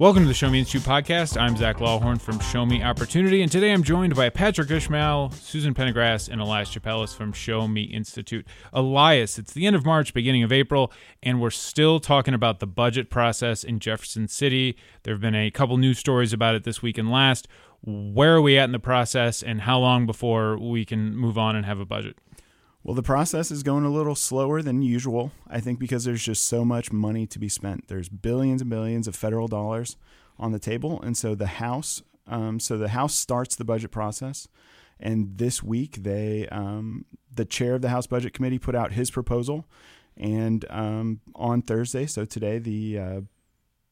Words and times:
Welcome 0.00 0.24
to 0.24 0.28
the 0.28 0.34
Show 0.34 0.50
Me 0.50 0.58
Institute 0.58 0.82
podcast. 0.82 1.40
I'm 1.40 1.56
Zach 1.56 1.76
Lawhorn 1.76 2.20
from 2.20 2.40
Show 2.40 2.66
Me 2.66 2.82
Opportunity, 2.82 3.42
and 3.42 3.52
today 3.52 3.72
I'm 3.72 3.84
joined 3.84 4.16
by 4.16 4.28
Patrick 4.28 4.68
Ishmael, 4.68 5.30
Susan 5.30 5.72
Pendergrass, 5.72 6.28
and 6.28 6.40
Elias 6.40 6.74
Tsapelas 6.74 7.14
from 7.14 7.32
Show 7.32 7.68
Me 7.68 7.82
Institute. 7.82 8.44
Elias, 8.72 9.38
it's 9.38 9.52
the 9.52 9.68
end 9.68 9.76
of 9.76 9.86
March, 9.86 10.12
beginning 10.12 10.42
of 10.42 10.50
April, 10.50 10.90
and 11.22 11.40
we're 11.40 11.50
still 11.50 12.00
talking 12.00 12.34
about 12.34 12.58
the 12.58 12.66
budget 12.66 13.08
process 13.08 13.62
in 13.62 13.78
Jefferson 13.78 14.26
City. 14.26 14.76
There 15.04 15.14
have 15.14 15.20
been 15.20 15.36
a 15.36 15.52
couple 15.52 15.76
news 15.76 16.00
stories 16.00 16.32
about 16.32 16.56
it 16.56 16.64
this 16.64 16.82
week 16.82 16.98
and 16.98 17.08
last. 17.08 17.46
Where 17.80 18.34
are 18.34 18.42
we 18.42 18.58
at 18.58 18.64
in 18.64 18.72
the 18.72 18.80
process, 18.80 19.44
and 19.44 19.60
how 19.60 19.78
long 19.78 20.06
before 20.06 20.58
we 20.58 20.84
can 20.84 21.14
move 21.16 21.38
on 21.38 21.54
and 21.54 21.64
have 21.66 21.78
a 21.78 21.86
budget? 21.86 22.18
Well, 22.84 22.94
the 22.94 23.02
process 23.02 23.50
is 23.50 23.62
going 23.62 23.86
a 23.86 23.90
little 23.90 24.14
slower 24.14 24.60
than 24.60 24.82
usual, 24.82 25.32
I 25.48 25.58
think, 25.58 25.78
because 25.78 26.04
there's 26.04 26.22
just 26.22 26.46
so 26.46 26.66
much 26.66 26.92
money 26.92 27.26
to 27.28 27.38
be 27.38 27.48
spent. 27.48 27.88
There's 27.88 28.10
billions 28.10 28.60
and 28.60 28.68
billions 28.68 29.08
of 29.08 29.16
federal 29.16 29.48
dollars 29.48 29.96
on 30.38 30.52
the 30.52 30.58
table. 30.58 31.00
And 31.00 31.16
so 31.16 31.34
the 31.34 31.46
House, 31.46 32.02
um, 32.26 32.60
so 32.60 32.76
the 32.76 32.90
House 32.90 33.14
starts 33.14 33.56
the 33.56 33.64
budget 33.64 33.90
process. 33.90 34.48
And 35.00 35.38
this 35.38 35.62
week, 35.62 36.02
they, 36.02 36.46
um, 36.52 37.06
the 37.34 37.46
chair 37.46 37.74
of 37.74 37.80
the 37.80 37.88
House 37.88 38.06
Budget 38.06 38.34
Committee 38.34 38.58
put 38.58 38.74
out 38.74 38.92
his 38.92 39.10
proposal. 39.10 39.64
And 40.14 40.66
um, 40.68 41.22
on 41.34 41.62
Thursday, 41.62 42.04
so 42.04 42.26
today, 42.26 42.58
the, 42.58 42.98
uh, 42.98 43.20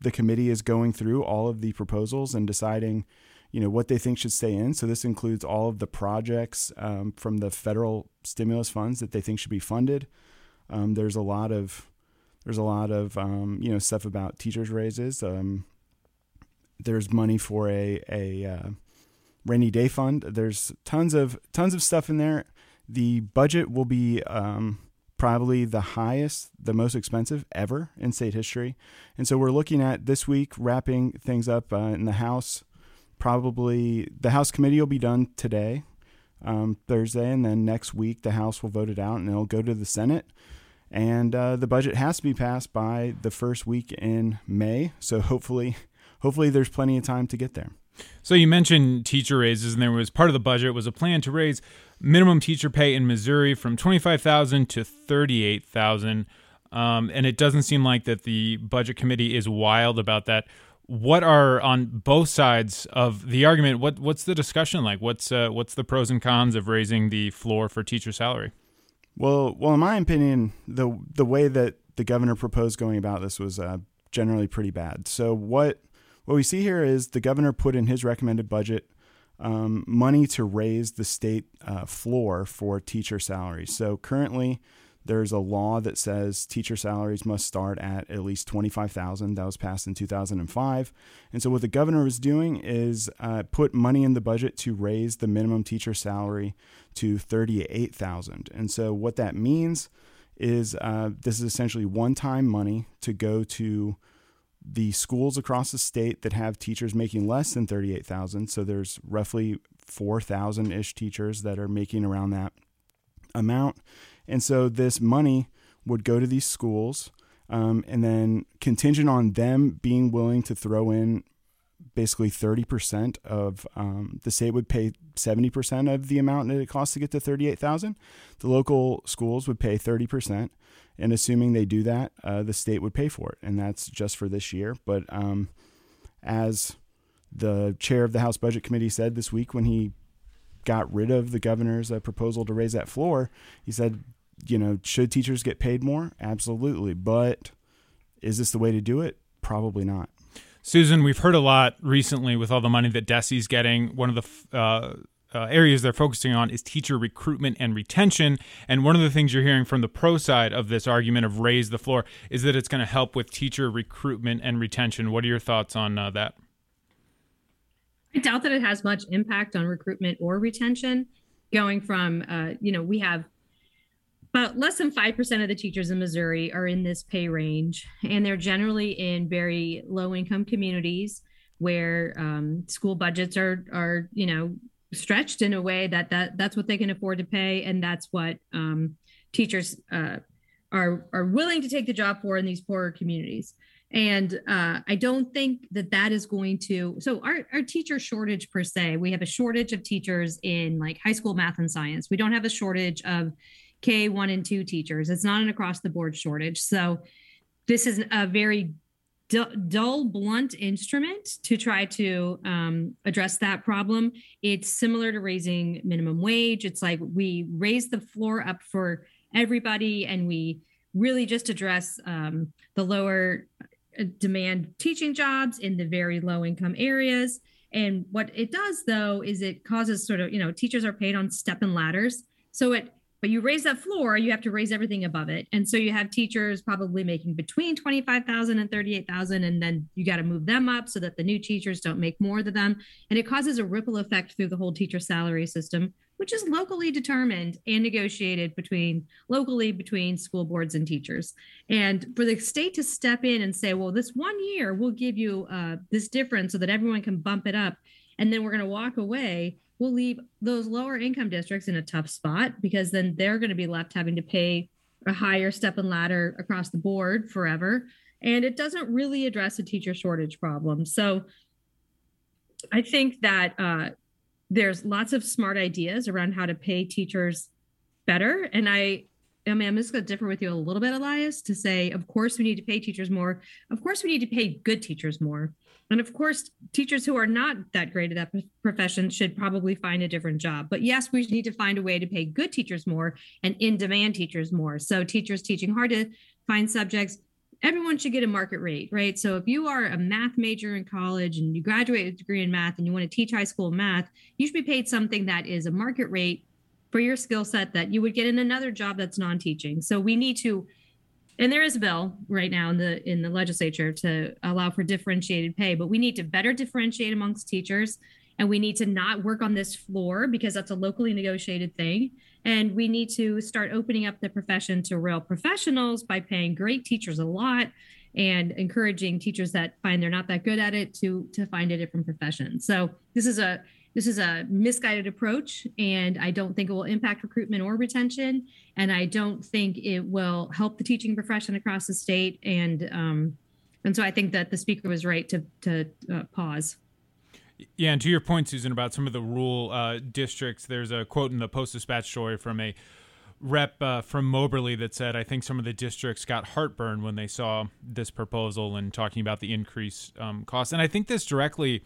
the 0.02 0.10
committee 0.10 0.50
is 0.50 0.60
going 0.60 0.92
through 0.92 1.24
all 1.24 1.48
of 1.48 1.62
the 1.62 1.72
proposals 1.72 2.34
and 2.34 2.46
deciding 2.46 3.06
you 3.52 3.60
know 3.60 3.70
what 3.70 3.88
they 3.88 3.98
think 3.98 4.18
should 4.18 4.32
stay 4.32 4.52
in. 4.52 4.74
So 4.74 4.86
this 4.86 5.04
includes 5.04 5.44
all 5.44 5.68
of 5.68 5.78
the 5.78 5.86
projects 5.86 6.72
um, 6.78 7.12
from 7.16 7.38
the 7.38 7.50
federal 7.50 8.08
stimulus 8.24 8.70
funds 8.70 9.00
that 9.00 9.12
they 9.12 9.20
think 9.20 9.38
should 9.38 9.50
be 9.50 9.58
funded. 9.58 10.06
Um, 10.70 10.94
there's 10.94 11.16
a 11.16 11.22
lot 11.22 11.52
of 11.52 11.86
there's 12.44 12.58
a 12.58 12.62
lot 12.62 12.90
of 12.90 13.16
um, 13.18 13.58
you 13.60 13.70
know 13.70 13.78
stuff 13.78 14.04
about 14.06 14.38
teachers 14.38 14.70
raises. 14.70 15.22
Um, 15.22 15.66
there's 16.80 17.12
money 17.12 17.36
for 17.38 17.68
a 17.68 18.02
a 18.08 18.44
uh, 18.46 18.70
rainy 19.44 19.70
day 19.70 19.86
fund. 19.86 20.24
There's 20.26 20.72
tons 20.84 21.12
of 21.12 21.38
tons 21.52 21.74
of 21.74 21.82
stuff 21.82 22.08
in 22.08 22.16
there. 22.16 22.46
The 22.88 23.20
budget 23.20 23.70
will 23.70 23.84
be 23.84 24.22
um, 24.24 24.78
probably 25.18 25.64
the 25.64 25.80
highest, 25.80 26.50
the 26.58 26.74
most 26.74 26.94
expensive 26.94 27.44
ever 27.52 27.90
in 27.98 28.12
state 28.12 28.34
history. 28.34 28.76
And 29.16 29.28
so 29.28 29.38
we're 29.38 29.52
looking 29.52 29.80
at 29.80 30.06
this 30.06 30.26
week 30.26 30.52
wrapping 30.58 31.12
things 31.12 31.48
up 31.48 31.72
uh, 31.72 31.76
in 31.76 32.06
the 32.06 32.12
House 32.12 32.64
probably 33.22 34.08
the 34.20 34.30
House 34.30 34.50
committee 34.50 34.80
will 34.80 34.88
be 34.88 34.98
done 34.98 35.28
today, 35.36 35.84
um, 36.44 36.76
Thursday, 36.88 37.30
and 37.30 37.44
then 37.44 37.64
next 37.64 37.94
week 37.94 38.22
the 38.22 38.32
House 38.32 38.64
will 38.64 38.70
vote 38.70 38.90
it 38.90 38.98
out 38.98 39.18
and 39.18 39.28
it'll 39.28 39.46
go 39.46 39.62
to 39.62 39.74
the 39.74 39.84
Senate. 39.84 40.26
And 40.90 41.32
uh, 41.32 41.54
the 41.54 41.68
budget 41.68 41.94
has 41.94 42.16
to 42.16 42.24
be 42.24 42.34
passed 42.34 42.72
by 42.72 43.14
the 43.22 43.30
first 43.30 43.64
week 43.64 43.92
in 43.92 44.40
May. 44.44 44.92
So 44.98 45.20
hopefully, 45.20 45.76
hopefully 46.18 46.50
there's 46.50 46.68
plenty 46.68 46.98
of 46.98 47.04
time 47.04 47.28
to 47.28 47.36
get 47.36 47.54
there. 47.54 47.70
So 48.22 48.34
you 48.34 48.48
mentioned 48.48 49.06
teacher 49.06 49.38
raises, 49.38 49.74
and 49.74 49.80
there 49.80 49.92
was 49.92 50.10
part 50.10 50.28
of 50.28 50.32
the 50.32 50.40
budget 50.40 50.74
was 50.74 50.88
a 50.88 50.92
plan 50.92 51.20
to 51.20 51.30
raise 51.30 51.62
minimum 52.00 52.40
teacher 52.40 52.70
pay 52.70 52.92
in 52.92 53.06
Missouri 53.06 53.54
from 53.54 53.76
twenty 53.76 54.00
five 54.00 54.20
thousand 54.20 54.68
to 54.70 54.82
thirty 54.82 55.44
eight 55.44 55.64
thousand. 55.64 56.26
Um, 56.72 57.08
and 57.14 57.24
it 57.24 57.36
doesn't 57.36 57.62
seem 57.62 57.84
like 57.84 58.02
that 58.04 58.24
the 58.24 58.56
budget 58.56 58.96
committee 58.96 59.36
is 59.36 59.48
wild 59.48 60.00
about 60.00 60.24
that 60.24 60.46
what 60.86 61.22
are 61.22 61.60
on 61.60 61.86
both 61.86 62.28
sides 62.28 62.86
of 62.92 63.28
the 63.28 63.44
argument? 63.44 63.80
What 63.80 63.98
what's 63.98 64.24
the 64.24 64.34
discussion 64.34 64.84
like? 64.84 65.00
What's 65.00 65.32
uh, 65.32 65.48
what's 65.50 65.74
the 65.74 65.84
pros 65.84 66.10
and 66.10 66.20
cons 66.20 66.54
of 66.54 66.68
raising 66.68 67.10
the 67.10 67.30
floor 67.30 67.68
for 67.68 67.82
teacher 67.82 68.12
salary? 68.12 68.52
Well, 69.16 69.54
well, 69.58 69.74
in 69.74 69.80
my 69.80 69.96
opinion, 69.96 70.52
the 70.66 70.98
the 71.14 71.24
way 71.24 71.48
that 71.48 71.76
the 71.96 72.04
governor 72.04 72.34
proposed 72.34 72.78
going 72.78 72.96
about 72.96 73.20
this 73.20 73.38
was 73.38 73.58
uh, 73.58 73.78
generally 74.10 74.46
pretty 74.46 74.70
bad. 74.70 75.06
So 75.08 75.34
what 75.34 75.82
what 76.24 76.34
we 76.34 76.42
see 76.42 76.62
here 76.62 76.82
is 76.82 77.08
the 77.08 77.20
governor 77.20 77.52
put 77.52 77.76
in 77.76 77.86
his 77.86 78.04
recommended 78.04 78.48
budget 78.48 78.88
um, 79.38 79.84
money 79.86 80.26
to 80.28 80.44
raise 80.44 80.92
the 80.92 81.04
state 81.04 81.46
uh, 81.66 81.84
floor 81.84 82.44
for 82.44 82.80
teacher 82.80 83.18
salaries. 83.18 83.74
So 83.74 83.96
currently, 83.96 84.60
there's 85.04 85.32
a 85.32 85.38
law 85.38 85.80
that 85.80 85.98
says 85.98 86.46
teacher 86.46 86.76
salaries 86.76 87.26
must 87.26 87.46
start 87.46 87.78
at 87.78 88.08
at 88.10 88.20
least 88.24 88.46
25,000. 88.46 89.34
That 89.34 89.44
was 89.44 89.56
passed 89.56 89.86
in 89.86 89.94
2005. 89.94 90.92
And 91.32 91.42
so 91.42 91.50
what 91.50 91.60
the 91.60 91.68
governor 91.68 92.04
was 92.04 92.18
doing 92.18 92.56
is 92.56 93.10
uh, 93.18 93.42
put 93.50 93.74
money 93.74 94.04
in 94.04 94.14
the 94.14 94.20
budget 94.20 94.56
to 94.58 94.74
raise 94.74 95.16
the 95.16 95.26
minimum 95.26 95.64
teacher 95.64 95.94
salary 95.94 96.54
to 96.94 97.18
38,000. 97.18 98.50
And 98.54 98.70
so 98.70 98.92
what 98.94 99.16
that 99.16 99.34
means 99.34 99.88
is 100.36 100.76
uh, 100.80 101.10
this 101.20 101.38
is 101.38 101.44
essentially 101.44 101.84
one-time 101.84 102.46
money 102.46 102.86
to 103.00 103.12
go 103.12 103.44
to 103.44 103.96
the 104.64 104.92
schools 104.92 105.36
across 105.36 105.72
the 105.72 105.78
state 105.78 106.22
that 106.22 106.32
have 106.32 106.58
teachers 106.58 106.94
making 106.94 107.26
less 107.26 107.54
than 107.54 107.66
38,000. 107.66 108.48
So 108.48 108.62
there's 108.62 109.00
roughly 109.06 109.58
4,000 109.84 110.72
ish 110.72 110.94
teachers 110.94 111.42
that 111.42 111.58
are 111.58 111.68
making 111.68 112.04
around 112.04 112.30
that 112.30 112.52
amount 113.34 113.76
and 114.32 114.42
so 114.42 114.70
this 114.70 114.98
money 114.98 115.50
would 115.84 116.04
go 116.04 116.18
to 116.18 116.26
these 116.26 116.46
schools, 116.46 117.10
um, 117.50 117.84
and 117.86 118.02
then 118.02 118.46
contingent 118.62 119.06
on 119.06 119.32
them 119.32 119.78
being 119.82 120.10
willing 120.10 120.42
to 120.44 120.54
throw 120.54 120.90
in 120.90 121.22
basically 121.94 122.30
30% 122.30 123.18
of 123.26 123.66
um, 123.76 124.20
the 124.24 124.30
state 124.30 124.52
would 124.52 124.70
pay 124.70 124.92
70% 125.16 125.92
of 125.92 126.08
the 126.08 126.18
amount 126.18 126.48
that 126.48 126.58
it 126.58 126.66
costs 126.66 126.94
to 126.94 127.00
get 127.00 127.10
to 127.10 127.20
38,000. 127.20 127.94
The 128.38 128.48
local 128.48 129.02
schools 129.04 129.46
would 129.46 129.60
pay 129.60 129.76
30%. 129.76 130.48
And 130.98 131.12
assuming 131.12 131.52
they 131.52 131.66
do 131.66 131.82
that, 131.82 132.12
uh, 132.24 132.42
the 132.42 132.54
state 132.54 132.80
would 132.80 132.94
pay 132.94 133.08
for 133.08 133.32
it. 133.32 133.38
And 133.46 133.58
that's 133.58 133.90
just 133.90 134.16
for 134.16 134.30
this 134.30 134.54
year. 134.54 134.76
But 134.86 135.04
um, 135.10 135.50
as 136.22 136.76
the 137.30 137.76
chair 137.78 138.04
of 138.04 138.12
the 138.12 138.20
House 138.20 138.38
Budget 138.38 138.62
Committee 138.62 138.88
said 138.88 139.14
this 139.14 139.30
week 139.30 139.52
when 139.52 139.64
he 139.64 139.92
got 140.64 140.92
rid 140.92 141.10
of 141.10 141.32
the 141.32 141.38
governor's 141.38 141.90
uh, 141.90 142.00
proposal 142.00 142.44
to 142.44 142.54
raise 142.54 142.72
that 142.72 142.88
floor. 142.88 143.30
He 143.64 143.72
said, 143.72 144.02
you 144.46 144.58
know, 144.58 144.78
should 144.82 145.10
teachers 145.10 145.42
get 145.42 145.58
paid 145.58 145.82
more? 145.82 146.12
Absolutely. 146.20 146.94
But 146.94 147.50
is 148.20 148.38
this 148.38 148.50
the 148.50 148.58
way 148.58 148.72
to 148.72 148.80
do 148.80 149.00
it? 149.00 149.18
Probably 149.40 149.84
not. 149.84 150.08
Susan, 150.62 151.02
we've 151.02 151.18
heard 151.18 151.34
a 151.34 151.40
lot 151.40 151.76
recently 151.80 152.36
with 152.36 152.50
all 152.50 152.60
the 152.60 152.68
money 152.68 152.88
that 152.88 153.06
DESE's 153.06 153.48
getting. 153.48 153.96
One 153.96 154.08
of 154.08 154.14
the 154.14 154.56
uh, 154.56 154.94
uh, 155.34 155.46
areas 155.50 155.82
they're 155.82 155.92
focusing 155.92 156.32
on 156.32 156.50
is 156.50 156.62
teacher 156.62 156.96
recruitment 156.96 157.56
and 157.58 157.74
retention. 157.74 158.38
And 158.68 158.84
one 158.84 158.94
of 158.94 159.02
the 159.02 159.10
things 159.10 159.34
you're 159.34 159.42
hearing 159.42 159.64
from 159.64 159.80
the 159.80 159.88
pro 159.88 160.18
side 160.18 160.52
of 160.52 160.68
this 160.68 160.86
argument 160.86 161.26
of 161.26 161.40
raise 161.40 161.70
the 161.70 161.78
floor 161.78 162.04
is 162.30 162.42
that 162.42 162.54
it's 162.54 162.68
going 162.68 162.80
to 162.80 162.86
help 162.86 163.16
with 163.16 163.30
teacher 163.30 163.70
recruitment 163.70 164.40
and 164.44 164.60
retention. 164.60 165.10
What 165.10 165.24
are 165.24 165.28
your 165.28 165.40
thoughts 165.40 165.74
on 165.74 165.98
uh, 165.98 166.10
that? 166.10 166.34
I 168.14 168.18
doubt 168.18 168.42
that 168.42 168.52
it 168.52 168.62
has 168.62 168.84
much 168.84 169.04
impact 169.10 169.56
on 169.56 169.64
recruitment 169.64 170.18
or 170.20 170.38
retention. 170.38 171.06
Going 171.52 171.80
from, 171.80 172.24
uh, 172.28 172.54
you 172.60 172.72
know, 172.72 172.82
we 172.82 173.00
have 173.00 173.24
about 174.34 174.58
less 174.58 174.78
than 174.78 174.90
5% 174.90 175.42
of 175.42 175.48
the 175.48 175.54
teachers 175.54 175.90
in 175.90 175.98
Missouri 175.98 176.52
are 176.52 176.66
in 176.66 176.82
this 176.82 177.02
pay 177.02 177.28
range, 177.28 177.86
and 178.08 178.24
they're 178.24 178.36
generally 178.36 178.92
in 178.92 179.28
very 179.28 179.82
low 179.86 180.14
income 180.14 180.44
communities 180.44 181.22
where 181.58 182.14
um, 182.16 182.64
school 182.66 182.94
budgets 182.94 183.36
are, 183.36 183.64
are, 183.72 184.08
you 184.12 184.26
know, 184.26 184.54
stretched 184.94 185.42
in 185.42 185.52
a 185.52 185.62
way 185.62 185.86
that, 185.86 186.10
that 186.10 186.36
that's 186.36 186.56
what 186.56 186.66
they 186.66 186.78
can 186.78 186.90
afford 186.90 187.18
to 187.18 187.24
pay. 187.24 187.62
And 187.64 187.82
that's 187.82 188.08
what 188.10 188.38
um, 188.52 188.96
teachers 189.32 189.76
uh, 189.90 190.16
are, 190.72 191.06
are 191.12 191.26
willing 191.26 191.60
to 191.62 191.68
take 191.68 191.86
the 191.86 191.92
job 191.92 192.22
for 192.22 192.36
in 192.36 192.46
these 192.46 192.60
poorer 192.60 192.90
communities 192.90 193.54
and 193.92 194.40
uh, 194.48 194.80
i 194.88 194.94
don't 194.94 195.32
think 195.34 195.66
that 195.70 195.90
that 195.90 196.12
is 196.12 196.24
going 196.24 196.58
to 196.58 196.96
so 196.98 197.20
our, 197.22 197.46
our 197.52 197.62
teacher 197.62 197.98
shortage 197.98 198.50
per 198.50 198.64
se 198.64 198.96
we 198.96 199.12
have 199.12 199.22
a 199.22 199.26
shortage 199.26 199.72
of 199.72 199.82
teachers 199.82 200.38
in 200.42 200.78
like 200.78 200.98
high 201.04 201.12
school 201.12 201.34
math 201.34 201.58
and 201.58 201.70
science 201.70 202.08
we 202.10 202.16
don't 202.16 202.32
have 202.32 202.44
a 202.44 202.48
shortage 202.48 203.02
of 203.02 203.32
k1 203.82 204.32
and 204.32 204.44
2 204.44 204.64
teachers 204.64 205.10
it's 205.10 205.24
not 205.24 205.42
an 205.42 205.48
across 205.48 205.80
the 205.80 205.90
board 205.90 206.16
shortage 206.16 206.60
so 206.60 206.98
this 207.66 207.86
is 207.86 208.04
a 208.10 208.26
very 208.26 208.72
dull 209.68 210.04
blunt 210.04 210.54
instrument 210.58 211.26
to 211.42 211.56
try 211.56 211.86
to 211.86 212.38
um, 212.44 212.94
address 213.06 213.38
that 213.38 213.64
problem 213.64 214.12
it's 214.42 214.70
similar 214.70 215.10
to 215.10 215.20
raising 215.20 215.80
minimum 215.84 216.20
wage 216.20 216.64
it's 216.64 216.82
like 216.82 217.00
we 217.00 217.46
raise 217.56 217.88
the 217.88 218.00
floor 218.00 218.46
up 218.46 218.62
for 218.62 219.06
everybody 219.34 220.06
and 220.06 220.26
we 220.26 220.60
really 220.94 221.26
just 221.26 221.48
address 221.48 221.98
um, 222.06 222.52
the 222.74 222.84
lower 222.84 223.46
uh, 223.98 224.04
demand 224.18 224.74
teaching 224.78 225.14
jobs 225.14 225.58
in 225.58 225.76
the 225.76 225.84
very 225.84 226.20
low 226.20 226.44
income 226.44 226.74
areas. 226.76 227.40
And 227.72 228.04
what 228.10 228.30
it 228.34 228.52
does 228.52 228.84
though 228.86 229.22
is 229.22 229.42
it 229.42 229.64
causes 229.64 230.06
sort 230.06 230.20
of, 230.20 230.32
you 230.32 230.38
know, 230.38 230.52
teachers 230.52 230.84
are 230.84 230.92
paid 230.92 231.14
on 231.14 231.30
step 231.30 231.62
and 231.62 231.74
ladders. 231.74 232.24
So 232.50 232.72
it, 232.72 232.92
but 233.22 233.30
you 233.30 233.40
raise 233.40 233.62
that 233.62 233.78
floor, 233.78 234.16
you 234.16 234.32
have 234.32 234.40
to 234.40 234.50
raise 234.50 234.72
everything 234.72 235.04
above 235.04 235.28
it. 235.28 235.46
And 235.52 235.66
so 235.66 235.76
you 235.76 235.92
have 235.92 236.10
teachers 236.10 236.60
probably 236.60 237.04
making 237.04 237.34
between 237.34 237.76
25,000 237.76 238.58
and 238.58 238.68
38,000 238.68 239.44
and 239.44 239.62
then 239.62 239.88
you 239.94 240.04
got 240.04 240.16
to 240.16 240.24
move 240.24 240.44
them 240.44 240.68
up 240.68 240.88
so 240.88 240.98
that 240.98 241.16
the 241.16 241.22
new 241.22 241.38
teachers 241.38 241.80
don't 241.80 242.00
make 242.00 242.20
more 242.20 242.42
than 242.42 242.54
them. 242.54 242.78
And 243.10 243.18
it 243.18 243.26
causes 243.26 243.58
a 243.58 243.64
ripple 243.64 243.98
effect 243.98 244.36
through 244.36 244.48
the 244.48 244.56
whole 244.56 244.72
teacher 244.72 244.98
salary 244.98 245.46
system, 245.46 245.94
which 246.16 246.32
is 246.32 246.48
locally 246.48 246.90
determined 246.90 247.58
and 247.64 247.84
negotiated 247.84 248.56
between 248.56 249.06
locally 249.28 249.70
between 249.70 250.18
school 250.18 250.44
boards 250.44 250.74
and 250.74 250.84
teachers. 250.84 251.32
And 251.68 252.04
for 252.16 252.24
the 252.24 252.36
state 252.40 252.74
to 252.74 252.82
step 252.82 253.24
in 253.24 253.40
and 253.40 253.54
say, 253.54 253.72
well, 253.72 253.92
this 253.92 254.10
one 254.16 254.36
year 254.44 254.74
we'll 254.74 254.90
give 254.90 255.16
you 255.16 255.46
uh, 255.48 255.76
this 255.92 256.08
difference 256.08 256.50
so 256.50 256.58
that 256.58 256.70
everyone 256.70 257.02
can 257.02 257.18
bump 257.18 257.46
it 257.46 257.54
up, 257.54 257.74
and 258.18 258.32
then 258.32 258.42
we're 258.42 258.50
going 258.50 258.60
to 258.60 258.66
walk 258.66 258.96
away. 258.96 259.58
We'll 259.82 259.92
leave 259.92 260.20
those 260.40 260.68
lower 260.68 260.96
income 260.96 261.28
districts 261.28 261.66
in 261.66 261.74
a 261.74 261.82
tough 261.82 262.08
spot 262.08 262.62
because 262.62 262.92
then 262.92 263.16
they're 263.18 263.40
going 263.40 263.48
to 263.48 263.56
be 263.56 263.66
left 263.66 263.94
having 263.94 264.14
to 264.14 264.22
pay 264.22 264.68
a 265.08 265.12
higher 265.12 265.50
step 265.50 265.76
and 265.76 265.90
ladder 265.90 266.36
across 266.38 266.68
the 266.68 266.78
board 266.78 267.32
forever. 267.32 267.88
And 268.22 268.44
it 268.44 268.56
doesn't 268.56 268.88
really 268.94 269.26
address 269.26 269.58
a 269.58 269.64
teacher 269.64 269.92
shortage 269.92 270.38
problem. 270.38 270.86
So 270.86 271.24
I 272.72 272.82
think 272.82 273.22
that 273.22 273.54
uh, 273.58 273.88
there's 274.50 274.84
lots 274.84 275.12
of 275.12 275.24
smart 275.24 275.56
ideas 275.56 276.06
around 276.06 276.34
how 276.34 276.46
to 276.46 276.54
pay 276.54 276.84
teachers 276.84 277.48
better. 278.06 278.48
And 278.52 278.68
I, 278.68 279.06
I 279.46 279.54
mean, 279.54 279.66
I'm 279.66 279.76
just 279.76 279.92
going 279.92 280.04
to 280.04 280.08
differ 280.08 280.26
with 280.26 280.40
you 280.40 280.52
a 280.52 280.54
little 280.54 280.80
bit, 280.80 280.94
Elias, 280.94 281.42
to 281.42 281.54
say, 281.54 281.90
of 281.90 282.06
course, 282.06 282.38
we 282.38 282.44
need 282.44 282.56
to 282.56 282.62
pay 282.62 282.78
teachers 282.78 283.10
more. 283.10 283.40
Of 283.70 283.82
course, 283.82 284.04
we 284.04 284.10
need 284.10 284.20
to 284.20 284.34
pay 284.34 284.60
good 284.62 284.82
teachers 284.82 285.20
more. 285.20 285.52
And 285.90 286.00
of 286.00 286.14
course, 286.14 286.50
teachers 286.72 287.04
who 287.04 287.16
are 287.16 287.26
not 287.26 287.56
that 287.72 287.92
great 287.92 288.16
at 288.16 288.32
that 288.32 288.44
profession 288.62 289.10
should 289.10 289.36
probably 289.36 289.74
find 289.74 290.02
a 290.02 290.08
different 290.08 290.38
job. 290.38 290.68
But 290.70 290.82
yes, 290.82 291.10
we 291.12 291.26
need 291.26 291.44
to 291.44 291.52
find 291.52 291.76
a 291.76 291.82
way 291.82 291.98
to 291.98 292.06
pay 292.06 292.24
good 292.24 292.52
teachers 292.52 292.86
more 292.86 293.14
and 293.42 293.56
in 293.58 293.76
demand 293.76 294.14
teachers 294.14 294.52
more. 294.52 294.78
So, 294.78 295.04
teachers 295.04 295.42
teaching 295.42 295.74
hard 295.74 295.90
to 295.90 296.10
find 296.46 296.70
subjects, 296.70 297.18
everyone 297.62 297.98
should 297.98 298.12
get 298.12 298.24
a 298.24 298.28
market 298.28 298.60
rate, 298.60 298.88
right? 298.90 299.18
So, 299.18 299.36
if 299.36 299.46
you 299.46 299.66
are 299.66 299.84
a 299.84 299.98
math 299.98 300.38
major 300.38 300.76
in 300.76 300.84
college 300.84 301.36
and 301.36 301.54
you 301.54 301.62
graduate 301.62 302.06
with 302.06 302.14
a 302.14 302.16
degree 302.16 302.42
in 302.42 302.50
math 302.50 302.78
and 302.78 302.86
you 302.86 302.92
want 302.92 303.02
to 303.02 303.14
teach 303.14 303.32
high 303.32 303.44
school 303.44 303.70
math, 303.70 304.08
you 304.38 304.46
should 304.46 304.54
be 304.54 304.62
paid 304.62 304.88
something 304.88 305.26
that 305.26 305.46
is 305.46 305.66
a 305.66 305.70
market 305.70 306.06
rate 306.06 306.46
for 306.92 307.00
your 307.00 307.16
skill 307.16 307.44
set 307.44 307.72
that 307.72 307.92
you 307.92 308.00
would 308.02 308.14
get 308.14 308.26
in 308.26 308.38
another 308.38 308.70
job 308.70 308.96
that's 308.96 309.18
non 309.18 309.38
teaching. 309.38 309.82
So, 309.82 309.98
we 309.98 310.14
need 310.14 310.36
to 310.38 310.66
and 311.38 311.50
there 311.50 311.62
is 311.62 311.76
a 311.76 311.80
bill 311.80 312.16
right 312.28 312.50
now 312.50 312.70
in 312.70 312.76
the 312.76 313.08
in 313.08 313.22
the 313.22 313.28
legislature 313.28 313.92
to 313.92 314.34
allow 314.42 314.70
for 314.70 314.82
differentiated 314.82 315.56
pay 315.56 315.74
but 315.74 315.88
we 315.88 315.98
need 315.98 316.16
to 316.16 316.22
better 316.22 316.52
differentiate 316.52 317.12
amongst 317.12 317.48
teachers 317.48 317.98
and 318.38 318.48
we 318.48 318.58
need 318.58 318.76
to 318.76 318.86
not 318.86 319.22
work 319.24 319.42
on 319.42 319.54
this 319.54 319.74
floor 319.74 320.26
because 320.26 320.54
that's 320.54 320.70
a 320.70 320.74
locally 320.74 321.12
negotiated 321.12 321.74
thing 321.76 322.10
and 322.44 322.74
we 322.74 322.88
need 322.88 323.08
to 323.08 323.40
start 323.40 323.70
opening 323.72 324.06
up 324.06 324.20
the 324.20 324.28
profession 324.28 324.82
to 324.82 324.98
real 324.98 325.20
professionals 325.20 326.02
by 326.02 326.20
paying 326.20 326.54
great 326.54 326.84
teachers 326.84 327.18
a 327.18 327.24
lot 327.24 327.68
and 328.14 328.52
encouraging 328.52 329.18
teachers 329.18 329.52
that 329.52 329.74
find 329.82 330.02
they're 330.02 330.10
not 330.10 330.28
that 330.28 330.44
good 330.44 330.58
at 330.58 330.74
it 330.74 330.92
to 330.92 331.26
to 331.32 331.46
find 331.46 331.72
a 331.72 331.76
different 331.76 332.04
profession 332.04 332.60
so 332.60 332.90
this 333.14 333.26
is 333.26 333.38
a 333.38 333.62
this 333.94 334.06
is 334.06 334.18
a 334.18 334.46
misguided 334.48 335.06
approach 335.06 335.66
and 335.78 336.18
i 336.18 336.30
don't 336.30 336.54
think 336.54 336.70
it 336.70 336.72
will 336.72 336.84
impact 336.84 337.22
recruitment 337.22 337.62
or 337.62 337.76
retention. 337.76 338.46
And 338.76 338.92
i 338.92 339.04
don't 339.04 339.44
think 339.44 339.78
it 339.78 340.00
will 340.00 340.50
help 340.54 340.78
the 340.78 340.84
teaching 340.84 341.14
profession 341.14 341.54
across 341.54 341.86
the 341.86 341.94
state. 341.94 342.38
And 342.42 342.88
um, 342.92 343.38
and 343.84 343.94
so 343.94 344.02
i 344.02 344.10
think 344.10 344.32
that 344.32 344.50
the 344.50 344.56
speaker 344.56 344.88
was 344.88 345.04
right 345.04 345.28
to 345.28 345.44
to 345.62 345.86
uh, 346.12 346.22
pause. 346.34 346.76
Yeah 347.76 347.92
and 347.92 348.00
to 348.00 348.08
your 348.08 348.20
point 348.20 348.48
susan 348.48 348.72
about 348.72 348.94
some 348.94 349.06
of 349.06 349.12
the 349.12 349.20
rural 349.20 349.70
uh, 349.70 349.98
districts 349.98 350.66
there's 350.66 350.90
a 350.90 351.04
quote 351.04 351.30
in 351.30 351.38
the 351.38 351.48
post 351.48 351.72
dispatch 351.72 352.10
story 352.10 352.36
from 352.36 352.60
a 352.60 352.74
rep 353.42 353.82
uh, 353.82 354.00
from 354.00 354.24
Moberly 354.24 354.76
that 354.76 354.94
said, 354.94 355.16
I 355.16 355.24
think 355.24 355.42
some 355.42 355.58
of 355.58 355.64
the 355.64 355.72
districts 355.72 356.24
got 356.24 356.48
heartburn 356.48 357.02
when 357.02 357.16
they 357.16 357.26
saw 357.26 357.66
this 357.82 358.10
proposal 358.10 358.76
and 358.76 358.94
talking 358.94 359.20
about 359.20 359.40
the 359.40 359.52
increased 359.52 360.18
um, 360.18 360.44
costs. 360.44 360.72
And 360.72 360.80
I 360.80 360.86
think 360.86 361.08
this 361.08 361.26
directly 361.26 361.84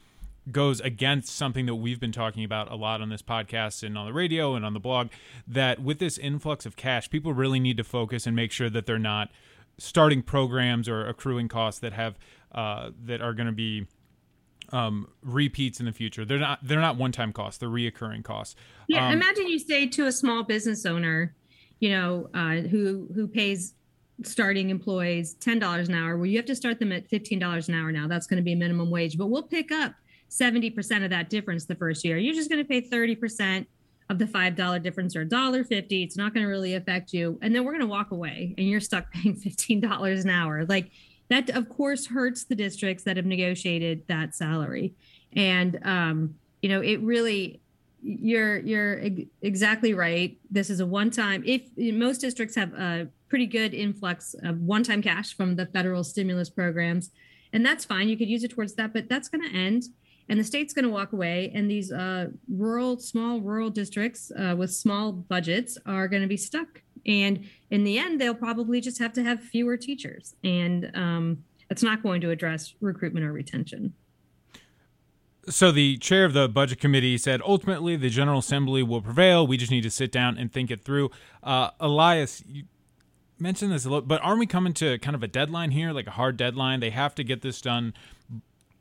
goes 0.51 0.81
against 0.81 1.35
something 1.35 1.67
that 1.67 1.75
we've 1.75 1.99
been 1.99 2.13
talking 2.13 2.45
about 2.45 2.71
a 2.71 2.77
lot 2.77 3.01
on 3.01 3.09
this 3.09 3.23
podcast 3.23 3.83
and 3.83 3.99
on 3.99 4.07
the 4.07 4.13
radio 4.13 4.55
and 4.55 4.65
on 4.65 4.75
the 4.75 4.81
blog 4.81 5.09
that 5.47 5.81
with 5.81 5.99
this 5.99 6.19
influx 6.19 6.65
of 6.65 6.77
cash 6.77 7.11
people 7.11 7.33
really 7.33 7.59
need 7.59 7.77
to 7.77 7.85
focus 7.85 8.27
and 8.27 8.37
make 8.37 8.53
sure 8.53 8.71
that 8.71 8.87
they're 8.87 8.99
not 8.99 9.31
starting 9.79 10.23
programs 10.23 10.89
or 10.89 11.07
accruing 11.07 11.49
costs 11.49 11.81
that 11.81 11.93
have 11.93 12.19
uh, 12.53 12.91
that 13.05 13.21
are 13.21 13.35
going 13.35 13.47
to 13.47 13.53
be 13.53 13.87
um, 14.73 15.09
repeats 15.23 15.81
in 15.81 15.87
the 15.87 15.93
future. 15.93 16.25
They're 16.25 16.39
not 16.39 16.61
they're 16.63 16.81
not 16.81 16.97
one 16.97 17.13
time 17.13 17.33
costs. 17.33 17.59
They're 17.59 17.69
reoccurring 17.69 18.25
costs. 18.25 18.57
Yeah, 18.89 19.07
um, 19.07 19.13
imagine 19.13 19.49
you 19.49 19.59
say 19.59 19.87
to 19.89 20.07
a 20.07 20.13
small 20.13 20.43
business 20.43 20.87
owner, 20.87 21.35
you 21.81 21.91
know, 21.91 22.29
uh, 22.35 22.69
who 22.69 23.09
who 23.15 23.29
pays 23.29 23.75
starting 24.23 24.71
employees 24.71 25.35
ten 25.35 25.59
dollars 25.59 25.89
an 25.89 25.95
hour. 25.95 26.17
Well, 26.17 26.27
you 26.27 26.37
have 26.39 26.47
to 26.47 26.57
start 26.57 26.79
them 26.79 26.93
at 26.93 27.09
fifteen 27.09 27.39
dollars 27.39 27.69
an 27.69 27.75
hour 27.75 27.93
now. 27.93 28.09
That's 28.09 28.27
going 28.27 28.39
to 28.39 28.45
be 28.45 28.55
minimum 28.55 28.91
wage, 28.91 29.19
but 29.19 29.27
we'll 29.27 29.43
pick 29.43 29.71
up 29.71 29.95
70% 30.31 31.05
of 31.05 31.11
that 31.11 31.31
difference 31.31 31.65
the 31.65 31.75
first 31.75 32.05
year. 32.05 32.19
You're 32.19 32.35
just 32.35 32.51
going 32.51 32.63
to 32.63 32.69
pay 32.69 32.83
30% 32.83 33.67
of 34.09 34.19
the 34.19 34.25
$5 34.25 34.83
difference 34.83 35.17
or 35.17 35.25
$1.50. 35.27 35.87
It's 35.91 36.17
not 36.17 36.33
going 36.33 36.45
to 36.45 36.51
really 36.51 36.75
affect 36.75 37.13
you. 37.13 37.39
And 37.43 37.55
then 37.55 37.65
we're 37.65 37.73
going 37.73 37.81
to 37.83 37.89
walk 37.89 38.11
away 38.13 38.55
and 38.57 38.69
you're 38.69 38.81
stuck 38.81 39.13
paying 39.13 39.37
$15 39.37 40.23
an 40.23 40.31
hour. 40.31 40.65
Like 40.65 40.91
that, 41.29 41.51
of 41.51 41.69
course, 41.69 42.07
hurts 42.07 42.45
the 42.45 42.55
districts 42.55 43.05
that 43.05 43.17
have 43.17 43.27
negotiated 43.27 44.07
that 44.09 44.35
salary. 44.35 44.95
And, 45.33 45.79
um, 45.85 46.37
you 46.63 46.69
know, 46.69 46.81
it 46.81 47.01
really, 47.01 47.61
you're 48.03 48.59
you're 48.59 49.03
exactly 49.43 49.93
right. 49.93 50.39
This 50.49 50.71
is 50.71 50.79
a 50.79 50.87
one-time. 50.87 51.43
If 51.45 51.63
most 51.77 52.21
districts 52.21 52.55
have 52.55 52.73
a 52.75 53.09
pretty 53.29 53.47
good 53.47 53.75
influx 53.75 54.35
of 54.45 54.61
one-time 54.61 55.03
cash 55.03 55.35
from 55.35 55.57
the 55.57 55.67
federal 55.67 56.05
stimulus 56.05 56.49
programs, 56.49 57.11
and 57.53 57.67
that's 57.67 57.85
fine. 57.85 58.09
You 58.09 58.17
could 58.17 58.29
use 58.29 58.45
it 58.45 58.53
towards 58.53 58.75
that, 58.75 58.93
but 58.93 59.09
that's 59.09 59.29
going 59.29 59.49
to 59.49 59.57
end 59.57 59.85
and 60.29 60.41
the 60.41 60.45
state's 60.45 60.73
going 60.73 60.85
to 60.85 60.91
walk 60.91 61.13
away 61.13 61.53
and 61.55 61.71
these 61.71 61.93
uh, 61.93 62.29
rural 62.49 62.99
small 62.99 63.41
rural 63.41 63.71
districts 63.71 64.33
uh, 64.39 64.55
with 64.57 64.73
small 64.73 65.13
budgets 65.13 65.79
are 65.87 66.09
going 66.09 66.23
to 66.23 66.29
be 66.29 66.37
stuck. 66.37 66.83
And 67.07 67.49
in 67.71 67.85
the 67.85 67.99
end 67.99 68.21
they'll 68.21 68.35
probably 68.35 68.81
just 68.81 68.99
have 68.99 69.13
to 69.15 69.23
have 69.23 69.41
fewer 69.41 69.77
teachers. 69.77 70.35
And 70.43 70.91
um, 70.95 71.45
it's 71.71 71.83
not 71.83 72.03
going 72.03 72.21
to 72.23 72.31
address 72.31 72.75
recruitment 72.81 73.25
or 73.25 73.33
retention. 73.33 73.95
So 75.49 75.71
the 75.71 75.97
chair 75.99 76.25
of 76.25 76.33
the 76.33 76.49
budget 76.49 76.81
committee 76.81 77.17
said 77.19 77.41
ultimately 77.47 77.95
the 77.95 78.11
general 78.11 78.41
assembly 78.41 78.83
will 78.83 79.01
prevail. 79.01 79.47
We 79.47 79.57
just 79.57 79.71
need 79.71 79.83
to 79.83 79.91
sit 79.91 80.11
down 80.11 80.39
and 80.39 80.53
think 80.53 80.73
it 80.73 80.83
through. 80.83 81.11
Uh, 81.43 81.71
elias 81.79 82.43
you 82.47 82.65
mentioned 83.39 83.71
this 83.71 83.85
a 83.85 83.89
little 83.89 84.03
but 84.03 84.21
aren't 84.23 84.41
we 84.41 84.47
coming 84.47 84.73
to 84.73 84.99
kind 84.99 85.15
of 85.15 85.23
a 85.23 85.29
deadline 85.29 85.71
here 85.71 85.93
like 85.93 86.09
a 86.09 86.13
hard 86.13 86.37
deadline? 86.37 86.81
They 86.81 86.91
have 86.91 87.15
to 87.15 87.23
get 87.23 87.43
this 87.43 87.61
done 87.61 87.95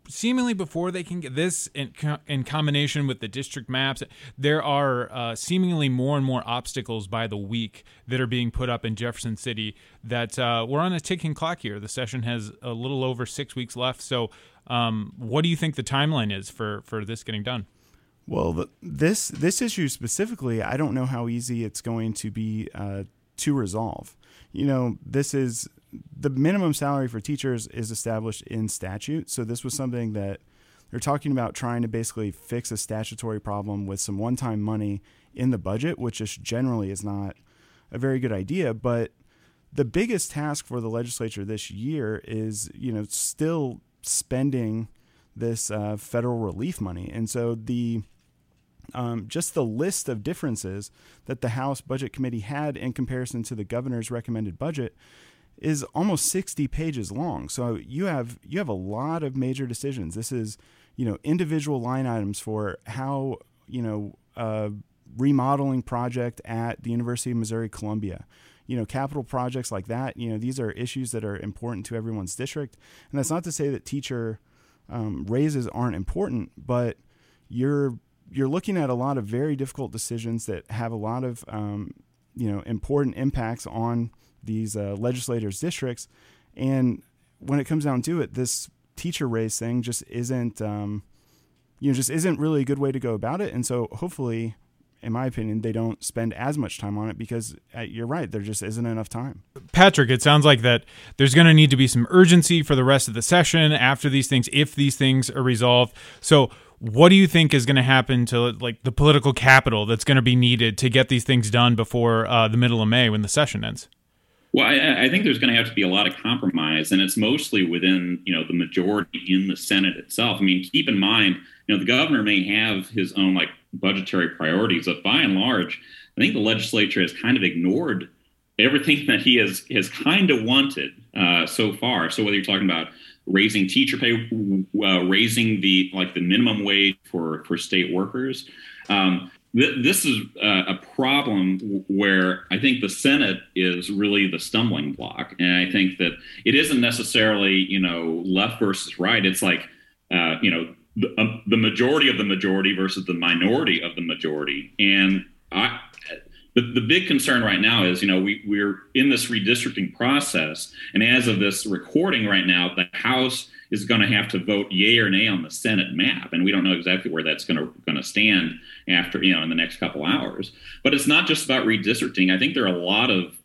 seemingly 0.08 0.54
before 0.54 0.92
they 0.92 1.04
can 1.04 1.20
get 1.20 1.36
this 1.36 1.68
in, 1.74 1.94
in 2.28 2.44
combination 2.44 3.08
with 3.08 3.20
the 3.20 3.28
district 3.28 3.70
maps 3.70 4.04
there 4.38 4.62
are 4.62 5.12
uh, 5.12 5.36
seemingly 5.36 5.90
more 5.90 6.18
and 6.18 6.26
more 6.26 6.44
obstacles 6.46 7.08
by 7.08 7.28
the 7.28 7.38
week 7.38 7.84
that 8.08 8.20
are 8.20 8.28
being 8.28 8.52
put 8.52 8.70
up 8.70 8.86
in 8.86 8.96
jefferson 8.96 9.38
city 9.38 9.76
that 10.04 10.38
uh, 10.38 10.66
we're 10.68 10.80
on 10.80 10.94
a 10.94 11.00
ticking 11.00 11.34
clock 11.34 11.60
here. 11.62 11.80
The 11.80 11.90
session 11.90 12.24
has 12.24 12.52
a 12.62 12.72
little 12.72 13.04
over 13.04 13.26
six 13.26 13.56
weeks 13.56 13.76
left. 13.76 14.02
So 14.02 14.30
um, 14.68 15.14
what 15.18 15.42
do 15.42 15.50
you 15.50 15.56
think 15.56 15.76
the 15.76 15.84
timeline 15.84 16.36
is 16.36 16.50
for, 16.50 16.82
for 16.82 17.04
this 17.04 17.24
getting 17.24 17.44
done? 17.44 17.66
Well 18.28 18.66
this 18.82 19.28
this 19.28 19.62
issue 19.62 19.88
specifically 19.88 20.64
i 20.64 20.78
don't 20.78 20.96
know 20.96 21.06
how 21.06 21.28
easy 21.28 21.64
it's 21.64 21.80
going 21.80 22.14
to 22.14 22.32
be 22.32 22.68
uh, 22.74 23.04
to 23.38 23.54
resolve. 23.54 24.16
You 24.52 24.66
know 24.66 24.98
this 25.06 25.36
is 25.36 25.70
the 26.16 26.30
minimum 26.30 26.74
salary 26.74 27.08
for 27.08 27.20
teachers 27.20 27.68
is 27.68 27.92
established 27.92 28.42
in 28.44 28.68
statute. 28.70 29.30
So 29.30 29.44
this 29.44 29.64
was 29.64 29.74
something 29.74 30.14
that 30.14 30.40
they're 30.90 31.00
talking 31.00 31.32
about 31.32 31.54
trying 31.54 31.82
to 31.82 31.88
basically 31.88 32.32
fix 32.32 32.72
a 32.72 32.78
statutory 32.78 33.40
problem 33.40 33.88
with 33.88 34.00
some 34.00 34.18
one-time 34.18 34.62
money 34.62 35.02
in 35.34 35.50
the 35.50 35.58
budget, 35.58 36.00
which 36.00 36.20
just 36.20 36.42
generally 36.42 36.92
is 36.92 37.04
not 37.04 37.36
a 37.92 37.98
very 37.98 38.20
good 38.20 38.32
idea. 38.32 38.74
But 38.74 39.12
the 39.74 39.86
biggest 39.86 40.32
task 40.32 40.66
for 40.66 40.80
the 40.80 40.90
legislature 40.90 41.44
this 41.44 41.70
year 41.70 42.22
is, 42.26 42.72
you 42.74 42.92
know, 42.92 43.06
still 43.10 43.82
spending 44.02 44.88
this 45.36 45.70
uh, 45.70 45.98
federal 45.98 46.38
relief 46.38 46.80
money, 46.80 47.10
and 47.14 47.30
so 47.30 47.56
the 47.56 48.04
um, 48.94 49.28
just 49.28 49.54
the 49.54 49.66
list 49.66 50.08
of 50.08 50.24
differences 50.24 50.92
that 51.26 51.42
the 51.42 51.50
House 51.50 51.82
Budget 51.82 52.14
Committee 52.14 52.40
had 52.40 52.78
in 52.78 52.94
comparison 52.94 53.44
to 53.44 53.56
the 53.56 53.64
governor's 53.64 54.12
recommended 54.12 54.58
budget 54.58 54.96
is 55.58 55.84
almost 55.96 56.26
60 56.28 56.68
pages 56.68 57.12
long. 57.12 57.50
So 57.50 57.76
you 57.76 58.06
have 58.06 58.40
you 58.44 58.60
have 58.60 58.70
a 58.70 58.74
lot 58.74 59.24
of 59.24 59.36
major 59.36 59.66
decisions. 59.66 60.16
This 60.16 60.32
is, 60.32 60.58
you 60.96 61.06
know, 61.06 61.18
individual 61.24 61.82
line 61.82 62.06
items 62.06 62.40
for 62.40 62.78
how, 62.88 63.38
you 63.68 63.82
know, 63.82 64.18
a 64.36 64.72
remodeling 65.18 65.82
project 65.82 66.42
at 66.44 66.84
the 66.84 66.92
University 66.92 67.32
of 67.32 67.38
Missouri 67.38 67.70
Columbia. 67.70 68.26
You 68.68 68.78
know, 68.78 68.86
capital 68.86 69.24
projects 69.24 69.72
like 69.72 69.88
that, 69.88 70.18
you 70.18 70.30
know, 70.30 70.40
these 70.40 70.60
are 70.60 70.72
issues 70.72 71.12
that 71.12 71.24
are 71.24 71.38
important 71.38 71.86
to 71.88 71.96
everyone's 71.96 72.36
district. 72.36 72.78
And 73.12 73.20
that's 73.20 73.30
not 73.30 73.44
to 73.44 73.52
say 73.52 73.70
that 73.70 73.86
teacher 73.86 74.40
um, 74.90 75.26
raises 75.30 75.68
aren't 75.68 75.96
important, 75.96 76.52
but 76.58 76.98
you're 77.48 78.00
you're 78.32 78.48
looking 78.48 78.76
at 78.76 78.90
a 78.90 78.94
lot 78.94 79.18
of 79.18 79.26
very 79.26 79.56
difficult 79.56 79.92
decisions 79.92 80.48
that 80.48 80.70
have 80.72 80.92
a 80.92 80.96
lot 80.96 81.24
of 81.24 81.46
um, 81.48 81.92
you 82.36 82.52
know 82.52 82.62
important 82.62 83.16
impacts 83.16 83.68
on 83.68 84.12
these 84.46 84.76
uh, 84.76 84.96
legislators' 84.98 85.60
districts. 85.60 86.08
And 86.56 87.02
when 87.40 87.60
it 87.60 87.66
comes 87.66 87.84
down 87.84 88.02
to 88.04 88.22
it, 88.22 88.34
this 88.34 88.70
teacher 88.96 89.28
raise 89.28 89.60
thing 89.60 89.82
just 89.82 90.04
isn't, 90.08 90.62
um, 90.62 91.04
you 91.80 91.92
know, 91.92 91.96
just 91.96 92.10
isn't 92.10 92.40
really 92.40 92.62
a 92.62 92.66
good 92.66 92.80
way 92.80 92.92
to 92.92 93.00
go 93.00 93.14
about 93.14 93.42
it. 93.42 93.54
And 93.54 93.66
so 93.66 93.90
hopefully, 93.92 94.56
in 95.02 95.12
my 95.12 95.28
opinion, 95.28 95.62
they 95.62 95.72
don't 95.72 96.04
spend 96.04 96.34
as 96.34 96.58
much 96.58 96.80
time 96.80 96.98
on 96.98 97.10
it 97.10 97.18
because 97.18 97.56
uh, 97.78 97.82
you're 97.82 98.08
right, 98.08 98.32
there 98.32 98.42
just 98.42 98.64
isn't 98.64 98.86
enough 98.86 99.08
time. 99.08 99.44
Patrick, 99.72 100.10
it 100.10 100.22
sounds 100.22 100.46
like 100.46 100.62
that 100.62 100.84
there's 101.18 101.36
going 101.36 101.48
to 101.48 101.54
need 101.54 101.70
to 101.70 101.78
be 101.78 101.88
some 101.88 102.08
urgency 102.10 102.64
for 102.64 102.76
the 102.76 102.84
rest 102.84 103.08
of 103.08 103.14
the 103.14 103.22
session 103.22 103.72
after 103.72 104.10
these 104.10 104.28
things, 104.28 104.50
if 104.52 104.74
these 104.74 104.96
things 104.96 105.30
are 105.30 105.44
resolved. 105.44 105.96
So, 106.22 106.50
what 106.80 107.10
do 107.10 107.16
you 107.16 107.28
think 107.28 107.54
is 107.54 107.66
going 107.66 107.78
to 107.78 107.84
happen 107.84 108.26
to 108.28 108.52
like 108.60 108.84
the 108.84 108.92
political 108.92 109.32
capital 109.32 109.86
that's 109.86 110.04
going 110.04 110.18
to 110.18 110.22
be 110.22 110.36
needed 110.36 110.78
to 110.80 110.90
get 110.90 111.08
these 111.08 111.24
things 111.24 111.50
done 111.50 111.76
before 111.76 112.28
uh, 112.28 112.48
the 112.48 112.58
middle 112.58 112.82
of 112.82 112.88
May 112.88 113.10
when 113.10 113.22
the 113.22 113.30
session 113.30 113.64
ends? 113.64 113.88
Well, 114.56 114.66
I, 114.66 115.04
I, 115.04 115.10
think 115.10 115.26
there's 115.26 115.38
going 115.38 115.52
to 115.52 115.58
have 115.58 115.68
to 115.68 115.74
be 115.74 115.82
a 115.82 115.88
lot 115.90 116.08
of 116.08 116.16
compromise, 116.16 116.94
and 116.94 117.02
it's 117.02 117.18
mostly 117.18 117.66
within 117.66 118.22
you 118.24 118.34
know 118.34 118.48
the 118.48 118.54
majority 118.54 119.22
in 119.28 119.50
the 119.50 119.58
Senate 119.58 119.98
itself. 119.98 120.40
I 120.40 120.44
mean, 120.46 120.64
keep 120.64 120.88
in 120.88 120.98
mind, 120.98 121.36
you 121.68 121.76
know, 121.76 121.80
the 121.80 121.86
governor 121.86 122.24
may 122.24 122.42
have 122.56 122.88
his 122.88 123.12
own 123.18 123.36
like 123.36 123.50
budgetary 123.74 124.30
priorities, 124.30 124.86
but 124.86 125.04
by 125.04 125.18
and 125.18 125.36
large, 125.36 125.82
I 126.18 126.22
think 126.22 126.36
the 126.36 126.40
legislature 126.40 127.02
has 127.02 127.12
kind 127.12 127.36
of 127.36 127.44
ignored 127.44 128.10
everything 128.58 129.06
that 129.08 129.22
he 129.24 129.36
has 129.36 129.66
has 129.72 129.90
kind 129.90 130.32
of 130.32 130.44
wanted 130.44 130.92
uh, 131.18 131.46
so 131.46 131.74
far. 131.74 132.10
So 132.10 132.24
whether 132.24 132.38
you're 132.38 132.46
talking 132.46 132.70
about 132.70 132.88
raising 133.26 133.68
teacher 133.68 133.98
pay, 133.98 134.14
uh, 134.14 135.04
raising 135.04 135.60
the 135.60 135.92
like 135.94 136.14
the 136.14 136.22
minimum 136.22 136.64
wage 136.64 136.96
for 137.12 137.44
for 137.44 137.58
state 137.58 137.94
workers. 137.94 138.50
Um, 138.88 139.32
this 139.56 140.04
is 140.04 140.20
a 140.42 140.76
problem 140.96 141.86
where 141.88 142.44
I 142.52 142.60
think 142.60 142.82
the 142.82 142.90
Senate 142.90 143.38
is 143.56 143.90
really 143.90 144.28
the 144.30 144.38
stumbling 144.38 144.92
block, 144.92 145.34
and 145.40 145.68
I 145.68 145.72
think 145.72 145.98
that 146.00 146.12
it 146.44 146.56
isn't 146.56 146.82
necessarily 146.82 147.54
you 147.54 147.80
know 147.80 148.22
left 148.26 148.60
versus 148.60 149.00
right. 149.00 149.26
It's 149.26 149.42
like 149.42 149.62
uh, 150.12 150.36
you 150.42 150.52
know 150.52 150.76
the, 150.98 151.16
um, 151.18 151.42
the 151.48 151.56
majority 151.56 152.10
of 152.10 152.18
the 152.18 152.26
majority 152.26 152.76
versus 152.76 153.06
the 153.06 153.14
minority 153.14 153.82
of 153.82 153.96
the 153.96 154.02
majority, 154.02 154.74
and 154.78 155.26
I. 155.52 155.80
The, 156.56 156.62
the 156.62 156.88
big 156.88 157.08
concern 157.08 157.44
right 157.44 157.60
now 157.60 157.84
is, 157.84 158.02
you 158.02 158.08
know, 158.08 158.22
we, 158.22 158.42
we're 158.48 158.80
in 158.94 159.10
this 159.10 159.26
redistricting 159.26 159.94
process. 159.94 160.72
And 160.94 161.04
as 161.04 161.28
of 161.28 161.38
this 161.38 161.66
recording 161.66 162.26
right 162.26 162.48
now, 162.48 162.74
the 162.74 162.88
House 162.94 163.50
is 163.72 163.86
going 163.86 164.02
to 164.02 164.08
have 164.08 164.28
to 164.30 164.44
vote 164.44 164.72
yay 164.72 164.98
or 164.98 165.10
nay 165.10 165.28
on 165.28 165.42
the 165.42 165.52
Senate 165.52 165.94
map, 165.94 166.34
and 166.34 166.44
we 166.44 166.52
don't 166.52 166.64
know 166.64 166.74
exactly 166.74 167.12
where 167.12 167.24
that's 167.24 167.46
going 167.46 167.58
to 167.58 167.74
going 167.86 167.98
to 167.98 168.04
stand 168.04 168.52
after 168.88 169.24
you 169.24 169.34
know 169.36 169.44
in 169.44 169.50
the 169.50 169.56
next 169.56 169.78
couple 169.78 170.06
hours. 170.06 170.52
But 170.84 170.94
it's 170.94 171.08
not 171.08 171.28
just 171.28 171.46
about 171.46 171.66
redistricting. 171.66 172.34
I 172.34 172.40
think 172.40 172.54
there 172.54 172.66
are 172.66 172.76
a 172.76 172.78
lot 172.78 173.10
of 173.10 173.36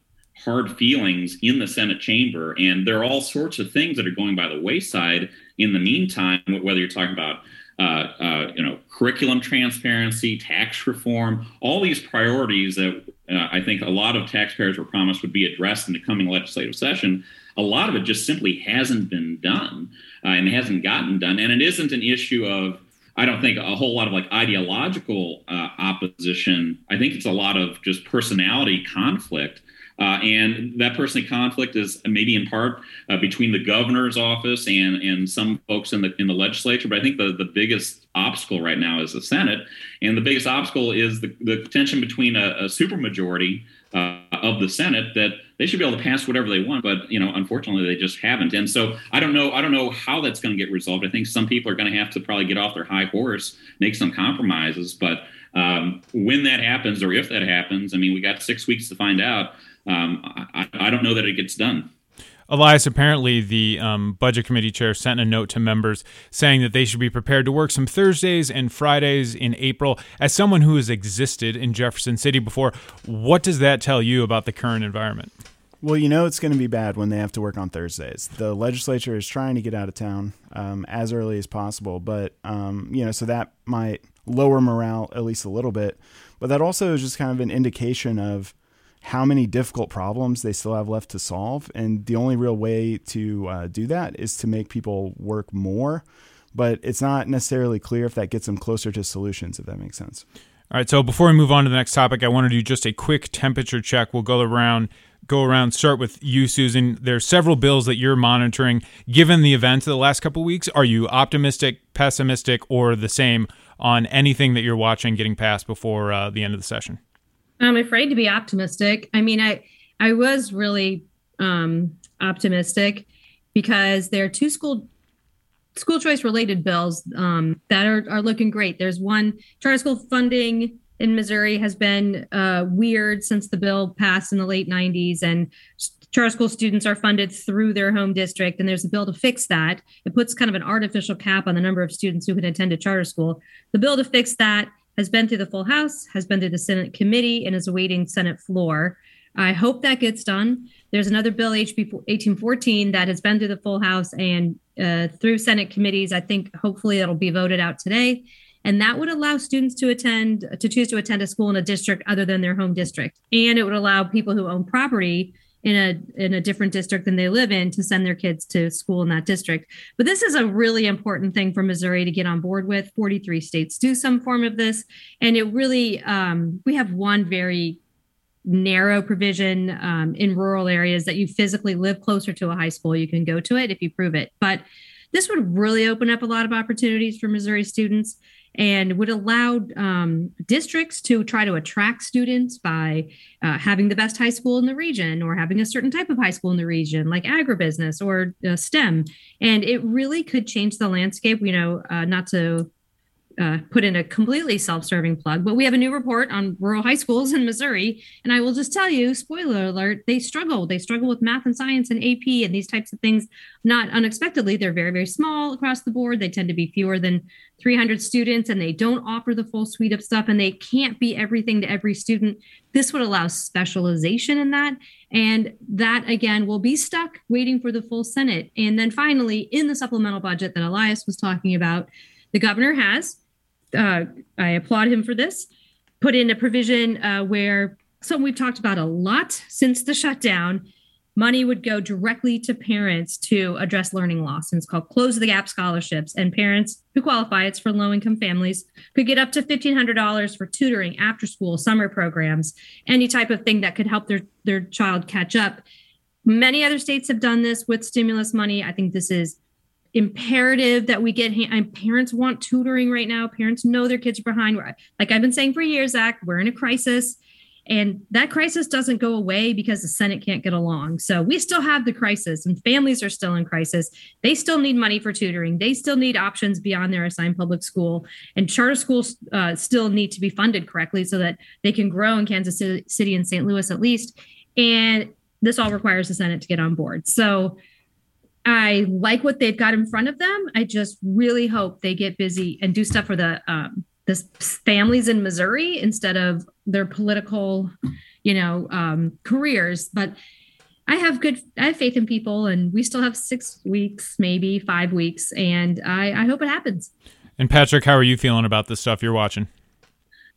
hard 0.44 0.76
feelings 0.76 1.36
in 1.42 1.58
the 1.58 1.66
Senate 1.66 2.00
chamber, 2.00 2.54
and 2.58 2.86
there 2.86 2.98
are 2.98 3.04
all 3.04 3.20
sorts 3.20 3.58
of 3.58 3.72
things 3.72 3.96
that 3.96 4.06
are 4.06 4.12
going 4.12 4.36
by 4.36 4.48
the 4.48 4.60
wayside 4.60 5.28
in 5.58 5.72
the 5.72 5.78
meantime. 5.78 6.42
Whether 6.62 6.80
you're 6.80 6.88
talking 6.88 7.12
about 7.12 7.40
uh, 7.78 8.12
uh, 8.22 8.52
you 8.54 8.62
know 8.62 8.78
curriculum 8.90 9.40
transparency, 9.40 10.38
tax 10.38 10.86
reform, 10.86 11.46
all 11.60 11.80
these 11.80 12.00
priorities 12.00 12.76
that 12.76 13.02
uh, 13.30 13.48
I 13.50 13.62
think 13.62 13.82
a 13.82 13.88
lot 13.88 14.16
of 14.16 14.30
taxpayers 14.30 14.76
were 14.76 14.84
promised 14.84 15.22
would 15.22 15.32
be 15.32 15.50
addressed 15.50 15.88
in 15.88 15.94
the 15.94 16.00
coming 16.00 16.28
legislative 16.28 16.74
session. 16.74 17.24
A 17.56 17.62
lot 17.62 17.88
of 17.88 17.94
it 17.94 18.00
just 18.00 18.26
simply 18.26 18.58
hasn't 18.60 19.10
been 19.10 19.38
done 19.40 19.90
uh, 20.24 20.28
and 20.28 20.48
hasn't 20.48 20.82
gotten 20.82 21.18
done, 21.18 21.38
and 21.38 21.52
it 21.52 21.62
isn't 21.62 21.92
an 21.92 22.02
issue 22.02 22.46
of 22.46 22.78
I 23.16 23.26
don't 23.26 23.40
think 23.40 23.58
a 23.58 23.76
whole 23.76 23.94
lot 23.94 24.06
of 24.06 24.14
like 24.14 24.32
ideological 24.32 25.42
uh, 25.48 25.68
opposition. 25.78 26.78
I 26.90 26.96
think 26.96 27.14
it's 27.14 27.26
a 27.26 27.32
lot 27.32 27.56
of 27.56 27.82
just 27.82 28.04
personality 28.04 28.84
conflict. 28.84 29.60
Uh, 29.98 30.18
and 30.22 30.80
that 30.80 30.96
personally 30.96 31.26
conflict 31.26 31.76
is 31.76 32.00
maybe 32.06 32.34
in 32.34 32.46
part 32.46 32.80
uh, 33.10 33.18
between 33.18 33.52
the 33.52 33.62
governor's 33.62 34.16
office 34.16 34.66
and, 34.66 34.96
and 35.02 35.28
some 35.28 35.60
folks 35.68 35.92
in 35.92 36.00
the 36.00 36.14
in 36.18 36.26
the 36.26 36.32
legislature. 36.32 36.88
But 36.88 36.98
I 36.98 37.02
think 37.02 37.18
the, 37.18 37.34
the 37.36 37.44
biggest 37.44 38.06
obstacle 38.14 38.62
right 38.62 38.78
now 38.78 39.02
is 39.02 39.12
the 39.12 39.20
Senate, 39.20 39.60
and 40.00 40.16
the 40.16 40.22
biggest 40.22 40.46
obstacle 40.46 40.90
is 40.90 41.20
the, 41.20 41.36
the 41.42 41.64
tension 41.64 42.00
between 42.00 42.34
a, 42.34 42.52
a 42.60 42.64
supermajority 42.64 43.64
uh, 43.92 44.20
of 44.32 44.60
the 44.60 44.68
Senate 44.70 45.12
that 45.14 45.32
they 45.60 45.66
should 45.66 45.78
be 45.78 45.86
able 45.86 45.98
to 45.98 46.02
pass 46.02 46.26
whatever 46.26 46.48
they 46.48 46.62
want, 46.62 46.82
but 46.82 47.12
you 47.12 47.20
know, 47.20 47.30
unfortunately, 47.34 47.84
they 47.84 47.94
just 47.94 48.18
haven't. 48.20 48.54
And 48.54 48.68
so 48.68 48.96
I 49.12 49.20
don't 49.20 49.34
know. 49.34 49.52
I 49.52 49.60
don't 49.60 49.72
know 49.72 49.90
how 49.90 50.22
that's 50.22 50.40
going 50.40 50.56
to 50.56 50.64
get 50.64 50.72
resolved. 50.72 51.04
I 51.04 51.10
think 51.10 51.26
some 51.26 51.46
people 51.46 51.70
are 51.70 51.74
going 51.74 51.92
to 51.92 51.98
have 51.98 52.08
to 52.12 52.20
probably 52.20 52.46
get 52.46 52.56
off 52.56 52.74
their 52.74 52.84
high 52.84 53.04
horse, 53.04 53.58
make 53.78 53.94
some 53.94 54.10
compromises. 54.10 54.94
But 54.94 55.18
um, 55.54 56.00
when 56.14 56.44
that 56.44 56.60
happens, 56.60 57.02
or 57.02 57.12
if 57.12 57.28
that 57.28 57.42
happens, 57.42 57.92
I 57.92 57.98
mean, 57.98 58.14
we 58.14 58.22
got 58.22 58.42
six 58.42 58.66
weeks 58.66 58.88
to 58.88 58.94
find 58.94 59.20
out. 59.20 59.52
Um, 59.86 60.22
I, 60.54 60.66
I 60.72 60.88
don't 60.88 61.02
know 61.02 61.12
that 61.12 61.26
it 61.26 61.34
gets 61.34 61.56
done. 61.56 61.90
Elias, 62.50 62.84
apparently 62.84 63.40
the 63.40 63.78
um, 63.78 64.14
budget 64.14 64.44
committee 64.44 64.72
chair 64.72 64.92
sent 64.92 65.20
a 65.20 65.24
note 65.24 65.48
to 65.50 65.60
members 65.60 66.02
saying 66.32 66.60
that 66.62 66.72
they 66.72 66.84
should 66.84 66.98
be 66.98 67.08
prepared 67.08 67.44
to 67.46 67.52
work 67.52 67.70
some 67.70 67.86
Thursdays 67.86 68.50
and 68.50 68.72
Fridays 68.72 69.36
in 69.36 69.54
April. 69.56 69.98
As 70.18 70.32
someone 70.32 70.62
who 70.62 70.74
has 70.74 70.90
existed 70.90 71.56
in 71.56 71.72
Jefferson 71.72 72.16
City 72.16 72.40
before, 72.40 72.72
what 73.06 73.44
does 73.44 73.60
that 73.60 73.80
tell 73.80 74.02
you 74.02 74.24
about 74.24 74.46
the 74.46 74.52
current 74.52 74.84
environment? 74.84 75.32
Well, 75.80 75.96
you 75.96 76.08
know 76.08 76.26
it's 76.26 76.40
going 76.40 76.52
to 76.52 76.58
be 76.58 76.66
bad 76.66 76.96
when 76.96 77.08
they 77.08 77.18
have 77.18 77.32
to 77.32 77.40
work 77.40 77.56
on 77.56 77.70
Thursdays. 77.70 78.28
The 78.36 78.52
legislature 78.52 79.16
is 79.16 79.26
trying 79.26 79.54
to 79.54 79.62
get 79.62 79.72
out 79.72 79.88
of 79.88 79.94
town 79.94 80.32
um, 80.52 80.84
as 80.88 81.12
early 81.12 81.38
as 81.38 81.46
possible, 81.46 82.00
but 82.00 82.34
um, 82.42 82.90
you 82.92 83.04
know, 83.04 83.12
so 83.12 83.24
that 83.26 83.52
might 83.64 84.02
lower 84.26 84.60
morale 84.60 85.08
at 85.14 85.24
least 85.24 85.44
a 85.44 85.48
little 85.48 85.72
bit. 85.72 85.98
But 86.40 86.48
that 86.48 86.60
also 86.60 86.94
is 86.94 87.00
just 87.00 87.16
kind 87.16 87.30
of 87.30 87.40
an 87.40 87.50
indication 87.50 88.18
of 88.18 88.54
how 89.02 89.24
many 89.24 89.46
difficult 89.46 89.90
problems 89.90 90.42
they 90.42 90.52
still 90.52 90.74
have 90.74 90.88
left 90.88 91.10
to 91.10 91.18
solve. 91.18 91.70
And 91.74 92.06
the 92.06 92.16
only 92.16 92.36
real 92.36 92.56
way 92.56 92.98
to 92.98 93.48
uh, 93.48 93.66
do 93.66 93.86
that 93.86 94.18
is 94.18 94.36
to 94.38 94.46
make 94.46 94.68
people 94.68 95.14
work 95.16 95.52
more. 95.52 96.04
But 96.54 96.80
it's 96.82 97.00
not 97.00 97.28
necessarily 97.28 97.78
clear 97.78 98.06
if 98.06 98.14
that 98.14 98.30
gets 98.30 98.46
them 98.46 98.58
closer 98.58 98.90
to 98.92 99.04
solutions, 99.04 99.58
if 99.58 99.66
that 99.66 99.78
makes 99.78 99.96
sense. 99.96 100.26
All 100.72 100.78
right. 100.78 100.88
So 100.88 101.02
before 101.02 101.28
we 101.28 101.32
move 101.32 101.50
on 101.50 101.64
to 101.64 101.70
the 101.70 101.76
next 101.76 101.92
topic, 101.92 102.22
I 102.22 102.28
want 102.28 102.44
to 102.44 102.48
do 102.48 102.62
just 102.62 102.86
a 102.86 102.92
quick 102.92 103.30
temperature 103.32 103.80
check. 103.80 104.12
We'll 104.12 104.22
go 104.22 104.40
around. 104.40 104.88
Go 105.26 105.44
around. 105.44 105.72
Start 105.72 105.98
with 105.98 106.22
you, 106.22 106.46
Susan. 106.46 106.98
There's 107.00 107.26
several 107.26 107.56
bills 107.56 107.86
that 107.86 107.96
you're 107.96 108.16
monitoring. 108.16 108.82
Given 109.08 109.42
the 109.42 109.54
events 109.54 109.86
of 109.86 109.92
the 109.92 109.96
last 109.96 110.20
couple 110.20 110.42
weeks, 110.44 110.68
are 110.68 110.84
you 110.84 111.08
optimistic, 111.08 111.92
pessimistic, 111.94 112.62
or 112.68 112.96
the 112.96 113.08
same 113.08 113.46
on 113.78 114.06
anything 114.06 114.54
that 114.54 114.62
you're 114.62 114.76
watching 114.76 115.14
getting 115.14 115.36
passed 115.36 115.66
before 115.66 116.12
uh, 116.12 116.30
the 116.30 116.42
end 116.42 116.54
of 116.54 116.60
the 116.60 116.66
session? 116.66 116.98
I'm 117.60 117.76
afraid 117.76 118.08
to 118.08 118.14
be 118.14 118.28
optimistic. 118.28 119.10
I 119.12 119.20
mean, 119.20 119.40
I 119.40 119.64
I 119.98 120.14
was 120.14 120.52
really 120.52 121.04
um, 121.38 121.96
optimistic 122.20 123.06
because 123.54 124.08
there 124.08 124.24
are 124.24 124.28
two 124.28 124.50
school 124.50 124.88
school 125.76 126.00
choice 126.00 126.24
related 126.24 126.64
bills 126.64 127.02
um, 127.16 127.60
that 127.68 127.86
are 127.86 128.04
are 128.10 128.22
looking 128.22 128.50
great. 128.50 128.78
There's 128.78 128.98
one 128.98 129.38
charter 129.60 129.78
school 129.78 129.96
funding 129.96 130.78
in 131.00 131.16
Missouri 131.16 131.56
has 131.58 131.74
been 131.74 132.28
uh, 132.30 132.66
weird 132.68 133.24
since 133.24 133.48
the 133.48 133.56
bill 133.56 133.94
passed 133.98 134.32
in 134.32 134.38
the 134.38 134.44
late 134.44 134.68
90s, 134.68 135.22
and 135.22 135.50
charter 136.12 136.30
school 136.30 136.48
students 136.48 136.84
are 136.84 136.94
funded 136.94 137.32
through 137.32 137.72
their 137.72 137.90
home 137.90 138.12
district. 138.12 138.60
And 138.60 138.68
there's 138.68 138.84
a 138.84 138.88
bill 138.88 139.06
to 139.06 139.12
fix 139.14 139.46
that. 139.46 139.80
It 140.04 140.14
puts 140.14 140.34
kind 140.34 140.50
of 140.50 140.54
an 140.54 140.62
artificial 140.62 141.14
cap 141.14 141.46
on 141.46 141.54
the 141.54 141.60
number 141.60 141.82
of 141.82 141.90
students 141.90 142.26
who 142.26 142.34
can 142.34 142.44
attend 142.44 142.72
a 142.72 142.76
charter 142.76 143.04
school. 143.04 143.40
The 143.72 143.78
bill 143.78 143.96
to 143.96 144.04
fix 144.04 144.36
that 144.36 144.68
has 145.00 145.08
been 145.08 145.26
through 145.26 145.38
the 145.38 145.46
full 145.46 145.64
House, 145.64 146.06
has 146.12 146.26
been 146.26 146.40
through 146.40 146.50
the 146.50 146.58
Senate 146.58 146.92
committee, 146.92 147.46
and 147.46 147.56
is 147.56 147.66
awaiting 147.66 148.06
Senate 148.06 148.38
floor. 148.38 148.98
I 149.34 149.52
hope 149.52 149.82
that 149.82 149.98
gets 149.98 150.22
done. 150.22 150.68
There's 150.90 151.06
another 151.06 151.30
bill, 151.30 151.52
HB 151.52 151.92
1814, 151.92 152.92
that 152.92 153.08
has 153.08 153.20
been 153.20 153.38
through 153.38 153.48
the 153.48 153.56
full 153.56 153.80
House 153.80 154.12
and 154.12 154.58
uh, 154.78 155.08
through 155.20 155.38
Senate 155.38 155.70
committees. 155.70 156.12
I 156.12 156.20
think 156.20 156.54
hopefully 156.54 157.00
it'll 157.00 157.14
be 157.14 157.30
voted 157.30 157.60
out 157.60 157.78
today. 157.78 158.24
And 158.62 158.78
that 158.82 158.98
would 158.98 159.08
allow 159.08 159.38
students 159.38 159.74
to 159.76 159.88
attend, 159.88 160.44
to 160.60 160.68
choose 160.68 160.88
to 160.88 160.98
attend 160.98 161.22
a 161.22 161.26
school 161.26 161.48
in 161.48 161.56
a 161.56 161.62
district 161.62 162.02
other 162.06 162.26
than 162.26 162.42
their 162.42 162.54
home 162.54 162.74
district. 162.74 163.18
And 163.32 163.58
it 163.58 163.64
would 163.64 163.72
allow 163.72 164.04
people 164.04 164.34
who 164.34 164.48
own 164.48 164.64
property 164.64 165.32
in 165.62 165.76
a 165.76 166.22
in 166.22 166.34
a 166.34 166.40
different 166.40 166.72
district 166.72 167.04
than 167.04 167.16
they 167.16 167.28
live 167.28 167.52
in 167.52 167.70
to 167.70 167.82
send 167.82 168.06
their 168.06 168.14
kids 168.14 168.46
to 168.46 168.70
school 168.70 169.02
in 169.02 169.08
that 169.10 169.26
district. 169.26 169.70
But 169.96 170.06
this 170.06 170.22
is 170.22 170.34
a 170.34 170.46
really 170.46 170.86
important 170.86 171.34
thing 171.34 171.52
for 171.52 171.62
Missouri 171.62 172.04
to 172.04 172.10
get 172.10 172.26
on 172.26 172.40
board 172.40 172.66
with. 172.66 172.90
43 172.96 173.40
states 173.40 173.78
do 173.78 173.94
some 173.94 174.20
form 174.20 174.44
of 174.44 174.56
this, 174.56 174.84
and 175.20 175.36
it 175.36 175.44
really 175.44 176.02
um, 176.04 176.60
we 176.64 176.74
have 176.74 176.92
one 176.92 177.28
very 177.28 177.78
narrow 178.44 179.02
provision 179.02 179.70
um, 179.82 180.14
in 180.14 180.34
rural 180.34 180.66
areas 180.66 181.04
that 181.04 181.16
you 181.16 181.26
physically 181.26 181.74
live 181.74 182.00
closer 182.00 182.32
to 182.32 182.50
a 182.50 182.56
high 182.56 182.70
school. 182.70 182.96
You 182.96 183.08
can 183.08 183.24
go 183.24 183.38
to 183.40 183.56
it 183.56 183.70
if 183.70 183.82
you 183.82 183.90
prove 183.90 184.14
it, 184.14 184.32
but 184.40 184.60
this 185.12 185.28
would 185.28 185.56
really 185.56 185.86
open 185.86 186.08
up 186.08 186.22
a 186.22 186.26
lot 186.26 186.46
of 186.46 186.52
opportunities 186.52 187.18
for 187.18 187.28
Missouri 187.28 187.64
students 187.64 188.16
and 188.56 188.98
would 188.98 189.08
allow 189.08 189.60
um, 189.76 190.30
districts 190.46 191.00
to 191.02 191.24
try 191.24 191.44
to 191.44 191.54
attract 191.54 192.02
students 192.02 192.58
by 192.58 193.08
uh, 193.42 193.58
having 193.58 193.88
the 193.88 193.96
best 193.96 194.16
high 194.16 194.30
school 194.30 194.58
in 194.58 194.66
the 194.66 194.74
region 194.74 195.22
or 195.22 195.36
having 195.36 195.60
a 195.60 195.66
certain 195.66 195.90
type 195.90 196.10
of 196.10 196.18
high 196.18 196.30
school 196.30 196.50
in 196.50 196.56
the 196.56 196.66
region, 196.66 197.08
like 197.08 197.24
agribusiness 197.24 198.04
or 198.04 198.34
uh, 198.48 198.56
STEM. 198.56 199.04
And 199.40 199.64
it 199.64 199.82
really 199.84 200.22
could 200.22 200.46
change 200.46 200.78
the 200.78 200.88
landscape. 200.88 201.40
You 201.40 201.52
know, 201.52 201.82
uh, 201.90 202.04
not 202.04 202.26
to 202.28 202.70
uh, 203.40 203.58
put 203.70 203.84
in 203.84 203.96
a 203.96 204.04
completely 204.04 204.58
self-serving 204.58 205.16
plug, 205.16 205.44
but 205.44 205.56
we 205.56 205.64
have 205.64 205.72
a 205.72 205.78
new 205.78 205.92
report 205.92 206.30
on 206.30 206.58
rural 206.60 206.82
high 206.82 206.94
schools 206.94 207.32
in 207.32 207.46
Missouri, 207.46 208.02
and 208.22 208.32
I 208.32 208.40
will 208.40 208.52
just 208.52 208.70
tell 208.70 208.90
you, 208.90 209.14
spoiler 209.14 209.66
alert, 209.66 210.04
they 210.06 210.18
struggle. 210.18 210.66
They 210.66 210.78
struggle 210.78 211.08
with 211.08 211.22
math 211.22 211.46
and 211.46 211.56
science 211.56 211.90
and 211.90 212.04
AP 212.04 212.44
and 212.44 212.54
these 212.54 212.66
types 212.66 212.92
of 212.92 213.00
things. 213.00 213.26
Not 213.64 213.88
unexpectedly, 213.90 214.56
they're 214.56 214.74
very 214.74 214.90
very 214.90 215.06
small 215.06 215.54
across 215.54 215.82
the 215.82 215.90
board. 215.90 216.20
They 216.20 216.28
tend 216.28 216.48
to 216.48 216.54
be 216.54 216.70
fewer 216.74 216.98
than 216.98 217.22
300 217.62 218.02
students, 218.02 218.50
and 218.50 218.60
they 218.60 218.72
don't 218.72 219.06
offer 219.06 219.34
the 219.34 219.44
full 219.44 219.64
suite 219.64 219.94
of 219.94 220.04
stuff, 220.04 220.26
and 220.28 220.38
they 220.38 220.52
can't 220.52 221.00
be 221.00 221.16
everything 221.16 221.62
to 221.62 221.70
every 221.70 221.94
student. 221.94 222.38
This 222.74 222.92
would 222.92 223.02
allow 223.02 223.26
specialization 223.28 224.36
in 224.36 224.50
that, 224.50 224.76
and 225.10 225.54
that 225.70 226.06
again 226.08 226.46
will 226.46 226.58
be 226.58 226.76
stuck 226.76 227.20
waiting 227.30 227.58
for 227.58 227.72
the 227.72 227.82
full 227.82 228.04
Senate. 228.04 228.50
And 228.58 228.78
then 228.78 228.90
finally, 228.90 229.48
in 229.50 229.66
the 229.66 229.74
supplemental 229.74 230.20
budget 230.20 230.54
that 230.54 230.62
Elias 230.62 231.06
was 231.06 231.16
talking 231.16 231.54
about, 231.54 231.88
the 232.32 232.38
governor 232.38 232.74
has 232.74 233.16
uh, 233.76 234.04
I 234.38 234.50
applaud 234.50 234.88
him 234.88 235.02
for 235.02 235.14
this, 235.14 235.46
put 236.00 236.14
in 236.14 236.30
a 236.30 236.34
provision 236.34 237.02
uh, 237.02 237.24
where 237.24 237.78
something 238.02 238.22
we've 238.22 238.34
talked 238.34 238.58
about 238.58 238.78
a 238.78 238.84
lot 238.84 239.32
since 239.48 239.82
the 239.82 239.94
shutdown. 239.94 240.66
Money 241.16 241.44
would 241.44 241.62
go 241.62 241.80
directly 241.80 242.38
to 242.38 242.54
parents 242.54 243.18
to 243.18 243.56
address 243.56 243.92
learning 243.92 244.22
loss. 244.24 244.52
And 244.52 244.58
it's 244.58 244.66
called 244.66 244.88
Close 244.88 245.18
the 245.18 245.26
Gap 245.26 245.48
Scholarships. 245.48 246.14
And 246.14 246.32
parents 246.32 246.82
who 246.94 247.02
qualify, 247.02 247.44
it's 247.44 247.58
for 247.58 247.72
low 247.72 247.92
income 247.92 248.16
families, 248.16 248.64
could 248.94 249.06
get 249.06 249.18
up 249.18 249.32
to 249.32 249.42
$1,500 249.42 250.36
for 250.36 250.46
tutoring, 250.46 250.98
after 250.98 251.26
school, 251.26 251.58
summer 251.58 251.88
programs, 251.88 252.54
any 252.86 253.08
type 253.08 253.28
of 253.28 253.42
thing 253.42 253.60
that 253.60 253.74
could 253.74 253.88
help 253.88 254.06
their, 254.06 254.20
their 254.44 254.60
child 254.60 255.08
catch 255.08 255.34
up. 255.34 255.60
Many 256.24 256.64
other 256.64 256.78
states 256.78 257.08
have 257.08 257.20
done 257.20 257.42
this 257.42 257.66
with 257.66 257.84
stimulus 257.84 258.32
money. 258.32 258.62
I 258.62 258.72
think 258.72 258.92
this 258.92 259.10
is 259.10 259.36
imperative 259.94 260.86
that 260.86 261.02
we 261.02 261.12
get 261.12 261.32
parents 261.74 262.12
want 262.12 262.40
tutoring 262.40 262.90
right 262.90 263.08
now. 263.08 263.28
Parents 263.28 263.64
know 263.64 263.88
their 263.88 263.98
kids 263.98 264.20
are 264.20 264.24
behind. 264.24 264.56
Like 264.56 265.10
i've 265.10 265.22
been 265.22 265.32
saying 265.32 265.52
for 265.52 265.62
years 265.62 265.92
zach 265.92 266.20
we're 266.24 266.38
in 266.38 266.48
a 266.48 266.52
crisis 266.52 267.16
and 267.66 268.00
that 268.10 268.30
crisis 268.30 268.66
doesn't 268.66 268.98
go 268.98 269.14
away 269.14 269.52
because 269.52 269.82
the 269.82 269.88
senate 269.88 270.24
can't 270.24 270.42
get 270.42 270.52
along. 270.52 270.98
So 270.98 271.22
we 271.22 271.38
still 271.38 271.60
have 271.60 271.84
the 271.84 271.92
crisis 271.92 272.46
and 272.46 272.60
families 272.64 273.02
are 273.02 273.10
still 273.10 273.34
in 273.34 273.44
crisis. 273.44 273.90
They 274.22 274.34
still 274.34 274.58
need 274.58 274.76
money 274.76 274.98
for 274.98 275.12
tutoring. 275.12 275.58
They 275.58 275.74
still 275.74 275.96
need 275.96 276.16
options 276.16 276.58
beyond 276.58 276.92
their 276.92 277.04
assigned 277.04 277.36
public 277.36 277.62
school 277.62 278.06
and 278.34 278.48
charter 278.48 278.74
schools 278.74 279.16
uh, 279.32 279.54
still 279.54 279.88
need 279.88 280.10
to 280.12 280.20
be 280.20 280.30
funded 280.30 280.66
correctly 280.66 281.04
so 281.04 281.18
that 281.18 281.38
they 281.62 281.72
can 281.72 281.88
grow 281.88 282.18
in 282.18 282.26
kansas 282.26 282.58
city 282.86 283.14
and 283.14 283.26
st 283.26 283.46
louis 283.46 283.70
at 283.70 283.80
least 283.80 284.18
and 284.56 285.12
this 285.42 285.58
all 285.58 285.70
requires 285.70 286.08
the 286.08 286.14
senate 286.14 286.40
to 286.40 286.48
get 286.48 286.60
on 286.60 286.74
board. 286.74 287.08
So 287.08 287.56
I 288.46 288.86
like 288.88 289.22
what 289.22 289.38
they've 289.38 289.56
got 289.56 289.74
in 289.74 289.86
front 289.86 290.08
of 290.08 290.18
them. 290.18 290.46
I 290.54 290.64
just 290.64 290.98
really 291.02 291.46
hope 291.46 291.82
they 291.82 291.94
get 291.94 292.16
busy 292.16 292.58
and 292.62 292.74
do 292.74 292.84
stuff 292.84 293.06
for 293.06 293.16
the 293.16 293.42
um, 293.46 293.84
the 294.06 294.16
families 294.64 295.08
in 295.08 295.22
Missouri 295.22 295.78
instead 295.78 296.16
of 296.16 296.48
their 296.66 296.86
political, 296.86 297.70
you 298.22 298.34
know, 298.34 298.66
um, 298.70 299.18
careers. 299.24 299.88
But 299.88 300.14
I 300.88 300.96
have 300.96 301.20
good, 301.20 301.40
I 301.56 301.66
have 301.66 301.76
faith 301.76 301.96
in 301.96 302.06
people, 302.06 302.46
and 302.46 302.72
we 302.72 302.82
still 302.82 303.02
have 303.02 303.16
six 303.16 303.60
weeks, 303.64 304.16
maybe 304.18 304.58
five 304.58 304.92
weeks, 304.92 305.32
and 305.32 305.80
I, 305.86 306.22
I 306.22 306.24
hope 306.26 306.42
it 306.42 306.48
happens. 306.48 306.90
And 307.38 307.48
Patrick, 307.48 307.84
how 307.84 307.94
are 307.94 308.02
you 308.02 308.16
feeling 308.16 308.44
about 308.44 308.66
the 308.66 308.76
stuff 308.76 309.02
you're 309.02 309.12
watching? 309.12 309.46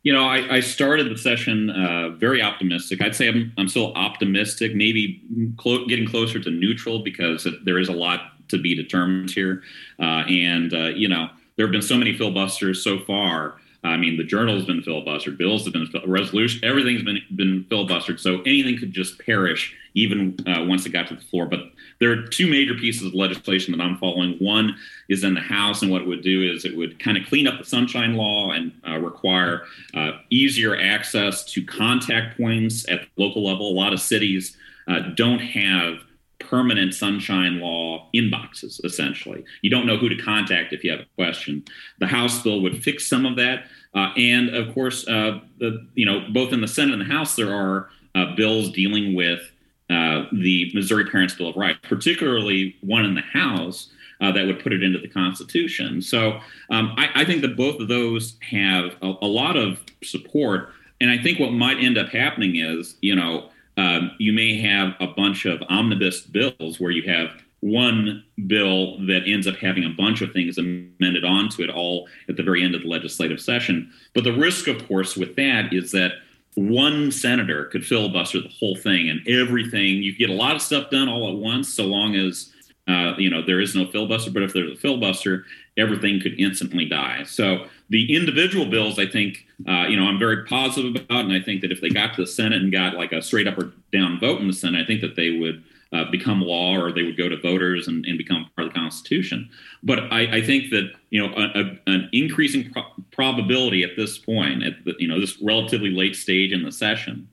You 0.04 0.12
know, 0.12 0.26
I, 0.28 0.56
I 0.56 0.60
started 0.60 1.10
the 1.10 1.18
session 1.18 1.70
uh, 1.70 2.10
very 2.10 2.42
optimistic. 2.42 3.00
I'd 3.02 3.16
say 3.16 3.26
I'm, 3.26 3.52
I'm 3.56 3.68
still 3.68 3.92
optimistic, 3.94 4.74
maybe 4.74 5.22
clo- 5.56 5.86
getting 5.86 6.06
closer 6.06 6.38
to 6.38 6.50
neutral 6.50 7.02
because 7.02 7.48
there 7.64 7.78
is 7.78 7.88
a 7.88 7.92
lot 7.92 8.20
to 8.48 8.58
be 8.58 8.74
determined 8.74 9.30
here. 9.30 9.62
Uh, 9.98 10.22
and, 10.28 10.74
uh, 10.74 10.88
you 10.88 11.08
know, 11.08 11.30
there 11.56 11.66
have 11.66 11.72
been 11.72 11.82
so 11.82 11.96
many 11.96 12.16
filibusters 12.16 12.84
so 12.84 12.98
far. 13.00 13.56
I 13.82 13.96
mean, 13.96 14.16
the 14.16 14.24
journal's 14.24 14.64
been 14.64 14.82
filibustered, 14.82 15.36
bills 15.36 15.64
have 15.64 15.72
been 15.72 15.88
resolution, 16.06 16.60
everything's 16.64 17.02
been 17.02 17.20
been 17.34 17.64
filibustered. 17.70 18.18
So 18.18 18.40
anything 18.42 18.78
could 18.78 18.92
just 18.92 19.18
perish 19.18 19.74
even 19.94 20.36
uh, 20.46 20.64
once 20.64 20.86
it 20.86 20.90
got 20.90 21.08
to 21.08 21.14
the 21.14 21.20
floor. 21.20 21.46
But 21.46 21.60
there 22.00 22.10
are 22.10 22.26
two 22.26 22.48
major 22.48 22.74
pieces 22.74 23.06
of 23.06 23.14
legislation 23.14 23.76
that 23.76 23.82
I'm 23.82 23.96
following. 23.98 24.36
One 24.38 24.76
is 25.08 25.24
in 25.24 25.34
the 25.34 25.40
House, 25.40 25.82
and 25.82 25.90
what 25.90 26.02
it 26.02 26.08
would 26.08 26.22
do 26.22 26.42
is 26.42 26.64
it 26.64 26.76
would 26.76 26.98
kind 26.98 27.16
of 27.16 27.26
clean 27.26 27.46
up 27.46 27.58
the 27.58 27.64
Sunshine 27.64 28.16
Law 28.16 28.50
and 28.50 28.72
uh, 28.86 28.98
require 28.98 29.64
uh, 29.94 30.12
easier 30.30 30.76
access 30.76 31.44
to 31.52 31.64
contact 31.64 32.36
points 32.36 32.88
at 32.88 33.02
the 33.02 33.22
local 33.22 33.44
level. 33.44 33.70
A 33.70 33.74
lot 33.74 33.92
of 33.92 34.00
cities 34.00 34.56
uh, 34.88 35.00
don't 35.14 35.40
have 35.40 35.98
permanent 36.38 36.94
sunshine 36.94 37.58
law 37.58 38.08
inboxes 38.14 38.84
essentially 38.84 39.44
you 39.62 39.70
don't 39.70 39.86
know 39.86 39.96
who 39.96 40.08
to 40.08 40.16
contact 40.16 40.72
if 40.72 40.84
you 40.84 40.90
have 40.90 41.00
a 41.00 41.06
question 41.16 41.64
the 42.00 42.06
house 42.06 42.42
bill 42.42 42.60
would 42.60 42.82
fix 42.82 43.06
some 43.06 43.24
of 43.24 43.36
that 43.36 43.64
uh, 43.94 44.10
and 44.16 44.50
of 44.50 44.72
course 44.74 45.06
uh, 45.08 45.40
the 45.58 45.86
you 45.94 46.04
know 46.04 46.26
both 46.32 46.52
in 46.52 46.60
the 46.60 46.68
senate 46.68 46.92
and 46.92 47.00
the 47.00 47.12
house 47.12 47.34
there 47.36 47.54
are 47.54 47.88
uh, 48.14 48.34
bills 48.36 48.70
dealing 48.70 49.14
with 49.14 49.40
uh, 49.90 50.24
the 50.32 50.70
Missouri 50.74 51.04
Parents 51.04 51.34
Bill 51.34 51.48
of 51.48 51.56
Rights, 51.56 51.78
particularly 51.82 52.76
one 52.80 53.04
in 53.04 53.14
the 53.14 53.20
House 53.20 53.90
uh, 54.20 54.32
that 54.32 54.46
would 54.46 54.62
put 54.62 54.72
it 54.72 54.82
into 54.82 54.98
the 54.98 55.08
Constitution. 55.08 56.00
So 56.00 56.40
um, 56.70 56.94
I, 56.96 57.10
I, 57.14 57.24
think 57.24 57.42
that 57.42 57.56
both 57.56 57.80
of 57.80 57.88
those 57.88 58.38
have 58.40 58.96
a, 59.02 59.12
a, 59.22 59.26
lot 59.26 59.56
of 59.56 59.80
support. 60.02 60.70
And 61.00 61.10
I 61.10 61.18
think 61.18 61.38
what 61.38 61.52
might 61.52 61.78
end 61.78 61.98
up 61.98 62.08
happening 62.08 62.56
is, 62.56 62.96
you 63.02 63.14
know, 63.14 63.50
um, 63.76 64.12
you 64.18 64.32
may 64.32 64.58
have 64.60 64.94
a 65.00 65.08
bunch 65.08 65.44
of 65.44 65.62
omnibus 65.68 66.22
bills 66.22 66.78
where 66.78 66.92
you 66.92 67.02
have 67.10 67.30
one 67.60 68.22
bill 68.46 68.98
that 69.06 69.22
ends 69.26 69.46
up 69.46 69.56
having 69.56 69.84
a 69.84 69.88
bunch 69.88 70.20
of 70.20 70.32
things 70.32 70.58
amended 70.58 71.24
onto 71.24 71.62
it 71.62 71.70
all 71.70 72.06
at 72.28 72.36
the 72.36 72.42
very 72.42 72.62
end 72.62 72.74
of 72.74 72.82
the 72.82 72.88
legislative 72.88 73.40
session. 73.40 73.90
But 74.14 74.24
the 74.24 74.32
risk, 74.32 74.68
of 74.68 74.86
course, 74.86 75.16
with 75.16 75.34
that 75.36 75.72
is 75.72 75.90
that 75.92 76.12
one 76.54 77.10
senator 77.10 77.64
could 77.66 77.84
filibuster 77.84 78.40
the 78.40 78.48
whole 78.48 78.76
thing 78.76 79.08
and 79.08 79.26
everything. 79.26 80.02
You 80.02 80.16
get 80.16 80.30
a 80.30 80.34
lot 80.34 80.54
of 80.54 80.62
stuff 80.62 80.90
done 80.90 81.08
all 81.08 81.28
at 81.28 81.36
once, 81.36 81.72
so 81.72 81.84
long 81.84 82.14
as 82.14 82.52
uh, 82.86 83.14
you 83.18 83.30
know 83.30 83.42
there 83.42 83.60
is 83.60 83.74
no 83.74 83.86
filibuster. 83.86 84.30
But 84.30 84.42
if 84.42 84.52
there's 84.52 84.72
a 84.72 84.80
filibuster, 84.80 85.44
everything 85.76 86.20
could 86.20 86.38
instantly 86.38 86.84
die. 86.84 87.24
So 87.24 87.66
the 87.90 88.14
individual 88.14 88.66
bills, 88.66 88.98
I 88.98 89.06
think, 89.06 89.46
uh, 89.68 89.86
you 89.88 89.96
know, 89.96 90.04
I'm 90.04 90.18
very 90.18 90.44
positive 90.44 90.94
about, 90.94 91.24
and 91.24 91.32
I 91.32 91.40
think 91.40 91.60
that 91.62 91.72
if 91.72 91.80
they 91.80 91.90
got 91.90 92.14
to 92.14 92.22
the 92.22 92.26
Senate 92.26 92.62
and 92.62 92.72
got 92.72 92.94
like 92.94 93.12
a 93.12 93.20
straight 93.20 93.46
up 93.46 93.58
or 93.58 93.72
down 93.92 94.18
vote 94.20 94.40
in 94.40 94.46
the 94.46 94.52
Senate, 94.52 94.82
I 94.82 94.86
think 94.86 95.00
that 95.00 95.16
they 95.16 95.30
would 95.30 95.62
uh, 95.94 96.10
become 96.10 96.40
law 96.40 96.76
or 96.76 96.90
they 96.90 97.04
would 97.04 97.16
go 97.16 97.28
to 97.28 97.36
voters 97.40 97.86
and, 97.86 98.04
and 98.04 98.18
become 98.18 98.50
part 98.56 98.66
of 98.66 98.74
the 98.74 98.78
Constitution. 98.78 99.48
But 99.82 100.12
I, 100.12 100.38
I 100.38 100.42
think 100.42 100.70
that 100.70 100.90
you 101.10 101.24
know 101.24 101.32
a, 101.34 101.60
a, 101.60 101.78
an 101.86 102.08
increasing 102.12 102.70
pro- 102.72 102.92
probability 103.12 103.84
at 103.84 103.90
this 103.96 104.18
point, 104.18 104.64
at 104.64 104.84
the, 104.84 104.94
you 104.98 105.06
know 105.06 105.20
this 105.20 105.40
relatively 105.40 105.90
late 105.90 106.16
stage 106.16 106.52
in 106.52 106.64
the 106.64 106.72
session, 106.72 107.28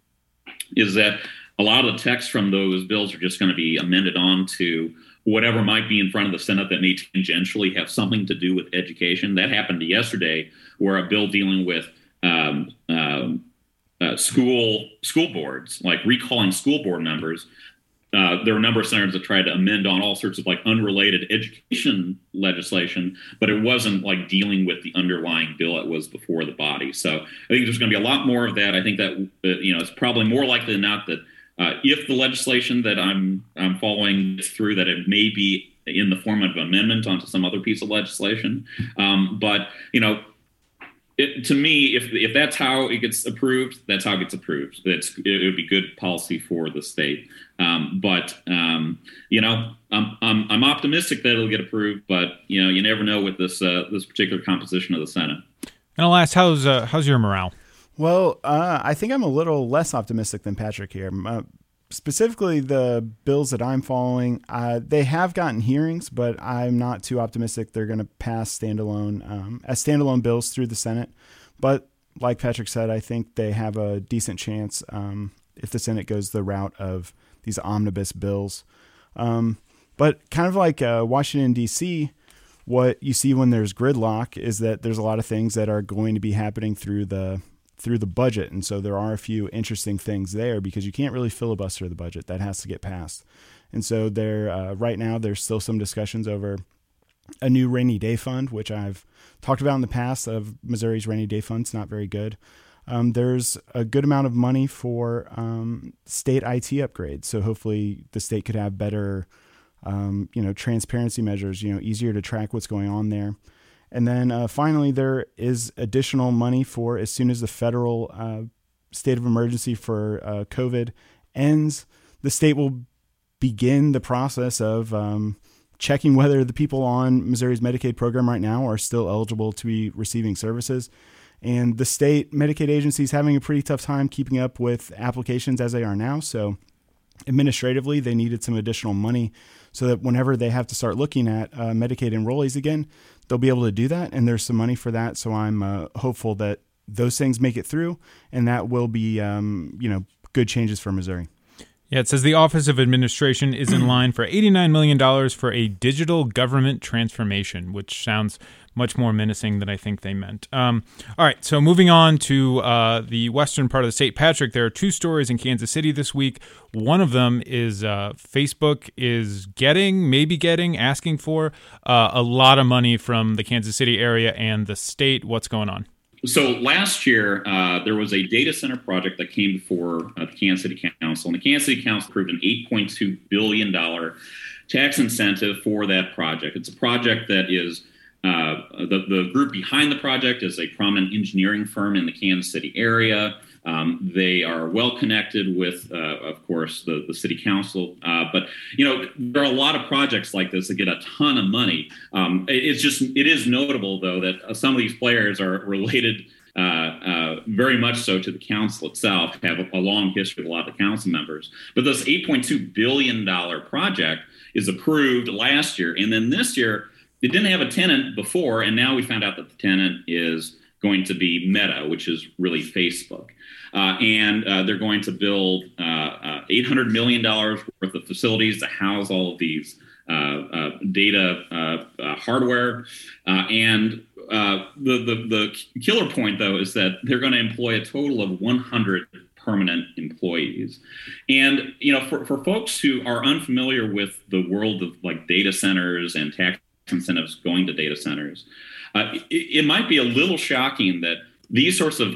is 0.77 0.93
that 0.93 1.19
a 1.57 1.63
lot 1.63 1.85
of 1.85 1.93
the 1.93 1.99
text 1.99 2.29
from 2.31 2.51
those 2.51 2.85
bills 2.85 3.13
are 3.13 3.19
just 3.19 3.39
going 3.39 3.49
to 3.49 3.55
be 3.55 3.77
amended 3.77 4.15
on 4.15 4.45
to 4.45 4.93
whatever 5.23 5.63
might 5.63 5.89
be 5.89 5.99
in 5.99 6.09
front 6.09 6.27
of 6.27 6.31
the 6.31 6.39
Senate 6.39 6.69
that 6.69 6.81
may 6.81 6.95
tangentially 6.95 7.75
have 7.75 7.89
something 7.89 8.25
to 8.27 8.35
do 8.35 8.55
with 8.55 8.67
education. 8.73 9.35
That 9.35 9.49
happened 9.49 9.81
yesterday, 9.81 10.51
where 10.77 10.97
a 10.97 11.07
bill 11.07 11.27
dealing 11.27 11.65
with 11.65 11.87
um, 12.23 12.69
um, 12.89 13.43
uh, 14.01 14.17
school 14.17 14.89
school 15.03 15.31
boards, 15.33 15.81
like 15.83 16.03
recalling 16.05 16.51
school 16.51 16.83
board 16.83 17.01
members, 17.01 17.47
uh, 18.13 18.43
there 18.43 18.53
were 18.53 18.59
a 18.59 18.61
number 18.61 18.81
of 18.81 18.87
senators 18.87 19.13
that 19.13 19.23
tried 19.23 19.43
to 19.43 19.53
amend 19.53 19.87
on 19.87 20.01
all 20.01 20.15
sorts 20.15 20.37
of 20.37 20.45
like 20.45 20.59
unrelated 20.65 21.31
education 21.31 22.19
legislation, 22.33 23.15
but 23.39 23.49
it 23.49 23.61
wasn't 23.61 24.03
like 24.03 24.27
dealing 24.27 24.65
with 24.65 24.83
the 24.83 24.91
underlying 24.95 25.55
bill 25.57 25.79
it 25.79 25.87
was 25.87 26.07
before 26.07 26.43
the 26.43 26.51
body. 26.51 26.91
So 26.91 27.19
I 27.19 27.47
think 27.47 27.65
there's 27.65 27.77
going 27.77 27.89
to 27.89 27.97
be 27.97 28.03
a 28.03 28.05
lot 28.05 28.27
more 28.27 28.45
of 28.45 28.55
that. 28.55 28.75
I 28.75 28.83
think 28.83 28.97
that 28.97 29.29
uh, 29.45 29.59
you 29.59 29.73
know 29.73 29.79
it's 29.79 29.91
probably 29.91 30.25
more 30.25 30.45
likely 30.45 30.73
than 30.73 30.81
not 30.81 31.07
that 31.07 31.19
uh, 31.57 31.79
if 31.83 32.07
the 32.07 32.15
legislation 32.15 32.81
that 32.81 32.99
I'm 32.99 33.45
I'm 33.55 33.77
following 33.79 34.39
is 34.39 34.49
through, 34.49 34.75
that 34.75 34.87
it 34.87 35.07
may 35.07 35.29
be 35.29 35.71
in 35.87 36.09
the 36.09 36.17
form 36.17 36.43
of 36.43 36.55
amendment 36.57 37.07
onto 37.07 37.25
some 37.25 37.45
other 37.45 37.59
piece 37.59 37.81
of 37.81 37.89
legislation. 37.89 38.65
Um, 38.97 39.39
but 39.39 39.69
you 39.93 40.01
know, 40.01 40.21
it, 41.21 41.45
to 41.45 41.53
me, 41.53 41.95
if 41.95 42.11
if 42.11 42.33
that's 42.33 42.55
how 42.55 42.87
it 42.89 42.97
gets 42.97 43.25
approved, 43.25 43.81
that's 43.87 44.03
how 44.05 44.13
it 44.13 44.19
gets 44.19 44.33
approved. 44.33 44.81
It's 44.85 45.17
it 45.17 45.45
would 45.45 45.55
be 45.55 45.67
good 45.67 45.95
policy 45.97 46.39
for 46.39 46.69
the 46.69 46.81
state. 46.81 47.29
Um, 47.59 47.99
but 48.01 48.37
um, 48.47 48.99
you 49.29 49.41
know, 49.41 49.73
I'm, 49.91 50.17
I'm, 50.21 50.47
I'm 50.49 50.63
optimistic 50.63 51.21
that 51.23 51.33
it'll 51.33 51.47
get 51.47 51.59
approved. 51.59 52.03
But 52.07 52.39
you 52.47 52.63
know, 52.63 52.69
you 52.69 52.81
never 52.81 53.03
know 53.03 53.21
with 53.21 53.37
this 53.37 53.61
uh, 53.61 53.83
this 53.91 54.05
particular 54.05 54.41
composition 54.41 54.95
of 54.95 55.01
the 55.01 55.07
Senate. 55.07 55.39
And 55.97 56.09
last, 56.09 56.33
how's 56.33 56.65
uh, 56.65 56.85
how's 56.85 57.07
your 57.07 57.19
morale? 57.19 57.53
Well, 57.97 58.39
uh, 58.43 58.81
I 58.83 58.93
think 58.93 59.11
I'm 59.13 59.23
a 59.23 59.27
little 59.27 59.69
less 59.69 59.93
optimistic 59.93 60.43
than 60.43 60.55
Patrick 60.55 60.91
here. 60.93 61.11
Uh, 61.25 61.43
specifically, 61.91 62.59
the 62.59 63.07
bills 63.25 63.51
that 63.51 63.61
I'm 63.61 63.81
following, 63.81 64.43
uh, 64.49 64.79
they 64.85 65.03
have 65.03 65.33
gotten 65.33 65.61
hearings, 65.61 66.09
but 66.09 66.41
I'm 66.41 66.77
not 66.77 67.03
too 67.03 67.19
optimistic 67.19 67.71
they're 67.71 67.85
going 67.85 67.99
to 67.99 68.05
pass 68.19 68.57
standalone 68.57 69.29
um, 69.29 69.61
as 69.65 69.83
standalone 69.83 70.21
bills 70.21 70.49
through 70.49 70.67
the 70.67 70.75
Senate. 70.75 71.09
But 71.59 71.87
like 72.19 72.39
Patrick 72.39 72.67
said, 72.67 72.89
I 72.89 72.99
think 72.99 73.35
they 73.35 73.51
have 73.51 73.77
a 73.77 73.99
decent 73.99 74.39
chance 74.39 74.83
um, 74.89 75.31
if 75.55 75.69
the 75.69 75.79
Senate 75.79 76.07
goes 76.07 76.31
the 76.31 76.43
route 76.43 76.73
of 76.79 77.13
these 77.43 77.59
omnibus 77.59 78.11
bills. 78.11 78.63
Um, 79.15 79.57
but 79.97 80.29
kind 80.29 80.47
of 80.47 80.55
like 80.55 80.81
uh, 80.81 81.05
Washington 81.07 81.53
D.C., 81.53 82.11
what 82.65 83.01
you 83.01 83.13
see 83.13 83.33
when 83.33 83.49
there's 83.49 83.73
gridlock 83.73 84.37
is 84.37 84.59
that 84.59 84.81
there's 84.81 84.97
a 84.97 85.03
lot 85.03 85.19
of 85.19 85.25
things 85.25 85.55
that 85.55 85.69
are 85.69 85.81
going 85.81 86.13
to 86.13 86.21
be 86.21 86.31
happening 86.33 86.75
through 86.75 87.05
the 87.05 87.41
through 87.81 87.97
the 87.97 88.05
budget, 88.05 88.51
and 88.51 88.63
so 88.63 88.79
there 88.79 88.97
are 88.97 89.13
a 89.13 89.17
few 89.17 89.49
interesting 89.51 89.97
things 89.97 90.33
there 90.33 90.61
because 90.61 90.85
you 90.85 90.91
can't 90.91 91.13
really 91.13 91.29
filibuster 91.29 91.89
the 91.89 91.95
budget; 91.95 92.27
that 92.27 92.39
has 92.41 92.61
to 92.61 92.67
get 92.67 92.81
passed. 92.81 93.25
And 93.73 93.83
so 93.83 94.09
there, 94.09 94.49
uh, 94.49 94.73
right 94.73 94.99
now, 94.99 95.17
there's 95.17 95.43
still 95.43 95.59
some 95.59 95.77
discussions 95.77 96.27
over 96.27 96.57
a 97.41 97.49
new 97.49 97.69
rainy 97.69 97.97
day 97.97 98.15
fund, 98.15 98.49
which 98.49 98.71
I've 98.71 99.05
talked 99.41 99.61
about 99.61 99.75
in 99.75 99.81
the 99.81 99.87
past. 99.87 100.27
Of 100.27 100.55
Missouri's 100.63 101.07
rainy 101.07 101.25
day 101.25 101.41
fund's 101.41 101.73
not 101.73 101.87
very 101.87 102.07
good. 102.07 102.37
Um, 102.87 103.13
there's 103.13 103.57
a 103.73 103.85
good 103.85 104.03
amount 104.03 104.27
of 104.27 104.33
money 104.33 104.67
for 104.67 105.27
um, 105.35 105.93
state 106.05 106.43
IT 106.43 106.71
upgrades, 106.75 107.25
so 107.25 107.41
hopefully 107.41 108.05
the 108.11 108.19
state 108.19 108.45
could 108.45 108.55
have 108.55 108.77
better, 108.77 109.27
um, 109.83 110.29
you 110.33 110.41
know, 110.41 110.53
transparency 110.53 111.21
measures. 111.21 111.63
You 111.63 111.73
know, 111.73 111.79
easier 111.81 112.13
to 112.13 112.21
track 112.21 112.53
what's 112.53 112.67
going 112.67 112.89
on 112.89 113.09
there. 113.09 113.35
And 113.91 114.07
then 114.07 114.31
uh, 114.31 114.47
finally, 114.47 114.91
there 114.91 115.25
is 115.37 115.73
additional 115.75 116.31
money 116.31 116.63
for 116.63 116.97
as 116.97 117.11
soon 117.11 117.29
as 117.29 117.41
the 117.41 117.47
federal 117.47 118.09
uh, 118.13 118.43
state 118.91 119.17
of 119.17 119.25
emergency 119.25 119.75
for 119.75 120.21
uh, 120.23 120.45
COVID 120.45 120.91
ends, 121.35 121.85
the 122.21 122.29
state 122.29 122.55
will 122.55 122.81
begin 123.39 123.91
the 123.91 123.99
process 123.99 124.61
of 124.61 124.93
um, 124.93 125.37
checking 125.77 126.15
whether 126.15 126.43
the 126.45 126.53
people 126.53 126.83
on 126.83 127.29
Missouri's 127.29 127.59
Medicaid 127.59 127.97
program 127.97 128.29
right 128.29 128.41
now 128.41 128.65
are 128.65 128.77
still 128.77 129.09
eligible 129.09 129.51
to 129.51 129.65
be 129.65 129.89
receiving 129.89 130.35
services. 130.35 130.89
And 131.41 131.77
the 131.77 131.85
state 131.85 132.31
Medicaid 132.31 132.69
agency 132.69 133.03
is 133.03 133.11
having 133.11 133.35
a 133.35 133.41
pretty 133.41 133.63
tough 133.63 133.81
time 133.81 134.07
keeping 134.07 134.37
up 134.37 134.59
with 134.59 134.93
applications 134.95 135.59
as 135.59 135.71
they 135.71 135.83
are 135.83 135.95
now. 135.95 136.19
So, 136.19 136.57
administratively, 137.27 137.99
they 137.99 138.13
needed 138.13 138.43
some 138.43 138.55
additional 138.55 138.93
money 138.93 139.31
so 139.71 139.87
that 139.87 140.01
whenever 140.01 140.37
they 140.37 140.49
have 140.49 140.67
to 140.67 140.75
start 140.75 140.97
looking 140.97 141.27
at 141.27 141.51
uh, 141.53 141.71
Medicaid 141.71 142.13
enrollees 142.13 142.55
again, 142.55 142.87
they'll 143.31 143.37
be 143.37 143.47
able 143.47 143.63
to 143.63 143.71
do 143.71 143.87
that. 143.87 144.13
And 144.13 144.27
there's 144.27 144.43
some 144.43 144.57
money 144.57 144.75
for 144.75 144.91
that. 144.91 145.15
So, 145.15 145.31
I'm 145.31 145.63
uh, 145.63 145.87
hopeful 145.95 146.35
that 146.35 146.59
those 146.85 147.17
things 147.17 147.39
make 147.39 147.55
it 147.55 147.65
through 147.65 147.97
and 148.33 148.45
that 148.49 148.67
will 148.67 148.89
be, 148.89 149.21
um, 149.21 149.77
you 149.79 149.89
know, 149.89 150.03
good 150.33 150.49
changes 150.49 150.81
for 150.81 150.91
Missouri. 150.91 151.29
Yeah, 151.91 151.99
it 151.99 152.07
says 152.07 152.23
the 152.23 152.33
Office 152.33 152.69
of 152.69 152.79
Administration 152.79 153.53
is 153.53 153.73
in 153.73 153.85
line 153.87 154.13
for 154.13 154.25
$89 154.25 154.71
million 154.71 155.29
for 155.29 155.51
a 155.51 155.67
digital 155.67 156.23
government 156.23 156.81
transformation, 156.81 157.73
which 157.73 158.01
sounds 158.01 158.39
much 158.75 158.97
more 158.97 159.11
menacing 159.11 159.59
than 159.59 159.67
I 159.67 159.75
think 159.75 159.99
they 159.99 160.13
meant. 160.13 160.47
Um, 160.53 160.83
all 161.17 161.25
right, 161.25 161.43
so 161.43 161.59
moving 161.59 161.89
on 161.89 162.17
to 162.19 162.59
uh, 162.59 163.01
the 163.01 163.27
western 163.27 163.67
part 163.67 163.83
of 163.83 163.89
the 163.89 163.91
state. 163.91 164.15
Patrick, 164.15 164.53
there 164.53 164.65
are 164.65 164.69
two 164.69 164.89
stories 164.89 165.29
in 165.29 165.37
Kansas 165.37 165.69
City 165.69 165.91
this 165.91 166.15
week. 166.15 166.39
One 166.73 167.01
of 167.01 167.11
them 167.11 167.43
is 167.45 167.83
uh, 167.83 168.13
Facebook 168.15 168.89
is 168.95 169.47
getting, 169.47 170.09
maybe 170.09 170.37
getting, 170.37 170.77
asking 170.77 171.17
for 171.17 171.51
uh, 171.85 172.11
a 172.13 172.21
lot 172.21 172.57
of 172.57 172.65
money 172.65 172.95
from 172.95 173.35
the 173.35 173.43
Kansas 173.43 173.75
City 173.75 173.99
area 173.99 174.31
and 174.33 174.65
the 174.65 174.77
state. 174.77 175.25
What's 175.25 175.49
going 175.49 175.67
on? 175.67 175.87
So 176.25 176.51
last 176.51 177.07
year, 177.07 177.41
uh, 177.47 177.83
there 177.83 177.95
was 177.95 178.13
a 178.13 178.21
data 178.23 178.53
center 178.53 178.77
project 178.77 179.17
that 179.17 179.31
came 179.31 179.53
before 179.53 180.11
uh, 180.17 180.25
the 180.25 180.33
Kansas 180.33 180.61
City 180.61 180.93
Council, 181.01 181.29
and 181.29 181.35
the 181.35 181.43
Kansas 181.43 181.65
City 181.65 181.81
Council 181.81 182.09
approved 182.09 182.29
an 182.29 182.39
$8.2 182.43 183.17
billion 183.29 183.73
tax 184.67 184.99
incentive 184.99 185.57
for 185.63 185.87
that 185.87 186.13
project. 186.13 186.55
It's 186.55 186.69
a 186.69 186.75
project 186.75 187.27
that 187.29 187.49
is 187.49 187.85
uh, 188.23 188.61
the, 188.77 189.05
the 189.09 189.29
group 189.33 189.51
behind 189.51 189.91
the 189.91 189.95
project 189.95 190.43
is 190.43 190.59
a 190.59 190.67
prominent 190.67 191.11
engineering 191.11 191.65
firm 191.65 191.95
in 191.95 192.05
the 192.05 192.11
Kansas 192.11 192.51
City 192.51 192.71
area. 192.75 193.37
Um, 193.63 194.11
they 194.15 194.43
are 194.43 194.67
well 194.67 194.97
connected 194.97 195.55
with, 195.55 195.91
uh, 195.91 195.95
of 195.95 196.45
course, 196.47 196.83
the, 196.83 197.05
the 197.07 197.13
city 197.13 197.39
council. 197.41 197.95
Uh, 198.03 198.25
but 198.33 198.47
you 198.75 198.85
know, 198.85 199.07
there 199.17 199.43
are 199.43 199.45
a 199.45 199.55
lot 199.55 199.75
of 199.75 199.87
projects 199.87 200.33
like 200.33 200.51
this 200.51 200.67
that 200.67 200.75
get 200.75 200.87
a 200.87 200.99
ton 201.17 201.37
of 201.37 201.45
money. 201.45 201.89
Um, 202.13 202.45
it, 202.49 202.55
it's 202.55 202.81
just 202.81 203.01
it 203.01 203.27
is 203.27 203.47
notable 203.47 203.99
though 203.99 204.19
that 204.19 204.55
some 204.55 204.73
of 204.73 204.79
these 204.79 204.95
players 204.95 205.39
are 205.39 205.59
related. 205.65 206.25
Uh, 206.53 206.59
uh, 206.59 207.39
very 207.47 207.77
much 207.77 207.97
so 207.97 208.19
to 208.19 208.29
the 208.29 208.37
council 208.37 208.89
itself, 208.89 209.37
have 209.41 209.57
a, 209.57 209.69
a, 209.73 209.79
long 209.79 210.09
history 210.09 210.43
with 210.43 210.51
a 210.51 210.53
lot 210.53 210.67
of 210.67 210.75
the 210.75 210.83
council 210.83 211.09
members. 211.09 211.49
But 211.75 211.85
this 211.85 212.03
$8.2 212.03 212.73
billion 212.73 213.25
project 213.69 214.23
is 214.53 214.67
approved 214.67 215.29
last 215.29 215.79
year. 215.79 215.95
And 215.97 216.11
then 216.11 216.29
this 216.29 216.57
year, 216.57 216.89
it 217.21 217.31
didn't 217.31 217.49
have 217.51 217.61
a 217.61 217.71
tenant 217.71 218.17
before. 218.17 218.63
And 218.63 218.75
now 218.75 218.95
we 218.95 219.01
found 219.01 219.23
out 219.23 219.37
that 219.37 219.47
the 219.47 219.55
tenant 219.55 220.01
is 220.07 220.57
going 220.81 221.03
to 221.05 221.13
be 221.13 221.47
Meta, 221.47 221.87
which 221.87 222.07
is 222.07 222.27
really 222.39 222.63
Facebook. 222.63 223.27
Uh, 223.73 223.97
and 224.01 224.45
uh, 224.45 224.63
they're 224.63 224.77
going 224.77 225.01
to 225.01 225.11
build 225.11 225.65
uh, 225.79 225.83
uh 225.83 226.45
$800 226.49 226.91
million 226.91 227.23
worth 227.23 227.95
of 227.95 228.03
facilities 228.05 228.59
to 228.59 228.65
house 228.65 229.09
all 229.09 229.33
of 229.33 229.39
these 229.39 229.79
uh, 230.09 230.13
uh, 230.13 230.69
data 230.91 231.85
hardware. 232.17 232.85
and 233.25 234.03
the, 234.27 234.65
the, 234.77 235.25
the 235.29 235.79
killer 235.79 236.09
point, 236.09 236.39
though, 236.39 236.57
is 236.57 236.73
that 236.73 236.97
they're 237.03 237.19
going 237.19 237.33
to 237.33 237.39
employ 237.39 237.79
a 237.79 237.85
total 237.85 238.21
of 238.21 238.41
100 238.41 239.07
permanent 239.35 239.87
employees. 239.97 240.79
And, 241.29 241.73
you 241.79 241.93
know, 241.93 242.05
for, 242.07 242.25
for 242.25 242.43
folks 242.43 242.79
who 242.79 243.05
are 243.07 243.23
unfamiliar 243.23 243.91
with 243.91 244.19
the 244.29 244.47
world 244.49 244.83
of 244.83 244.95
like 245.03 245.27
data 245.27 245.51
centers 245.51 246.15
and 246.15 246.33
tax 246.33 246.59
incentives 246.91 247.35
going 247.35 247.65
to 247.67 247.73
data 247.73 247.95
centers, 247.95 248.45
uh, 248.95 249.11
it, 249.29 249.59
it, 249.59 249.65
might 249.65 249.87
be 249.87 249.97
a 249.97 250.03
little 250.03 250.37
shocking 250.37 251.01
that 251.01 251.17
these 251.49 251.77
sorts 251.77 251.99
of 251.99 252.15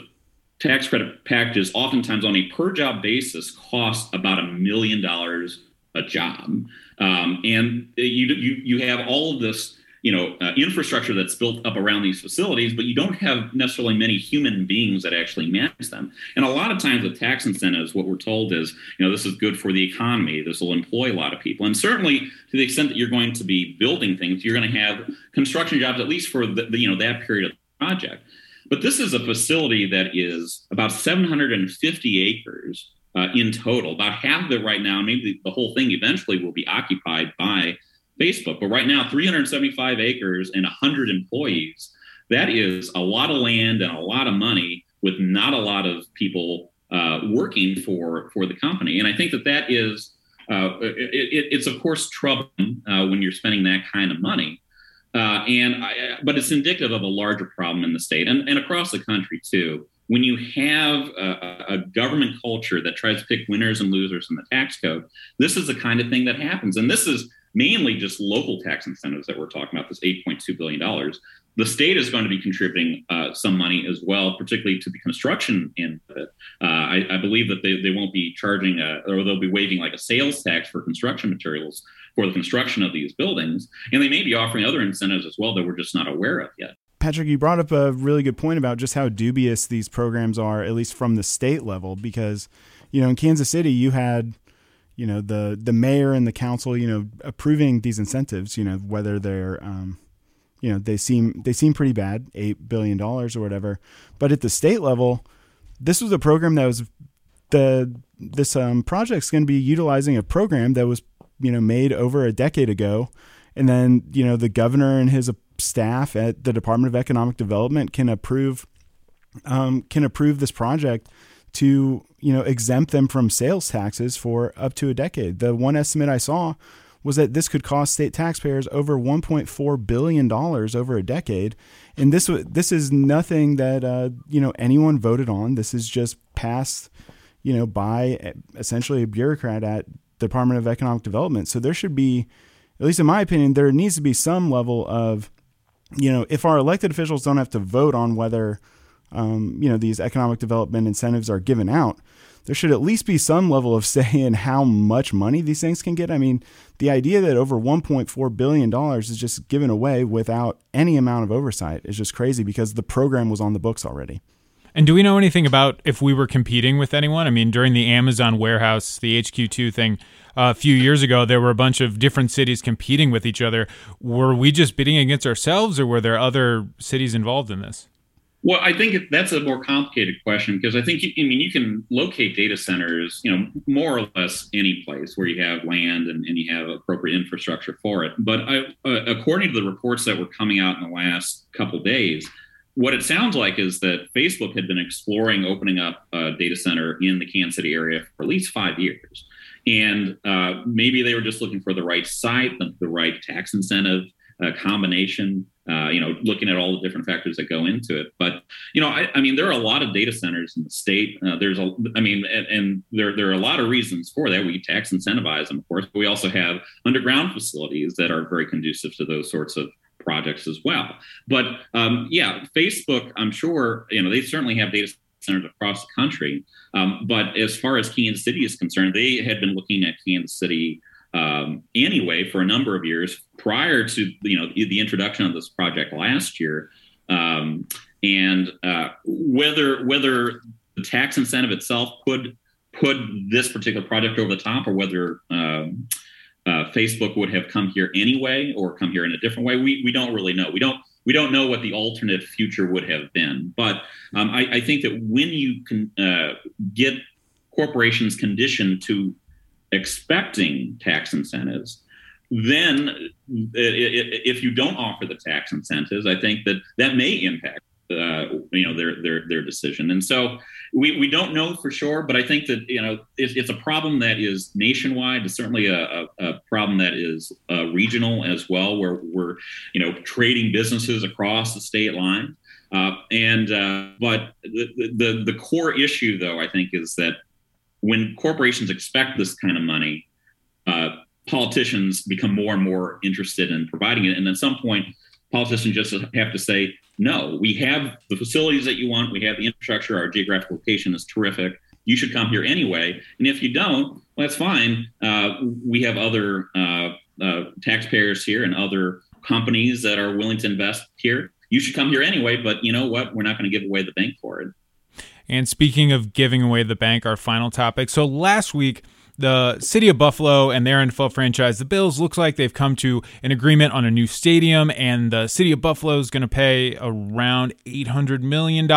tax 0.59 0.87
credit 0.87 1.23
packages, 1.25 1.71
oftentimes 1.73 2.25
on 2.25 2.35
a 2.35 2.47
per 2.49 2.71
job 2.71 3.01
basis, 3.01 3.51
cost 3.51 4.13
about 4.13 4.39
a 4.39 4.43
million 4.43 5.01
dollars 5.01 5.61
a 5.95 6.01
job, 6.01 6.65
um, 6.99 7.41
and 7.43 7.89
you, 7.95 8.27
you 8.27 8.53
you 8.63 8.87
have 8.87 9.07
all 9.07 9.35
of 9.35 9.41
this 9.41 9.77
you 10.05 10.11
know 10.11 10.37
uh, 10.39 10.51
infrastructure 10.55 11.15
that's 11.15 11.33
built 11.33 11.65
up 11.65 11.75
around 11.75 12.03
these 12.03 12.21
facilities, 12.21 12.75
but 12.75 12.85
you 12.85 12.93
don't 12.93 13.15
have 13.15 13.55
necessarily 13.55 13.97
many 13.97 14.17
human 14.17 14.67
beings 14.67 15.01
that 15.01 15.13
actually 15.13 15.49
manage 15.49 15.89
them. 15.89 16.11
And 16.35 16.45
a 16.45 16.49
lot 16.49 16.69
of 16.69 16.77
times 16.77 17.03
with 17.03 17.19
tax 17.19 17.47
incentives, 17.47 17.95
what 17.95 18.05
we're 18.05 18.15
told 18.15 18.53
is 18.53 18.75
you 18.99 19.05
know 19.05 19.11
this 19.11 19.25
is 19.25 19.35
good 19.35 19.59
for 19.59 19.73
the 19.73 19.83
economy. 19.83 20.43
This 20.43 20.61
will 20.61 20.73
employ 20.73 21.11
a 21.11 21.17
lot 21.17 21.33
of 21.33 21.39
people, 21.39 21.65
and 21.65 21.75
certainly 21.75 22.19
to 22.19 22.51
the 22.51 22.61
extent 22.61 22.89
that 22.89 22.97
you're 22.97 23.09
going 23.09 23.33
to 23.33 23.43
be 23.43 23.75
building 23.79 24.15
things, 24.15 24.45
you're 24.45 24.55
going 24.55 24.71
to 24.71 24.79
have 24.79 25.09
construction 25.33 25.79
jobs 25.79 25.99
at 25.99 26.07
least 26.07 26.29
for 26.29 26.45
the, 26.45 26.67
the 26.67 26.77
you 26.77 26.87
know 26.87 26.97
that 26.97 27.25
period 27.25 27.51
of 27.51 27.57
the 27.57 27.85
project. 27.85 28.21
But 28.69 28.83
this 28.83 28.99
is 28.99 29.15
a 29.15 29.19
facility 29.19 29.89
that 29.89 30.11
is 30.13 30.67
about 30.69 30.91
750 30.91 32.27
acres 32.27 32.91
uh, 33.15 33.29
in 33.33 33.51
total. 33.51 33.93
About 33.93 34.13
half 34.13 34.45
of 34.45 34.51
it 34.51 34.63
right 34.63 34.81
now, 34.81 35.01
maybe 35.01 35.39
the 35.43 35.51
whole 35.51 35.73
thing 35.73 35.89
eventually 35.89 36.43
will 36.43 36.51
be 36.51 36.67
occupied 36.67 37.33
by 37.39 37.77
Facebook. 38.19 38.59
But 38.59 38.67
right 38.67 38.87
now, 38.87 39.09
375 39.09 39.99
acres 39.99 40.51
and 40.53 40.63
100 40.63 41.09
employees. 41.09 41.91
That 42.29 42.49
is 42.49 42.91
a 42.95 42.99
lot 42.99 43.29
of 43.29 43.37
land 43.37 43.81
and 43.81 43.95
a 43.95 44.01
lot 44.01 44.27
of 44.27 44.33
money 44.33 44.85
with 45.01 45.19
not 45.19 45.53
a 45.53 45.57
lot 45.57 45.85
of 45.85 46.11
people 46.15 46.71
uh, 46.91 47.19
working 47.29 47.75
for 47.81 48.29
for 48.33 48.45
the 48.45 48.55
company. 48.55 48.99
And 48.99 49.07
I 49.07 49.15
think 49.15 49.31
that 49.31 49.43
that 49.45 49.71
is 49.71 50.11
uh, 50.49 50.79
it, 50.79 50.95
it, 51.13 51.45
it's 51.51 51.67
of 51.67 51.79
course 51.81 52.09
troubling 52.09 52.81
uh, 52.87 53.05
when 53.07 53.21
you're 53.21 53.31
spending 53.31 53.63
that 53.63 53.83
kind 53.91 54.11
of 54.11 54.21
money. 54.21 54.61
Uh, 55.13 55.45
and 55.47 55.83
I, 55.83 56.17
but 56.23 56.37
it's 56.37 56.51
indicative 56.51 56.91
of 56.91 57.01
a 57.01 57.07
larger 57.07 57.45
problem 57.55 57.85
in 57.85 57.93
the 57.93 57.99
state 57.99 58.27
and, 58.27 58.49
and 58.49 58.59
across 58.59 58.91
the 58.91 58.99
country 58.99 59.41
too. 59.43 59.87
When 60.07 60.23
you 60.23 60.37
have 60.37 61.07
a, 61.17 61.65
a, 61.69 61.77
government 61.79 62.35
culture 62.43 62.79
that 62.79 62.95
tries 62.95 63.21
to 63.21 63.25
pick 63.25 63.47
winners 63.49 63.81
and 63.81 63.91
losers 63.91 64.27
in 64.29 64.35
the 64.35 64.43
tax 64.51 64.79
code, 64.79 65.05
this 65.39 65.57
is 65.57 65.65
the 65.65 65.73
kind 65.73 65.99
of 65.99 66.09
thing 66.09 66.25
that 66.25 66.39
happens. 66.39 66.77
And 66.77 66.91
this 66.91 67.07
is 67.07 67.27
mainly 67.55 67.95
just 67.95 68.19
local 68.19 68.61
tax 68.61 68.85
incentives 68.85 69.25
that 69.27 69.39
we're 69.39 69.47
talking 69.47 69.79
about. 69.79 69.89
This 69.89 70.01
8.2 70.01 70.57
billion 70.57 70.79
dollars. 70.79 71.19
The 71.57 71.65
state 71.65 71.95
is 71.95 72.09
going 72.09 72.25
to 72.25 72.29
be 72.29 72.41
contributing 72.41 73.05
uh, 73.09 73.33
some 73.33 73.57
money 73.57 73.87
as 73.89 74.01
well, 74.05 74.37
particularly 74.37 74.77
to 74.79 74.89
the 74.89 74.99
construction 74.99 75.73
end 75.77 76.01
of 76.09 76.17
it. 76.17 76.29
Uh, 76.61 76.65
I, 76.65 77.05
I, 77.11 77.17
believe 77.17 77.47
that 77.47 77.63
they, 77.63 77.81
they 77.81 77.95
won't 77.95 78.11
be 78.11 78.33
charging 78.33 78.79
a, 78.79 78.99
or 79.07 79.23
they'll 79.23 79.39
be 79.39 79.49
waiving 79.49 79.79
like 79.79 79.93
a 79.93 79.97
sales 79.97 80.43
tax 80.43 80.67
for 80.67 80.81
construction 80.81 81.29
materials 81.29 81.81
for 82.13 82.25
the 82.27 82.33
construction 82.33 82.83
of 82.83 82.91
these 82.91 83.13
buildings. 83.13 83.69
And 83.93 84.01
they 84.01 84.09
may 84.09 84.21
be 84.21 84.33
offering 84.33 84.65
other 84.65 84.81
incentives 84.81 85.25
as 85.25 85.37
well 85.39 85.53
that 85.55 85.65
we're 85.65 85.77
just 85.77 85.95
not 85.95 86.09
aware 86.09 86.39
of 86.39 86.49
yet. 86.57 86.71
Patrick, 86.99 87.27
you 87.27 87.37
brought 87.37 87.59
up 87.59 87.71
a 87.71 87.91
really 87.91 88.23
good 88.23 88.37
point 88.37 88.57
about 88.57 88.77
just 88.77 88.95
how 88.95 89.09
dubious 89.09 89.67
these 89.67 89.87
programs 89.87 90.39
are, 90.39 90.63
at 90.63 90.73
least 90.73 90.93
from 90.93 91.15
the 91.15 91.23
state 91.23 91.63
level, 91.63 91.95
because, 91.95 92.49
you 92.91 92.99
know, 92.99 93.09
in 93.09 93.15
Kansas 93.15 93.49
City, 93.49 93.71
you 93.71 93.91
had, 93.91 94.33
you 94.95 95.05
know, 95.05 95.21
the, 95.21 95.57
the 95.61 95.73
mayor 95.73 96.13
and 96.13 96.25
the 96.25 96.31
council, 96.31 96.77
you 96.77 96.87
know, 96.87 97.07
approving 97.21 97.81
these 97.81 97.99
incentives, 97.99 98.57
you 98.57 98.63
know, 98.63 98.77
whether 98.77 99.19
they're, 99.19 99.61
um, 99.63 99.97
you 100.61 100.71
know, 100.71 100.79
they 100.79 100.97
seem, 100.97 101.41
they 101.43 101.53
seem 101.53 101.73
pretty 101.73 101.93
bad, 101.93 102.31
$8 102.33 102.67
billion 102.67 103.01
or 103.01 103.27
whatever. 103.35 103.79
But 104.19 104.31
at 104.31 104.41
the 104.41 104.49
state 104.49 104.81
level, 104.81 105.25
this 105.79 106.01
was 106.01 106.11
a 106.11 106.19
program 106.19 106.55
that 106.55 106.65
was 106.65 106.83
the, 107.51 107.93
this 108.19 108.55
um, 108.55 108.83
project 108.83 109.23
is 109.25 109.31
going 109.31 109.43
to 109.43 109.47
be 109.47 109.59
utilizing 109.59 110.17
a 110.17 110.23
program 110.23 110.73
that 110.73 110.87
was 110.87 111.01
you 111.39 111.51
know 111.51 111.61
made 111.61 111.91
over 111.91 112.25
a 112.25 112.31
decade 112.31 112.69
ago 112.69 113.09
and 113.55 113.67
then 113.67 114.03
you 114.13 114.25
know 114.25 114.35
the 114.35 114.49
governor 114.49 114.99
and 114.99 115.09
his 115.09 115.29
staff 115.57 116.15
at 116.15 116.43
the 116.43 116.53
Department 116.53 116.93
of 116.93 116.99
Economic 116.99 117.37
Development 117.37 117.93
can 117.93 118.09
approve 118.09 118.65
um, 119.45 119.83
can 119.83 120.03
approve 120.03 120.39
this 120.39 120.51
project 120.51 121.09
to 121.53 122.05
you 122.25 122.33
know 122.33 122.41
exempt 122.41 122.89
them 122.89 123.07
from 123.07 123.29
sales 123.29 123.69
taxes 123.69 124.17
for 124.17 124.51
up 124.57 124.73
to 124.73 124.89
a 124.89 124.95
decade. 124.95 125.37
The 125.37 125.53
one 125.53 125.75
estimate 125.75 126.09
I 126.09 126.17
saw 126.17 126.55
was 127.03 127.17
that 127.17 127.35
this 127.35 127.47
could 127.47 127.63
cost 127.63 127.93
state 127.93 128.13
taxpayers 128.13 128.67
over 128.71 128.97
1.4 128.97 129.85
billion 129.85 130.27
dollars 130.27 130.75
over 130.75 130.97
a 130.97 131.03
decade, 131.03 131.55
and 131.95 132.11
this 132.11 132.27
this 132.27 132.71
is 132.71 132.91
nothing 132.91 133.57
that 133.57 133.83
uh, 133.83 134.09
you 134.27 134.41
know 134.41 134.51
anyone 134.57 134.97
voted 134.97 135.29
on. 135.29 135.53
This 135.53 135.75
is 135.75 135.87
just 135.87 136.17
passed, 136.33 136.89
you 137.43 137.55
know, 137.55 137.67
by 137.67 138.33
essentially 138.55 139.03
a 139.03 139.07
bureaucrat 139.07 139.63
at 139.63 139.85
the 140.17 140.27
Department 140.27 140.57
of 140.57 140.67
Economic 140.67 141.03
Development. 141.03 141.47
So 141.47 141.59
there 141.59 141.75
should 141.75 141.93
be, 141.93 142.25
at 142.79 142.87
least 142.87 142.99
in 142.99 143.05
my 143.05 143.21
opinion, 143.21 143.53
there 143.53 143.71
needs 143.71 143.93
to 143.97 144.01
be 144.01 144.13
some 144.13 144.49
level 144.49 144.87
of, 144.87 145.29
you 145.95 146.11
know, 146.11 146.25
if 146.27 146.43
our 146.43 146.57
elected 146.57 146.89
officials 146.89 147.23
don't 147.23 147.37
have 147.37 147.51
to 147.51 147.59
vote 147.59 147.93
on 147.93 148.15
whether, 148.15 148.59
um, 149.11 149.59
you 149.61 149.69
know, 149.69 149.77
these 149.77 149.99
economic 149.99 150.39
development 150.39 150.87
incentives 150.87 151.29
are 151.29 151.39
given 151.39 151.69
out 151.69 151.99
there 152.45 152.55
should 152.55 152.71
at 152.71 152.81
least 152.81 153.05
be 153.05 153.17
some 153.17 153.49
level 153.49 153.75
of 153.75 153.85
say 153.85 154.09
in 154.13 154.33
how 154.33 154.63
much 154.63 155.13
money 155.13 155.41
these 155.41 155.61
things 155.61 155.81
can 155.81 155.95
get. 155.95 156.09
I 156.09 156.17
mean, 156.17 156.43
the 156.77 156.89
idea 156.89 157.21
that 157.21 157.37
over 157.37 157.55
$1.4 157.55 158.37
billion 158.37 158.73
is 158.97 159.17
just 159.17 159.47
given 159.47 159.69
away 159.69 160.03
without 160.03 160.59
any 160.73 160.97
amount 160.97 161.23
of 161.23 161.31
oversight 161.31 161.81
is 161.83 161.97
just 161.97 162.15
crazy 162.15 162.43
because 162.43 162.73
the 162.73 162.83
program 162.83 163.29
was 163.29 163.41
on 163.41 163.53
the 163.53 163.59
books 163.59 163.85
already. 163.85 164.21
And 164.77 164.85
do 164.85 164.93
we 164.93 165.03
know 165.03 165.17
anything 165.17 165.45
about 165.45 165.81
if 165.85 166.01
we 166.01 166.13
were 166.13 166.27
competing 166.27 166.77
with 166.77 166.93
anyone? 166.93 167.27
I 167.27 167.29
mean, 167.29 167.49
during 167.49 167.73
the 167.73 167.89
Amazon 167.89 168.37
warehouse, 168.37 168.99
the 168.99 169.21
HQ2 169.21 169.73
thing 169.73 169.97
uh, 170.35 170.51
a 170.51 170.53
few 170.53 170.75
years 170.75 171.01
ago, 171.01 171.23
there 171.23 171.39
were 171.39 171.49
a 171.49 171.55
bunch 171.55 171.79
of 171.79 171.97
different 171.97 172.29
cities 172.29 172.61
competing 172.61 173.09
with 173.09 173.25
each 173.25 173.41
other. 173.41 173.67
Were 174.01 174.35
we 174.35 174.51
just 174.51 174.75
bidding 174.75 174.97
against 174.97 175.25
ourselves, 175.25 175.79
or 175.79 175.85
were 175.85 176.01
there 176.01 176.19
other 176.19 176.67
cities 176.77 177.15
involved 177.15 177.49
in 177.49 177.61
this? 177.61 177.87
Well, 178.45 178.59
I 178.61 178.73
think 178.73 179.09
that's 179.09 179.31
a 179.31 179.39
more 179.39 179.59
complicated 179.59 180.23
question 180.23 180.57
because 180.57 180.75
I 180.75 180.83
think 180.83 181.01
you, 181.01 181.11
I 181.17 181.27
mean 181.27 181.41
you 181.41 181.51
can 181.51 181.83
locate 181.89 182.35
data 182.35 182.55
centers, 182.55 183.19
you 183.23 183.35
know, 183.35 183.47
more 183.65 183.97
or 183.97 184.07
less 184.15 184.47
any 184.53 184.83
place 184.85 185.17
where 185.17 185.25
you 185.25 185.41
have 185.41 185.63
land 185.63 186.07
and, 186.07 186.23
and 186.23 186.37
you 186.37 186.53
have 186.53 186.69
appropriate 186.69 187.15
infrastructure 187.15 187.79
for 187.81 188.03
it. 188.03 188.13
But 188.19 188.41
I, 188.41 188.59
uh, 188.85 189.03
according 189.07 189.51
to 189.51 189.59
the 189.59 189.67
reports 189.67 190.05
that 190.05 190.19
were 190.19 190.27
coming 190.27 190.59
out 190.59 190.77
in 190.77 190.83
the 190.83 190.95
last 190.95 191.47
couple 191.57 191.79
days, 191.79 192.29
what 192.75 192.93
it 192.93 193.01
sounds 193.01 193.35
like 193.35 193.57
is 193.57 193.79
that 193.79 194.13
Facebook 194.15 194.55
had 194.55 194.67
been 194.67 194.77
exploring 194.77 195.43
opening 195.43 195.79
up 195.79 196.05
a 196.13 196.33
data 196.33 196.55
center 196.55 196.99
in 197.01 197.17
the 197.17 197.25
Kansas 197.25 197.55
City 197.55 197.73
area 197.73 198.01
for 198.15 198.23
at 198.23 198.29
least 198.29 198.53
five 198.53 198.77
years, 198.77 199.25
and 199.65 200.17
uh, 200.23 200.61
maybe 200.67 201.01
they 201.01 201.15
were 201.15 201.21
just 201.21 201.41
looking 201.41 201.61
for 201.61 201.73
the 201.73 201.81
right 201.81 202.05
site, 202.05 202.51
the, 202.59 202.75
the 202.79 202.87
right 202.87 203.19
tax 203.23 203.55
incentive 203.55 204.03
uh, 204.43 204.51
combination 204.61 205.47
uh, 205.69 205.89
you 205.89 205.99
know, 205.99 206.15
looking 206.23 206.49
at 206.49 206.57
all 206.57 206.73
the 206.73 206.87
different 206.87 207.05
factors 207.05 207.37
that 207.37 207.49
go 207.49 207.65
into 207.65 207.99
it. 207.99 208.07
But 208.19 208.43
you 208.73 208.81
know, 208.81 208.89
I, 208.89 209.09
I 209.15 209.21
mean, 209.21 209.35
there 209.35 209.47
are 209.47 209.51
a 209.51 209.57
lot 209.57 209.81
of 209.81 209.93
data 209.93 210.11
centers 210.11 210.53
in 210.57 210.63
the 210.63 210.69
state. 210.69 211.17
Uh, 211.25 211.37
there's 211.37 211.59
a, 211.59 211.75
I 211.95 212.01
mean, 212.01 212.25
and, 212.25 212.45
and, 212.47 212.83
there 212.91 213.15
there 213.15 213.29
are 213.29 213.33
a 213.33 213.37
lot 213.37 213.59
of 213.59 213.67
reasons 213.67 214.11
for 214.13 214.29
that. 214.29 214.45
We 214.45 214.61
tax 214.61 214.91
incentivize 214.91 215.47
them, 215.47 215.59
of 215.59 215.67
course, 215.67 215.85
but 215.85 215.99
we 215.99 216.05
also 216.05 216.29
have 216.29 216.57
underground 216.85 217.33
facilities 217.33 217.95
that 217.95 218.11
are 218.11 218.27
very 218.29 218.45
conducive 218.45 218.95
to 218.97 219.05
those 219.05 219.31
sorts 219.31 219.57
of 219.57 219.69
projects 219.99 220.47
as 220.47 220.59
well. 220.63 220.89
But 221.27 221.45
um, 221.73 222.07
yeah, 222.11 222.45
Facebook, 222.55 223.11
I'm 223.17 223.31
sure, 223.31 223.87
you 223.89 224.01
know, 224.01 224.09
they 224.09 224.21
certainly 224.21 224.55
have 224.57 224.71
data 224.71 224.93
centers 225.21 225.45
across 225.45 225.81
the 225.81 225.87
country. 225.95 226.45
Um, 226.73 227.05
but 227.07 227.35
as 227.37 227.57
far 227.57 227.77
as 227.77 227.89
Kansas 227.89 228.23
City 228.23 228.45
is 228.45 228.55
concerned, 228.55 228.93
they 228.93 229.17
had 229.17 229.41
been 229.41 229.55
looking 229.55 229.83
at 229.83 229.95
Kansas 230.07 230.37
City 230.37 230.81
um, 231.15 231.63
anyway 231.73 232.29
for 232.29 232.41
a 232.41 232.45
number 232.45 232.75
of 232.75 232.83
years 232.83 233.21
prior 233.37 233.87
to 233.87 234.11
you 234.21 234.37
know 234.37 234.47
the 234.53 234.79
introduction 234.79 235.25
of 235.25 235.33
this 235.33 235.49
project 235.49 235.93
last 235.93 236.39
year, 236.39 236.69
um, 237.09 237.67
and 238.03 238.51
uh, 238.63 238.89
whether 239.05 239.85
whether 239.85 240.41
the 240.75 240.83
tax 240.83 241.17
incentive 241.17 241.51
itself 241.51 241.89
could 242.05 242.37
put 242.73 242.97
this 243.29 243.51
particular 243.51 243.87
project 243.87 244.19
over 244.19 244.35
the 244.35 244.41
top, 244.41 244.67
or 244.67 244.73
whether 244.73 245.21
um, 245.29 245.87
uh, 246.45 246.65
Facebook 246.75 247.15
would 247.15 247.33
have 247.33 247.47
come 247.47 247.69
here 247.69 247.89
anyway, 247.95 248.53
or 248.57 248.75
come 248.75 248.91
here 248.91 249.05
in 249.05 249.13
a 249.13 249.17
different 249.17 249.47
way, 249.47 249.55
we 249.55 249.81
we 249.85 249.93
don't 249.93 250.13
really 250.13 250.33
know. 250.33 250.51
We 250.51 250.59
don't 250.59 250.79
we 251.05 251.13
don't 251.13 251.31
know 251.31 251.47
what 251.47 251.61
the 251.61 251.71
alternate 251.71 252.23
future 252.23 252.67
would 252.67 252.89
have 252.89 253.13
been. 253.13 253.53
But 253.55 253.83
um, 254.13 254.31
I, 254.31 254.47
I, 254.55 254.61
think 254.61 254.81
that 254.81 254.99
when 255.03 255.29
you 255.29 255.63
can 255.63 255.91
uh, 256.03 256.33
get 256.73 256.95
corporations 257.51 258.15
conditioned 258.15 258.81
to 258.83 259.15
expecting 259.71 260.79
tax 260.81 261.13
incentives, 261.13 261.81
then 262.31 263.09
if 263.29 264.43
you 264.43 264.51
don't 264.51 264.75
offer 264.75 265.05
the 265.05 265.15
tax 265.15 265.51
incentives, 265.51 266.07
I 266.07 266.19
think 266.19 266.45
that 266.45 266.61
that 266.77 266.95
may 266.95 267.11
impact 267.11 267.61
uh, 267.91 268.25
you 268.51 268.67
know 268.67 268.75
their 268.75 269.01
their 269.01 269.27
their 269.27 269.41
decision. 269.43 269.91
And 269.91 270.03
so 270.03 270.39
we, 270.73 270.99
we 270.99 271.09
don't 271.09 271.33
know 271.33 271.55
for 271.55 271.69
sure, 271.69 272.01
but 272.01 272.15
I 272.15 272.23
think 272.23 272.47
that 272.47 272.65
you 272.67 272.81
know 272.81 272.99
it's, 273.17 273.35
it's 273.35 273.49
a 273.49 273.55
problem 273.55 273.99
that 273.99 274.19
is 274.19 274.51
nationwide. 274.55 275.23
It's 275.23 275.35
certainly 275.35 275.67
a, 275.67 275.83
a, 275.83 276.07
a 276.19 276.41
problem 276.49 276.77
that 276.79 276.93
is 276.93 277.31
uh, 277.51 277.65
regional 277.67 278.23
as 278.25 278.49
well, 278.49 278.77
where 278.77 279.01
we're 279.03 279.35
you 279.73 279.81
know 279.81 279.93
trading 280.01 280.51
businesses 280.51 281.03
across 281.03 281.53
the 281.53 281.61
state 281.61 281.93
line. 281.93 282.35
Uh, 282.71 282.95
and 283.11 283.51
uh, 283.51 283.89
but 283.99 284.33
the, 284.43 284.91
the 284.95 285.23
the 285.25 285.37
core 285.39 285.77
issue, 285.77 286.17
though, 286.17 286.39
I 286.39 286.47
think, 286.47 286.71
is 286.73 286.95
that 286.95 287.17
when 287.85 288.15
corporations 288.15 288.71
expect 288.71 289.15
this 289.15 289.35
kind 289.35 289.55
of 289.55 289.63
money, 289.63 290.07
uh, 290.65 290.89
politicians 291.27 292.01
become 292.01 292.33
more 292.33 292.55
and 292.55 292.63
more 292.63 292.99
interested 293.03 293.51
in 293.51 293.67
providing 293.67 294.05
it. 294.05 294.17
And 294.17 294.27
at 294.27 294.37
some 294.37 294.57
point, 294.59 294.87
politicians 295.31 295.75
just 295.75 295.93
have 296.15 296.31
to 296.31 296.39
say, 296.39 296.73
no, 296.97 297.37
we 297.39 297.53
have 297.55 297.97
the 298.09 298.15
facilities 298.15 298.65
that 298.65 298.77
you 298.77 298.89
want, 298.89 299.11
we 299.11 299.21
have 299.21 299.37
the 299.37 299.45
infrastructure, 299.45 299.97
our 299.97 300.07
geographic 300.07 300.49
location 300.49 300.95
is 300.95 301.05
terrific. 301.05 301.59
You 301.83 301.95
should 301.95 302.11
come 302.11 302.29
here 302.29 302.43
anyway. 302.43 302.99
And 303.19 303.27
if 303.27 303.43
you 303.43 303.53
don't, 303.53 304.01
well, 304.15 304.27
that's 304.27 304.35
fine. 304.35 304.87
Uh, 305.03 305.35
we 305.63 305.83
have 305.83 305.97
other 305.97 306.49
uh, 306.55 306.89
uh 307.21 307.43
taxpayers 307.61 308.25
here 308.25 308.43
and 308.43 308.55
other 308.55 309.01
companies 309.27 309.83
that 309.83 309.99
are 309.99 310.17
willing 310.17 310.39
to 310.39 310.47
invest 310.47 310.87
here. 310.95 311.31
You 311.51 311.59
should 311.59 311.75
come 311.75 311.89
here 311.89 312.01
anyway, 312.01 312.37
but 312.37 312.63
you 312.63 312.73
know 312.73 312.87
what? 312.87 313.13
We're 313.13 313.23
not 313.23 313.37
going 313.37 313.49
to 313.49 313.55
give 313.55 313.67
away 313.67 313.83
the 313.83 313.91
bank 313.91 314.15
for 314.19 314.41
it. 314.41 314.49
And 315.27 315.47
speaking 315.47 315.91
of 315.91 316.13
giving 316.13 316.41
away 316.41 316.63
the 316.63 316.75
bank, 316.75 317.05
our 317.05 317.17
final 317.17 317.49
topic. 317.49 317.89
So 317.89 318.05
last 318.05 318.53
week, 318.53 318.83
the 319.17 319.59
city 319.59 319.87
of 319.87 319.97
Buffalo 319.97 320.51
and 320.51 320.67
their 320.67 320.85
NFL 320.85 321.13
franchise, 321.13 321.57
the 321.57 321.65
Bills, 321.65 321.99
looks 321.99 322.17
like 322.17 322.35
they've 322.35 322.53
come 322.53 322.75
to 322.77 323.01
an 323.23 323.31
agreement 323.31 323.73
on 323.73 323.85
a 323.85 323.91
new 323.91 324.07
stadium, 324.07 324.71
and 324.71 325.11
the 325.11 325.27
city 325.27 325.51
of 325.51 325.61
Buffalo 325.61 325.99
is 325.99 326.09
going 326.09 326.21
to 326.21 326.27
pay 326.27 326.77
around 326.81 327.53
$800 327.65 328.21
million 328.21 328.67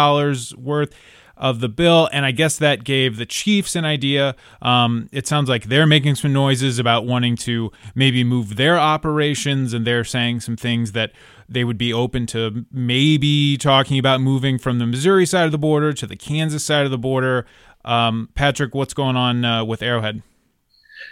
worth 0.56 0.94
of 1.38 1.60
the 1.60 1.68
bill. 1.68 2.08
And 2.12 2.26
I 2.26 2.32
guess 2.32 2.58
that 2.58 2.84
gave 2.84 3.16
the 3.16 3.26
Chiefs 3.26 3.74
an 3.76 3.84
idea. 3.84 4.34
Um, 4.60 5.08
it 5.12 5.26
sounds 5.26 5.48
like 5.48 5.64
they're 5.64 5.86
making 5.86 6.16
some 6.16 6.32
noises 6.32 6.78
about 6.78 7.06
wanting 7.06 7.36
to 7.36 7.72
maybe 7.94 8.24
move 8.24 8.56
their 8.56 8.78
operations, 8.78 9.72
and 9.72 9.86
they're 9.86 10.04
saying 10.04 10.40
some 10.40 10.56
things 10.56 10.92
that 10.92 11.12
they 11.48 11.64
would 11.64 11.78
be 11.78 11.92
open 11.92 12.26
to 12.26 12.66
maybe 12.70 13.56
talking 13.56 13.98
about 13.98 14.20
moving 14.20 14.58
from 14.58 14.78
the 14.78 14.86
Missouri 14.86 15.24
side 15.24 15.46
of 15.46 15.52
the 15.52 15.58
border 15.58 15.92
to 15.94 16.06
the 16.06 16.16
Kansas 16.16 16.64
side 16.64 16.84
of 16.84 16.90
the 16.90 16.98
border. 16.98 17.46
Um, 17.84 18.28
Patrick, 18.34 18.74
what's 18.74 18.92
going 18.92 19.16
on 19.16 19.44
uh, 19.44 19.64
with 19.64 19.82
Arrowhead? 19.82 20.22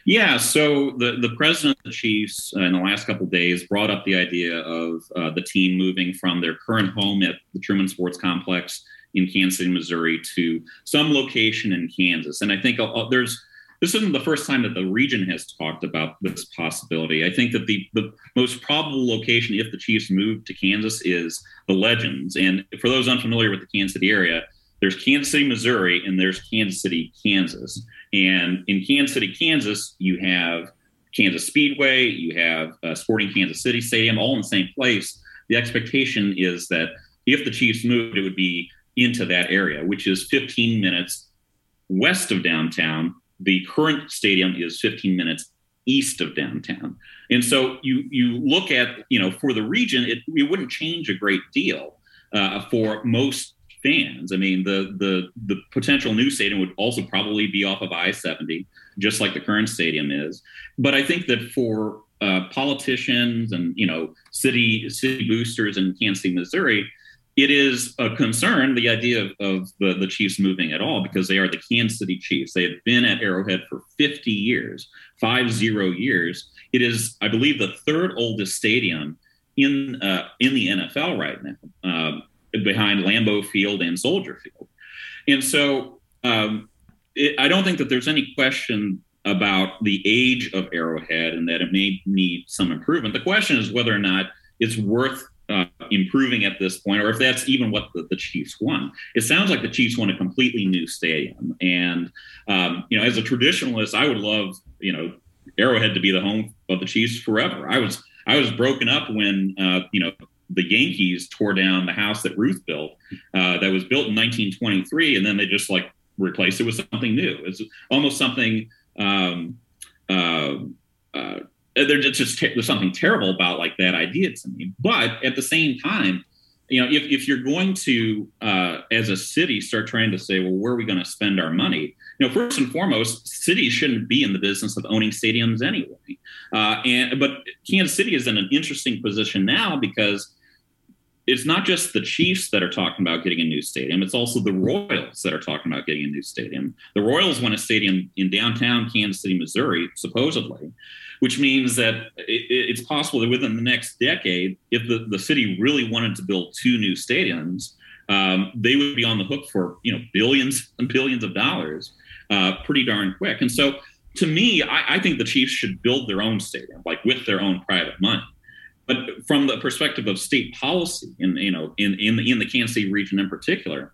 Yeah, 0.04 0.36
so 0.36 0.92
the, 0.92 1.16
the 1.20 1.34
president 1.36 1.78
of 1.78 1.84
the 1.84 1.90
Chiefs 1.90 2.52
uh, 2.56 2.60
in 2.60 2.72
the 2.72 2.78
last 2.78 3.06
couple 3.06 3.26
days 3.26 3.64
brought 3.64 3.90
up 3.90 4.04
the 4.04 4.16
idea 4.16 4.58
of 4.60 5.02
uh, 5.16 5.30
the 5.30 5.42
team 5.42 5.78
moving 5.78 6.12
from 6.12 6.40
their 6.40 6.54
current 6.54 6.90
home 6.90 7.22
at 7.22 7.36
the 7.54 7.60
Truman 7.60 7.88
Sports 7.88 8.18
Complex 8.18 8.84
in 9.16 9.26
Kansas 9.26 9.58
City, 9.58 9.70
Missouri, 9.70 10.20
to 10.36 10.62
some 10.84 11.12
location 11.12 11.72
in 11.72 11.88
Kansas. 11.88 12.40
And 12.40 12.52
I 12.52 12.60
think 12.60 12.78
uh, 12.78 13.08
there's 13.10 13.42
this 13.80 13.94
isn't 13.94 14.12
the 14.12 14.20
first 14.20 14.46
time 14.46 14.62
that 14.62 14.74
the 14.74 14.86
region 14.86 15.28
has 15.28 15.52
talked 15.52 15.84
about 15.84 16.16
this 16.22 16.46
possibility. 16.46 17.26
I 17.26 17.30
think 17.30 17.52
that 17.52 17.66
the, 17.66 17.86
the 17.92 18.12
most 18.34 18.62
probable 18.62 19.06
location, 19.06 19.56
if 19.56 19.70
the 19.70 19.76
Chiefs 19.76 20.10
move 20.10 20.44
to 20.46 20.54
Kansas, 20.54 21.02
is 21.02 21.44
the 21.68 21.74
Legends. 21.74 22.36
And 22.36 22.64
for 22.80 22.88
those 22.88 23.06
unfamiliar 23.06 23.50
with 23.50 23.60
the 23.60 23.66
Kansas 23.66 23.92
City 23.92 24.10
area, 24.10 24.44
there's 24.80 25.02
Kansas 25.02 25.30
City, 25.30 25.46
Missouri, 25.46 26.02
and 26.06 26.18
there's 26.18 26.40
Kansas 26.40 26.80
City, 26.80 27.12
Kansas. 27.22 27.86
And 28.14 28.64
in 28.66 28.82
Kansas 28.82 29.12
City, 29.12 29.34
Kansas, 29.34 29.94
you 29.98 30.18
have 30.20 30.72
Kansas 31.14 31.46
Speedway, 31.46 32.06
you 32.06 32.38
have 32.38 32.72
uh, 32.82 32.94
Sporting 32.94 33.32
Kansas 33.32 33.62
City 33.62 33.80
Stadium, 33.80 34.18
all 34.18 34.34
in 34.34 34.40
the 34.40 34.48
same 34.48 34.68
place. 34.74 35.22
The 35.48 35.56
expectation 35.56 36.34
is 36.36 36.68
that 36.68 36.90
if 37.26 37.44
the 37.44 37.50
Chiefs 37.50 37.84
moved, 37.84 38.16
it 38.16 38.22
would 38.22 38.36
be 38.36 38.70
into 38.96 39.24
that 39.26 39.50
area, 39.50 39.84
which 39.84 40.06
is 40.06 40.26
15 40.28 40.80
minutes 40.80 41.28
west 41.88 42.30
of 42.32 42.42
downtown. 42.42 43.14
The 43.40 43.66
current 43.68 44.10
stadium 44.10 44.54
is 44.56 44.80
15 44.80 45.16
minutes 45.16 45.50
east 45.86 46.20
of 46.20 46.34
downtown. 46.34 46.96
And 47.30 47.44
so 47.44 47.78
you 47.82 48.04
you 48.10 48.38
look 48.38 48.70
at, 48.70 49.04
you 49.08 49.20
know, 49.20 49.30
for 49.30 49.52
the 49.52 49.62
region, 49.62 50.04
it, 50.04 50.18
it 50.28 50.50
wouldn't 50.50 50.70
change 50.70 51.08
a 51.08 51.14
great 51.14 51.40
deal 51.52 51.96
uh, 52.32 52.68
for 52.70 53.02
most 53.04 53.54
fans. 53.82 54.32
I 54.32 54.36
mean, 54.36 54.64
the 54.64 54.94
the 54.98 55.28
the 55.46 55.60
potential 55.70 56.12
new 56.12 56.30
stadium 56.30 56.60
would 56.60 56.74
also 56.76 57.02
probably 57.02 57.46
be 57.46 57.64
off 57.64 57.82
of 57.82 57.92
I-70, 57.92 58.66
just 58.98 59.20
like 59.20 59.34
the 59.34 59.40
current 59.40 59.68
stadium 59.68 60.10
is. 60.10 60.42
But 60.78 60.94
I 60.94 61.02
think 61.02 61.26
that 61.26 61.50
for 61.52 62.02
uh, 62.20 62.48
politicians 62.50 63.52
and 63.52 63.74
you 63.76 63.86
know 63.86 64.14
city 64.30 64.88
city 64.88 65.28
boosters 65.28 65.76
in 65.76 65.94
Kansas 66.00 66.22
City, 66.22 66.34
Missouri, 66.34 66.90
it 67.36 67.50
is 67.50 67.94
a 67.98 68.16
concern 68.16 68.74
the 68.74 68.88
idea 68.88 69.24
of, 69.24 69.30
of 69.40 69.68
the, 69.78 69.94
the 69.94 70.06
Chiefs 70.06 70.40
moving 70.40 70.72
at 70.72 70.80
all 70.80 71.02
because 71.02 71.28
they 71.28 71.36
are 71.36 71.48
the 71.48 71.60
Kansas 71.70 71.98
City 71.98 72.18
Chiefs. 72.18 72.54
They 72.54 72.62
have 72.62 72.82
been 72.84 73.04
at 73.04 73.22
Arrowhead 73.22 73.64
for 73.68 73.82
50 73.98 74.30
years, 74.30 74.88
five 75.20 75.50
zero 75.52 75.90
years. 75.90 76.50
It 76.72 76.80
is, 76.80 77.16
I 77.20 77.28
believe, 77.28 77.58
the 77.58 77.74
third 77.84 78.12
oldest 78.16 78.56
stadium 78.56 79.18
in 79.58 80.00
uh, 80.02 80.28
in 80.40 80.54
the 80.54 80.68
NFL 80.68 81.18
right 81.18 81.38
now, 81.42 81.56
um, 81.84 82.22
behind 82.64 83.04
Lambeau 83.04 83.44
Field 83.44 83.82
and 83.82 83.98
Soldier 83.98 84.38
Field. 84.42 84.68
And 85.28 85.44
so, 85.44 86.00
um, 86.24 86.68
it, 87.14 87.38
I 87.38 87.48
don't 87.48 87.64
think 87.64 87.78
that 87.78 87.88
there's 87.88 88.08
any 88.08 88.32
question 88.34 89.02
about 89.26 89.82
the 89.82 90.02
age 90.06 90.52
of 90.54 90.68
Arrowhead 90.72 91.34
and 91.34 91.48
that 91.48 91.60
it 91.60 91.72
may 91.72 92.00
need 92.06 92.44
some 92.46 92.70
improvement. 92.72 93.12
The 93.12 93.20
question 93.20 93.58
is 93.58 93.72
whether 93.72 93.94
or 93.94 93.98
not 93.98 94.26
it's 94.60 94.76
worth 94.78 95.26
uh, 95.48 95.64
improving 95.90 96.44
at 96.44 96.58
this 96.58 96.78
point, 96.78 97.02
or 97.02 97.10
if 97.10 97.18
that's 97.18 97.48
even 97.48 97.70
what 97.70 97.88
the, 97.94 98.06
the, 98.10 98.16
Chiefs 98.16 98.60
want. 98.60 98.92
It 99.14 99.22
sounds 99.22 99.50
like 99.50 99.62
the 99.62 99.68
Chiefs 99.68 99.96
want 99.96 100.10
a 100.10 100.16
completely 100.16 100.66
new 100.66 100.86
stadium, 100.86 101.56
and 101.60 102.10
um, 102.48 102.84
you 102.90 102.98
know, 102.98 103.04
as 103.04 103.16
a 103.16 103.22
traditionalist, 103.22 103.94
I 103.94 104.08
would 104.08 104.18
love 104.18 104.56
you 104.80 104.92
know 104.92 105.12
Arrowhead 105.58 105.94
to 105.94 106.00
be 106.00 106.10
the 106.10 106.20
home 106.20 106.54
of 106.68 106.80
the 106.80 106.86
Chiefs 106.86 107.20
forever. 107.20 107.68
I 107.68 107.78
was 107.78 108.02
I 108.26 108.36
was 108.38 108.50
broken 108.50 108.88
up 108.88 109.08
when 109.10 109.54
uh, 109.58 109.80
you 109.92 110.00
know 110.00 110.12
the 110.50 110.68
Yankees 110.68 111.28
tore 111.28 111.54
down 111.54 111.86
the 111.86 111.92
house 111.92 112.22
that 112.22 112.36
Ruth 112.36 112.62
built, 112.66 112.92
uh, 113.34 113.58
that 113.58 113.70
was 113.72 113.84
built 113.84 114.08
in 114.08 114.14
1923, 114.14 115.16
and 115.16 115.26
then 115.26 115.36
they 115.36 115.46
just 115.46 115.70
like 115.70 115.92
replaced 116.18 116.60
it 116.60 116.64
with 116.64 116.74
something 116.74 117.14
new. 117.14 117.38
It's 117.44 117.62
almost 117.90 118.18
something. 118.18 118.68
Um, 118.98 119.58
uh, 120.08 120.54
uh 121.14 121.40
there's 121.76 122.16
just 122.16 122.40
there's 122.40 122.66
something 122.66 122.92
terrible 122.92 123.30
about 123.30 123.58
like 123.58 123.76
that 123.78 123.94
idea 123.94 124.32
to 124.32 124.48
me. 124.48 124.72
But 124.78 125.22
at 125.24 125.36
the 125.36 125.42
same 125.42 125.78
time, 125.78 126.24
you 126.68 126.80
know, 126.82 126.90
if, 126.90 127.04
if 127.04 127.28
you're 127.28 127.42
going 127.42 127.74
to, 127.74 128.28
uh, 128.42 128.78
as 128.90 129.08
a 129.08 129.16
city, 129.16 129.60
start 129.60 129.86
trying 129.86 130.10
to 130.10 130.18
say, 130.18 130.40
well, 130.40 130.52
where 130.52 130.72
are 130.72 130.76
we 130.76 130.84
going 130.84 130.98
to 130.98 131.04
spend 131.04 131.40
our 131.40 131.50
money? 131.50 131.94
You 132.18 132.26
know, 132.26 132.32
first 132.32 132.58
and 132.58 132.70
foremost, 132.72 133.28
cities 133.28 133.72
shouldn't 133.72 134.08
be 134.08 134.22
in 134.24 134.32
the 134.32 134.38
business 134.38 134.76
of 134.76 134.84
owning 134.88 135.10
stadiums 135.10 135.62
anyway. 135.62 136.18
Uh, 136.52 136.80
and 136.84 137.20
but 137.20 137.42
Kansas 137.70 137.96
City 137.96 138.14
is 138.14 138.26
in 138.26 138.38
an 138.38 138.48
interesting 138.50 139.02
position 139.02 139.44
now 139.44 139.76
because 139.76 140.34
it's 141.26 141.44
not 141.44 141.64
just 141.64 141.92
the 141.92 142.00
Chiefs 142.00 142.50
that 142.50 142.62
are 142.62 142.70
talking 142.70 143.04
about 143.04 143.24
getting 143.24 143.40
a 143.40 143.44
new 143.44 143.62
stadium. 143.62 144.02
It's 144.02 144.14
also 144.14 144.40
the 144.40 144.52
Royals 144.52 145.22
that 145.22 145.32
are 145.32 145.40
talking 145.40 145.72
about 145.72 145.86
getting 145.86 146.04
a 146.04 146.08
new 146.08 146.22
stadium. 146.22 146.74
The 146.94 147.02
Royals 147.02 147.40
want 147.40 147.54
a 147.54 147.58
stadium 147.58 148.10
in 148.16 148.30
downtown 148.30 148.90
Kansas 148.90 149.22
City, 149.22 149.38
Missouri, 149.38 149.88
supposedly 149.96 150.72
which 151.20 151.38
means 151.38 151.76
that 151.76 151.94
it, 152.16 152.46
it's 152.50 152.82
possible 152.82 153.20
that 153.20 153.28
within 153.28 153.56
the 153.56 153.62
next 153.62 153.98
decade, 153.98 154.56
if 154.70 154.86
the, 154.88 155.06
the 155.08 155.18
city 155.18 155.58
really 155.60 155.90
wanted 155.90 156.14
to 156.16 156.22
build 156.22 156.54
two 156.60 156.78
new 156.78 156.92
stadiums, 156.92 157.74
um, 158.08 158.52
they 158.54 158.76
would 158.76 158.96
be 158.96 159.04
on 159.04 159.18
the 159.18 159.24
hook 159.24 159.48
for 159.50 159.78
you 159.82 159.92
know 159.92 160.00
billions 160.12 160.72
and 160.78 160.88
billions 160.88 161.24
of 161.24 161.34
dollars 161.34 161.92
uh, 162.30 162.52
pretty 162.64 162.84
darn 162.84 163.14
quick. 163.18 163.40
And 163.40 163.50
so, 163.50 163.76
to 164.16 164.26
me, 164.26 164.62
I, 164.62 164.96
I 164.96 165.00
think 165.00 165.18
the 165.18 165.24
Chiefs 165.24 165.52
should 165.52 165.82
build 165.82 166.08
their 166.08 166.22
own 166.22 166.40
stadium, 166.40 166.82
like 166.86 167.04
with 167.04 167.26
their 167.26 167.40
own 167.40 167.62
private 167.66 168.00
money. 168.00 168.22
But 168.86 168.96
from 169.26 169.46
the 169.46 169.58
perspective 169.58 170.06
of 170.06 170.18
state 170.18 170.54
policy, 170.54 171.08
in 171.18 171.36
you 171.36 171.50
know, 171.50 171.74
in 171.76 171.94
in 171.98 172.16
the, 172.16 172.30
in 172.30 172.38
the 172.38 172.46
Kansas 172.46 172.74
City 172.74 172.92
region 172.92 173.18
in 173.18 173.28
particular, 173.28 173.92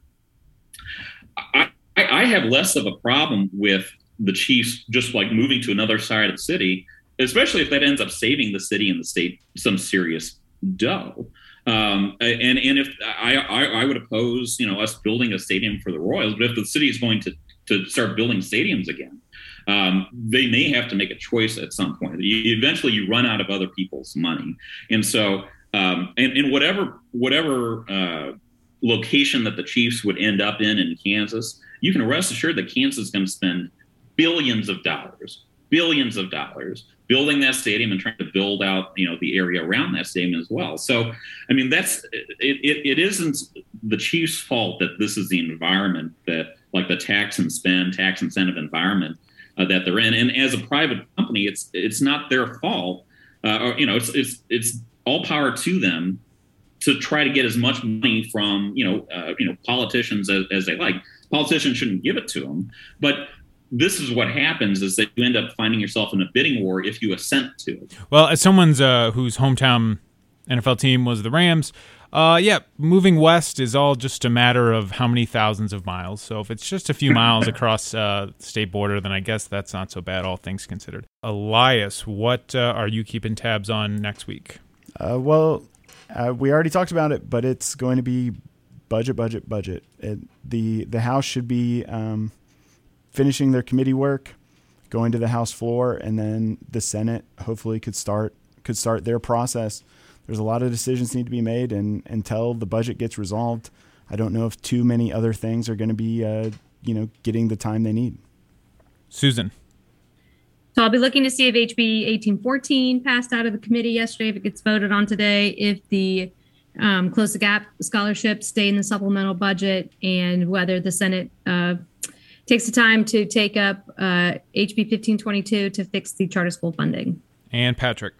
I, 1.37 1.70
I 1.96 2.24
have 2.26 2.44
less 2.44 2.76
of 2.76 2.87
a 2.87 2.96
problem 2.96 3.48
with 3.52 3.90
the 4.18 4.33
Chiefs 4.33 4.85
just 4.90 5.14
like 5.14 5.33
moving 5.33 5.62
to 5.62 5.72
another 5.72 5.98
side 5.98 6.31
of 6.31 6.37
the 6.37 6.42
city 6.42 6.87
especially 7.18 7.62
if 7.62 7.70
that 7.70 7.83
ends 7.83 8.00
up 8.00 8.11
saving 8.11 8.52
the 8.52 8.61
city 8.61 8.90
and 8.90 9.00
the 9.00 9.05
state 9.05 9.40
some 9.57 9.78
serious 9.78 10.37
dough. 10.76 11.26
Um, 11.66 12.16
and 12.20 12.59
and 12.59 12.78
if 12.78 12.88
I, 13.05 13.37
I, 13.37 13.64
I 13.64 13.85
would 13.85 13.96
oppose 13.96 14.57
you 14.59 14.66
know 14.66 14.81
us 14.81 14.94
building 14.96 15.33
a 15.33 15.38
stadium 15.38 15.78
for 15.81 15.92
the 15.92 16.00
Royals, 16.00 16.35
but 16.35 16.50
if 16.50 16.57
the 16.57 16.64
city 16.64 16.88
is 16.88 16.98
going 16.98 17.20
to 17.20 17.33
to 17.66 17.87
start 17.87 18.16
building 18.16 18.38
stadiums 18.38 18.88
again, 18.88 19.20
um, 19.66 20.07
they 20.12 20.46
may 20.46 20.70
have 20.70 20.88
to 20.88 20.94
make 20.94 21.11
a 21.11 21.16
choice 21.16 21.59
at 21.59 21.72
some 21.72 21.96
point. 21.98 22.20
You, 22.20 22.57
eventually, 22.57 22.92
you 22.92 23.09
run 23.09 23.27
out 23.27 23.40
of 23.40 23.51
other 23.51 23.68
people's 23.68 24.14
money, 24.16 24.57
and 24.90 25.05
so 25.05 25.44
um, 25.75 26.12
and, 26.16 26.53
whatever 26.53 27.01
whatever 27.12 27.85
uh, 27.90 28.33
location 28.83 29.44
that 29.44 29.57
the 29.57 29.62
Chiefs 29.62 30.05
would 30.05 30.18
end 30.18 30.40
up 30.40 30.61
in 30.61 30.79
in 30.79 30.96
Kansas, 31.03 31.61
you 31.81 31.92
can 31.92 32.07
rest 32.07 32.31
assured 32.31 32.57
that 32.57 32.72
Kansas 32.72 33.05
is 33.05 33.11
going 33.11 33.25
to 33.25 33.31
spend 33.31 33.70
billions 34.16 34.68
of 34.68 34.83
dollars, 34.83 35.44
billions 35.70 36.16
of 36.16 36.31
dollars 36.31 36.85
building 37.12 37.40
that 37.40 37.55
stadium 37.55 37.92
and 37.92 38.01
trying 38.01 38.16
to 38.16 38.31
build 38.33 38.62
out 38.62 38.92
you 38.96 39.07
know 39.07 39.18
the 39.20 39.37
area 39.37 39.62
around 39.62 39.92
that 39.92 40.07
stadium 40.07 40.40
as 40.40 40.48
well 40.48 40.79
so 40.79 41.12
i 41.51 41.53
mean 41.53 41.68
that's 41.68 42.05
it, 42.05 42.27
it, 42.40 42.87
it 42.87 42.98
isn't 42.98 43.37
the 43.83 43.98
chiefs 43.98 44.38
fault 44.38 44.79
that 44.79 44.96
this 44.98 45.18
is 45.18 45.29
the 45.29 45.38
environment 45.38 46.11
that 46.27 46.55
like 46.72 46.88
the 46.88 46.96
tax 46.96 47.38
and 47.38 47.53
spend 47.53 47.92
tax 47.92 48.22
incentive 48.22 48.57
environment 48.57 49.18
uh, 49.58 49.64
that 49.66 49.84
they're 49.84 49.98
in. 49.98 50.14
And 50.14 50.34
as 50.36 50.54
a 50.54 50.58
private 50.58 51.06
company 51.16 51.46
it's 51.46 51.70
it's 51.72 52.00
not 52.00 52.30
their 52.30 52.54
fault 52.54 53.04
uh, 53.44 53.58
or 53.60 53.78
you 53.78 53.86
know 53.86 53.96
it's 53.96 54.10
it's 54.10 54.42
it's 54.48 54.78
all 55.04 55.24
power 55.24 55.56
to 55.56 55.80
them 55.80 56.20
to 56.80 56.98
try 56.98 57.22
to 57.22 57.30
get 57.30 57.44
as 57.44 57.56
much 57.56 57.82
money 57.84 58.28
from 58.32 58.72
you 58.74 58.84
know 58.84 59.06
uh, 59.14 59.34
you 59.38 59.46
know 59.46 59.56
politicians 59.66 60.30
as, 60.30 60.44
as 60.50 60.66
they 60.66 60.76
like. 60.76 60.96
Politicians 61.30 61.78
shouldn't 61.78 62.02
give 62.02 62.18
it 62.18 62.28
to 62.28 62.40
them 62.40 62.70
but 63.00 63.28
this 63.72 63.98
is 63.98 64.12
what 64.12 64.30
happens 64.30 64.82
is 64.82 64.96
that 64.96 65.08
you 65.16 65.24
end 65.24 65.34
up 65.34 65.50
finding 65.56 65.80
yourself 65.80 66.12
in 66.12 66.20
a 66.20 66.26
bidding 66.34 66.62
war 66.62 66.84
if 66.84 67.00
you 67.00 67.14
assent 67.14 67.56
to 67.56 67.72
it. 67.72 67.96
Well, 68.10 68.28
as 68.28 68.40
someone's 68.40 68.82
uh, 68.82 69.12
whose 69.12 69.38
hometown 69.38 69.98
NFL 70.48 70.78
team 70.78 71.05
was 71.05 71.22
the 71.22 71.31
Rams, 71.31 71.72
uh, 72.12 72.38
yeah, 72.42 72.59
moving 72.76 73.16
west 73.16 73.59
is 73.59 73.74
all 73.74 73.94
just 73.94 74.24
a 74.26 74.28
matter 74.28 74.70
of 74.70 74.92
how 74.92 75.09
many 75.09 75.24
thousands 75.24 75.72
of 75.72 75.87
miles. 75.87 76.20
So 76.20 76.40
if 76.40 76.50
it's 76.50 76.68
just 76.68 76.90
a 76.90 76.94
few 76.94 77.11
miles 77.11 77.48
across 77.48 77.94
uh, 77.94 78.33
state 78.38 78.70
border, 78.70 79.00
then 79.00 79.12
I 79.12 79.20
guess 79.20 79.46
that's 79.46 79.72
not 79.72 79.90
so 79.90 80.02
bad, 80.02 80.26
all 80.26 80.37
things 80.37 80.66
considered. 80.66 81.07
Elias, 81.22 82.07
what 82.07 82.55
uh, 82.55 82.74
are 82.76 82.88
you 82.88 83.02
keeping 83.02 83.35
tabs 83.35 83.70
on 83.70 83.96
next 83.96 84.26
week? 84.26 84.59
Uh, 85.00 85.18
well, 85.18 85.64
uh, 86.14 86.35
we 86.37 86.52
already 86.52 86.68
talked 86.68 86.92
about 86.92 87.12
it, 87.12 87.31
but 87.31 87.46
it's 87.46 87.74
going 87.74 87.96
to 87.96 88.02
be 88.02 88.33
budget, 88.90 89.16
budget, 89.16 89.48
budget. 89.48 89.83
It, 89.98 90.18
the 90.44 90.85
the 90.85 91.00
House 91.00 91.24
should 91.24 91.48
be 91.48 91.83
um, 91.87 92.31
finishing 93.11 93.52
their 93.52 93.62
committee 93.62 93.94
work, 93.94 94.35
going 94.90 95.12
to 95.12 95.18
the 95.18 95.28
House 95.28 95.50
floor, 95.50 95.94
and 95.94 96.18
then 96.18 96.59
the 96.70 96.83
Senate 96.83 97.24
hopefully 97.40 97.81
could 97.81 97.96
start 97.96 98.35
could 98.64 98.76
start 98.76 99.07
their 99.07 99.18
process. 99.18 99.83
There's 100.26 100.38
a 100.38 100.44
lot 100.44 100.62
of 100.62 100.70
decisions 100.70 101.14
need 101.14 101.26
to 101.26 101.30
be 101.30 101.40
made, 101.40 101.72
and 101.72 102.02
until 102.06 102.54
the 102.54 102.66
budget 102.66 102.98
gets 102.98 103.18
resolved, 103.18 103.70
I 104.11 104.16
don't 104.16 104.32
know 104.32 104.46
if 104.46 104.61
too 104.62 104.85
many 104.85 105.12
other 105.12 105.32
things 105.32 105.68
are 105.68 105.74
going 105.74 105.88
to 105.88 105.94
be, 105.94 106.24
uh, 106.24 106.50
you 106.82 106.94
know, 106.94 107.08
getting 107.22 107.48
the 107.48 107.56
time 107.56 107.82
they 107.82 107.92
need. 107.92 108.18
Susan. 109.08 109.50
So 110.74 110.82
I'll 110.82 110.90
be 110.90 110.98
looking 110.98 111.22
to 111.24 111.30
see 111.30 111.48
if 111.48 111.54
HB 111.54 112.06
1814 112.06 113.02
passed 113.02 113.32
out 113.32 113.44
of 113.46 113.52
the 113.52 113.58
committee 113.58 113.90
yesterday, 113.90 114.30
if 114.30 114.37
it 114.37 114.42
gets 114.42 114.62
voted 114.62 114.90
on 114.90 115.06
today, 115.06 115.48
if 115.50 115.87
the 115.88 116.32
um, 116.80 117.11
close 117.11 117.35
the 117.35 117.38
gap 117.38 117.66
scholarships 117.82 118.48
stay 118.48 118.68
in 118.68 118.76
the 118.76 118.82
supplemental 118.82 119.35
budget, 119.35 119.92
and 120.02 120.48
whether 120.48 120.80
the 120.80 120.90
Senate 120.90 121.30
uh, 121.46 121.74
takes 122.46 122.64
the 122.64 122.72
time 122.72 123.04
to 123.04 123.26
take 123.26 123.56
up 123.56 123.88
uh, 123.98 124.38
HB 124.56 124.90
1522 124.90 125.70
to 125.70 125.85
fix 125.85 126.12
the 126.12 126.26
charter 126.26 126.50
school 126.50 126.72
funding. 126.72 127.20
And 127.50 127.76
Patrick. 127.76 128.14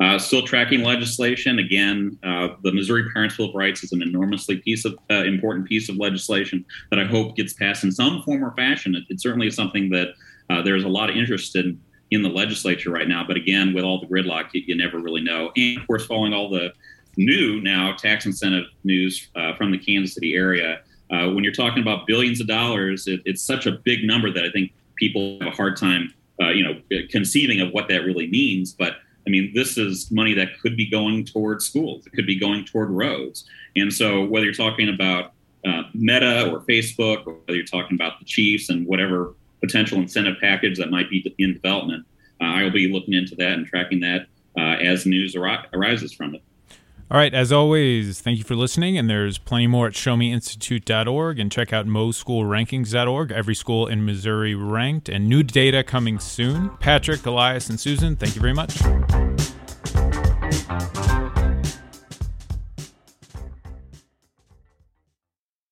Uh, 0.00 0.18
still 0.18 0.42
tracking 0.42 0.82
legislation. 0.82 1.58
Again, 1.58 2.18
uh, 2.22 2.48
the 2.62 2.72
Missouri 2.72 3.04
Parents 3.12 3.36
Bill 3.36 3.50
of 3.50 3.54
Rights 3.54 3.84
is 3.84 3.92
an 3.92 4.00
enormously 4.00 4.56
piece 4.56 4.86
of 4.86 4.98
uh, 5.10 5.24
important 5.24 5.68
piece 5.68 5.90
of 5.90 5.96
legislation 5.96 6.64
that 6.90 6.98
I 6.98 7.04
hope 7.04 7.36
gets 7.36 7.52
passed 7.52 7.84
in 7.84 7.92
some 7.92 8.22
form 8.22 8.42
or 8.42 8.52
fashion. 8.52 8.94
It, 8.94 9.04
it 9.10 9.20
certainly 9.20 9.48
is 9.48 9.54
something 9.54 9.90
that 9.90 10.08
uh, 10.48 10.62
there's 10.62 10.84
a 10.84 10.88
lot 10.88 11.10
of 11.10 11.16
interest 11.16 11.56
in 11.56 11.80
in 12.10 12.22
the 12.22 12.28
legislature 12.28 12.90
right 12.90 13.08
now. 13.08 13.24
But 13.26 13.36
again, 13.36 13.72
with 13.74 13.84
all 13.84 14.00
the 14.00 14.06
gridlock, 14.06 14.48
you, 14.52 14.62
you 14.66 14.76
never 14.76 14.98
really 14.98 15.22
know. 15.22 15.50
And 15.56 15.78
of 15.78 15.86
course, 15.86 16.06
following 16.06 16.32
all 16.32 16.48
the 16.48 16.72
new 17.16 17.60
now 17.60 17.92
tax 17.92 18.24
incentive 18.24 18.64
news 18.84 19.28
uh, 19.34 19.54
from 19.54 19.70
the 19.70 19.78
Kansas 19.78 20.14
City 20.14 20.34
area 20.34 20.80
uh, 21.10 21.28
when 21.30 21.44
you're 21.44 21.52
talking 21.52 21.82
about 21.82 22.06
billions 22.06 22.40
of 22.40 22.46
dollars, 22.46 23.06
it, 23.06 23.20
it's 23.26 23.42
such 23.42 23.66
a 23.66 23.72
big 23.72 24.04
number 24.04 24.30
that 24.32 24.44
I 24.44 24.50
think 24.50 24.72
people 24.96 25.38
have 25.40 25.52
a 25.52 25.56
hard 25.56 25.76
time, 25.76 26.14
you 26.40 26.64
know, 26.64 26.80
conceiving 27.10 27.60
of 27.60 27.70
what 27.72 27.88
that 27.88 28.04
really 28.04 28.26
means. 28.28 28.72
But 28.72 28.96
I 29.26 29.30
mean, 29.30 29.52
this 29.54 29.78
is 29.78 30.10
money 30.10 30.34
that 30.34 30.58
could 30.60 30.76
be 30.76 30.88
going 30.88 31.24
toward 31.24 31.62
schools. 31.62 32.06
It 32.06 32.12
could 32.12 32.26
be 32.26 32.38
going 32.38 32.64
toward 32.64 32.90
roads. 32.90 33.44
And 33.76 33.92
so, 33.92 34.24
whether 34.24 34.44
you're 34.44 34.54
talking 34.54 34.88
about 34.88 35.32
uh, 35.64 35.82
Meta 35.94 36.50
or 36.50 36.60
Facebook, 36.60 37.26
or 37.26 37.34
whether 37.34 37.56
you're 37.56 37.64
talking 37.64 37.94
about 37.94 38.18
the 38.18 38.24
Chiefs 38.24 38.68
and 38.68 38.86
whatever 38.86 39.34
potential 39.60 39.98
incentive 39.98 40.36
package 40.40 40.76
that 40.78 40.90
might 40.90 41.08
be 41.08 41.34
in 41.38 41.52
development, 41.52 42.04
uh, 42.40 42.46
I 42.46 42.62
will 42.64 42.72
be 42.72 42.92
looking 42.92 43.14
into 43.14 43.36
that 43.36 43.52
and 43.52 43.66
tracking 43.66 44.00
that 44.00 44.26
uh, 44.58 44.82
as 44.82 45.06
news 45.06 45.36
ar- 45.36 45.66
arises 45.72 46.12
from 46.12 46.34
it. 46.34 46.42
All 47.12 47.18
right, 47.18 47.34
as 47.34 47.52
always, 47.52 48.22
thank 48.22 48.38
you 48.38 48.44
for 48.44 48.56
listening. 48.56 48.96
And 48.96 49.10
there's 49.10 49.36
plenty 49.36 49.66
more 49.66 49.86
at 49.86 49.92
showmeinstitute.org 49.92 51.38
and 51.38 51.52
check 51.52 51.70
out 51.70 51.86
moschoolrankings.org. 51.86 53.30
Every 53.30 53.54
school 53.54 53.86
in 53.86 54.06
Missouri 54.06 54.54
ranked 54.54 55.10
and 55.10 55.28
new 55.28 55.42
data 55.42 55.84
coming 55.84 56.18
soon. 56.18 56.70
Patrick, 56.78 57.26
Elias, 57.26 57.68
and 57.68 57.78
Susan, 57.78 58.16
thank 58.16 58.34
you 58.34 58.40
very 58.40 58.54
much. 58.54 58.80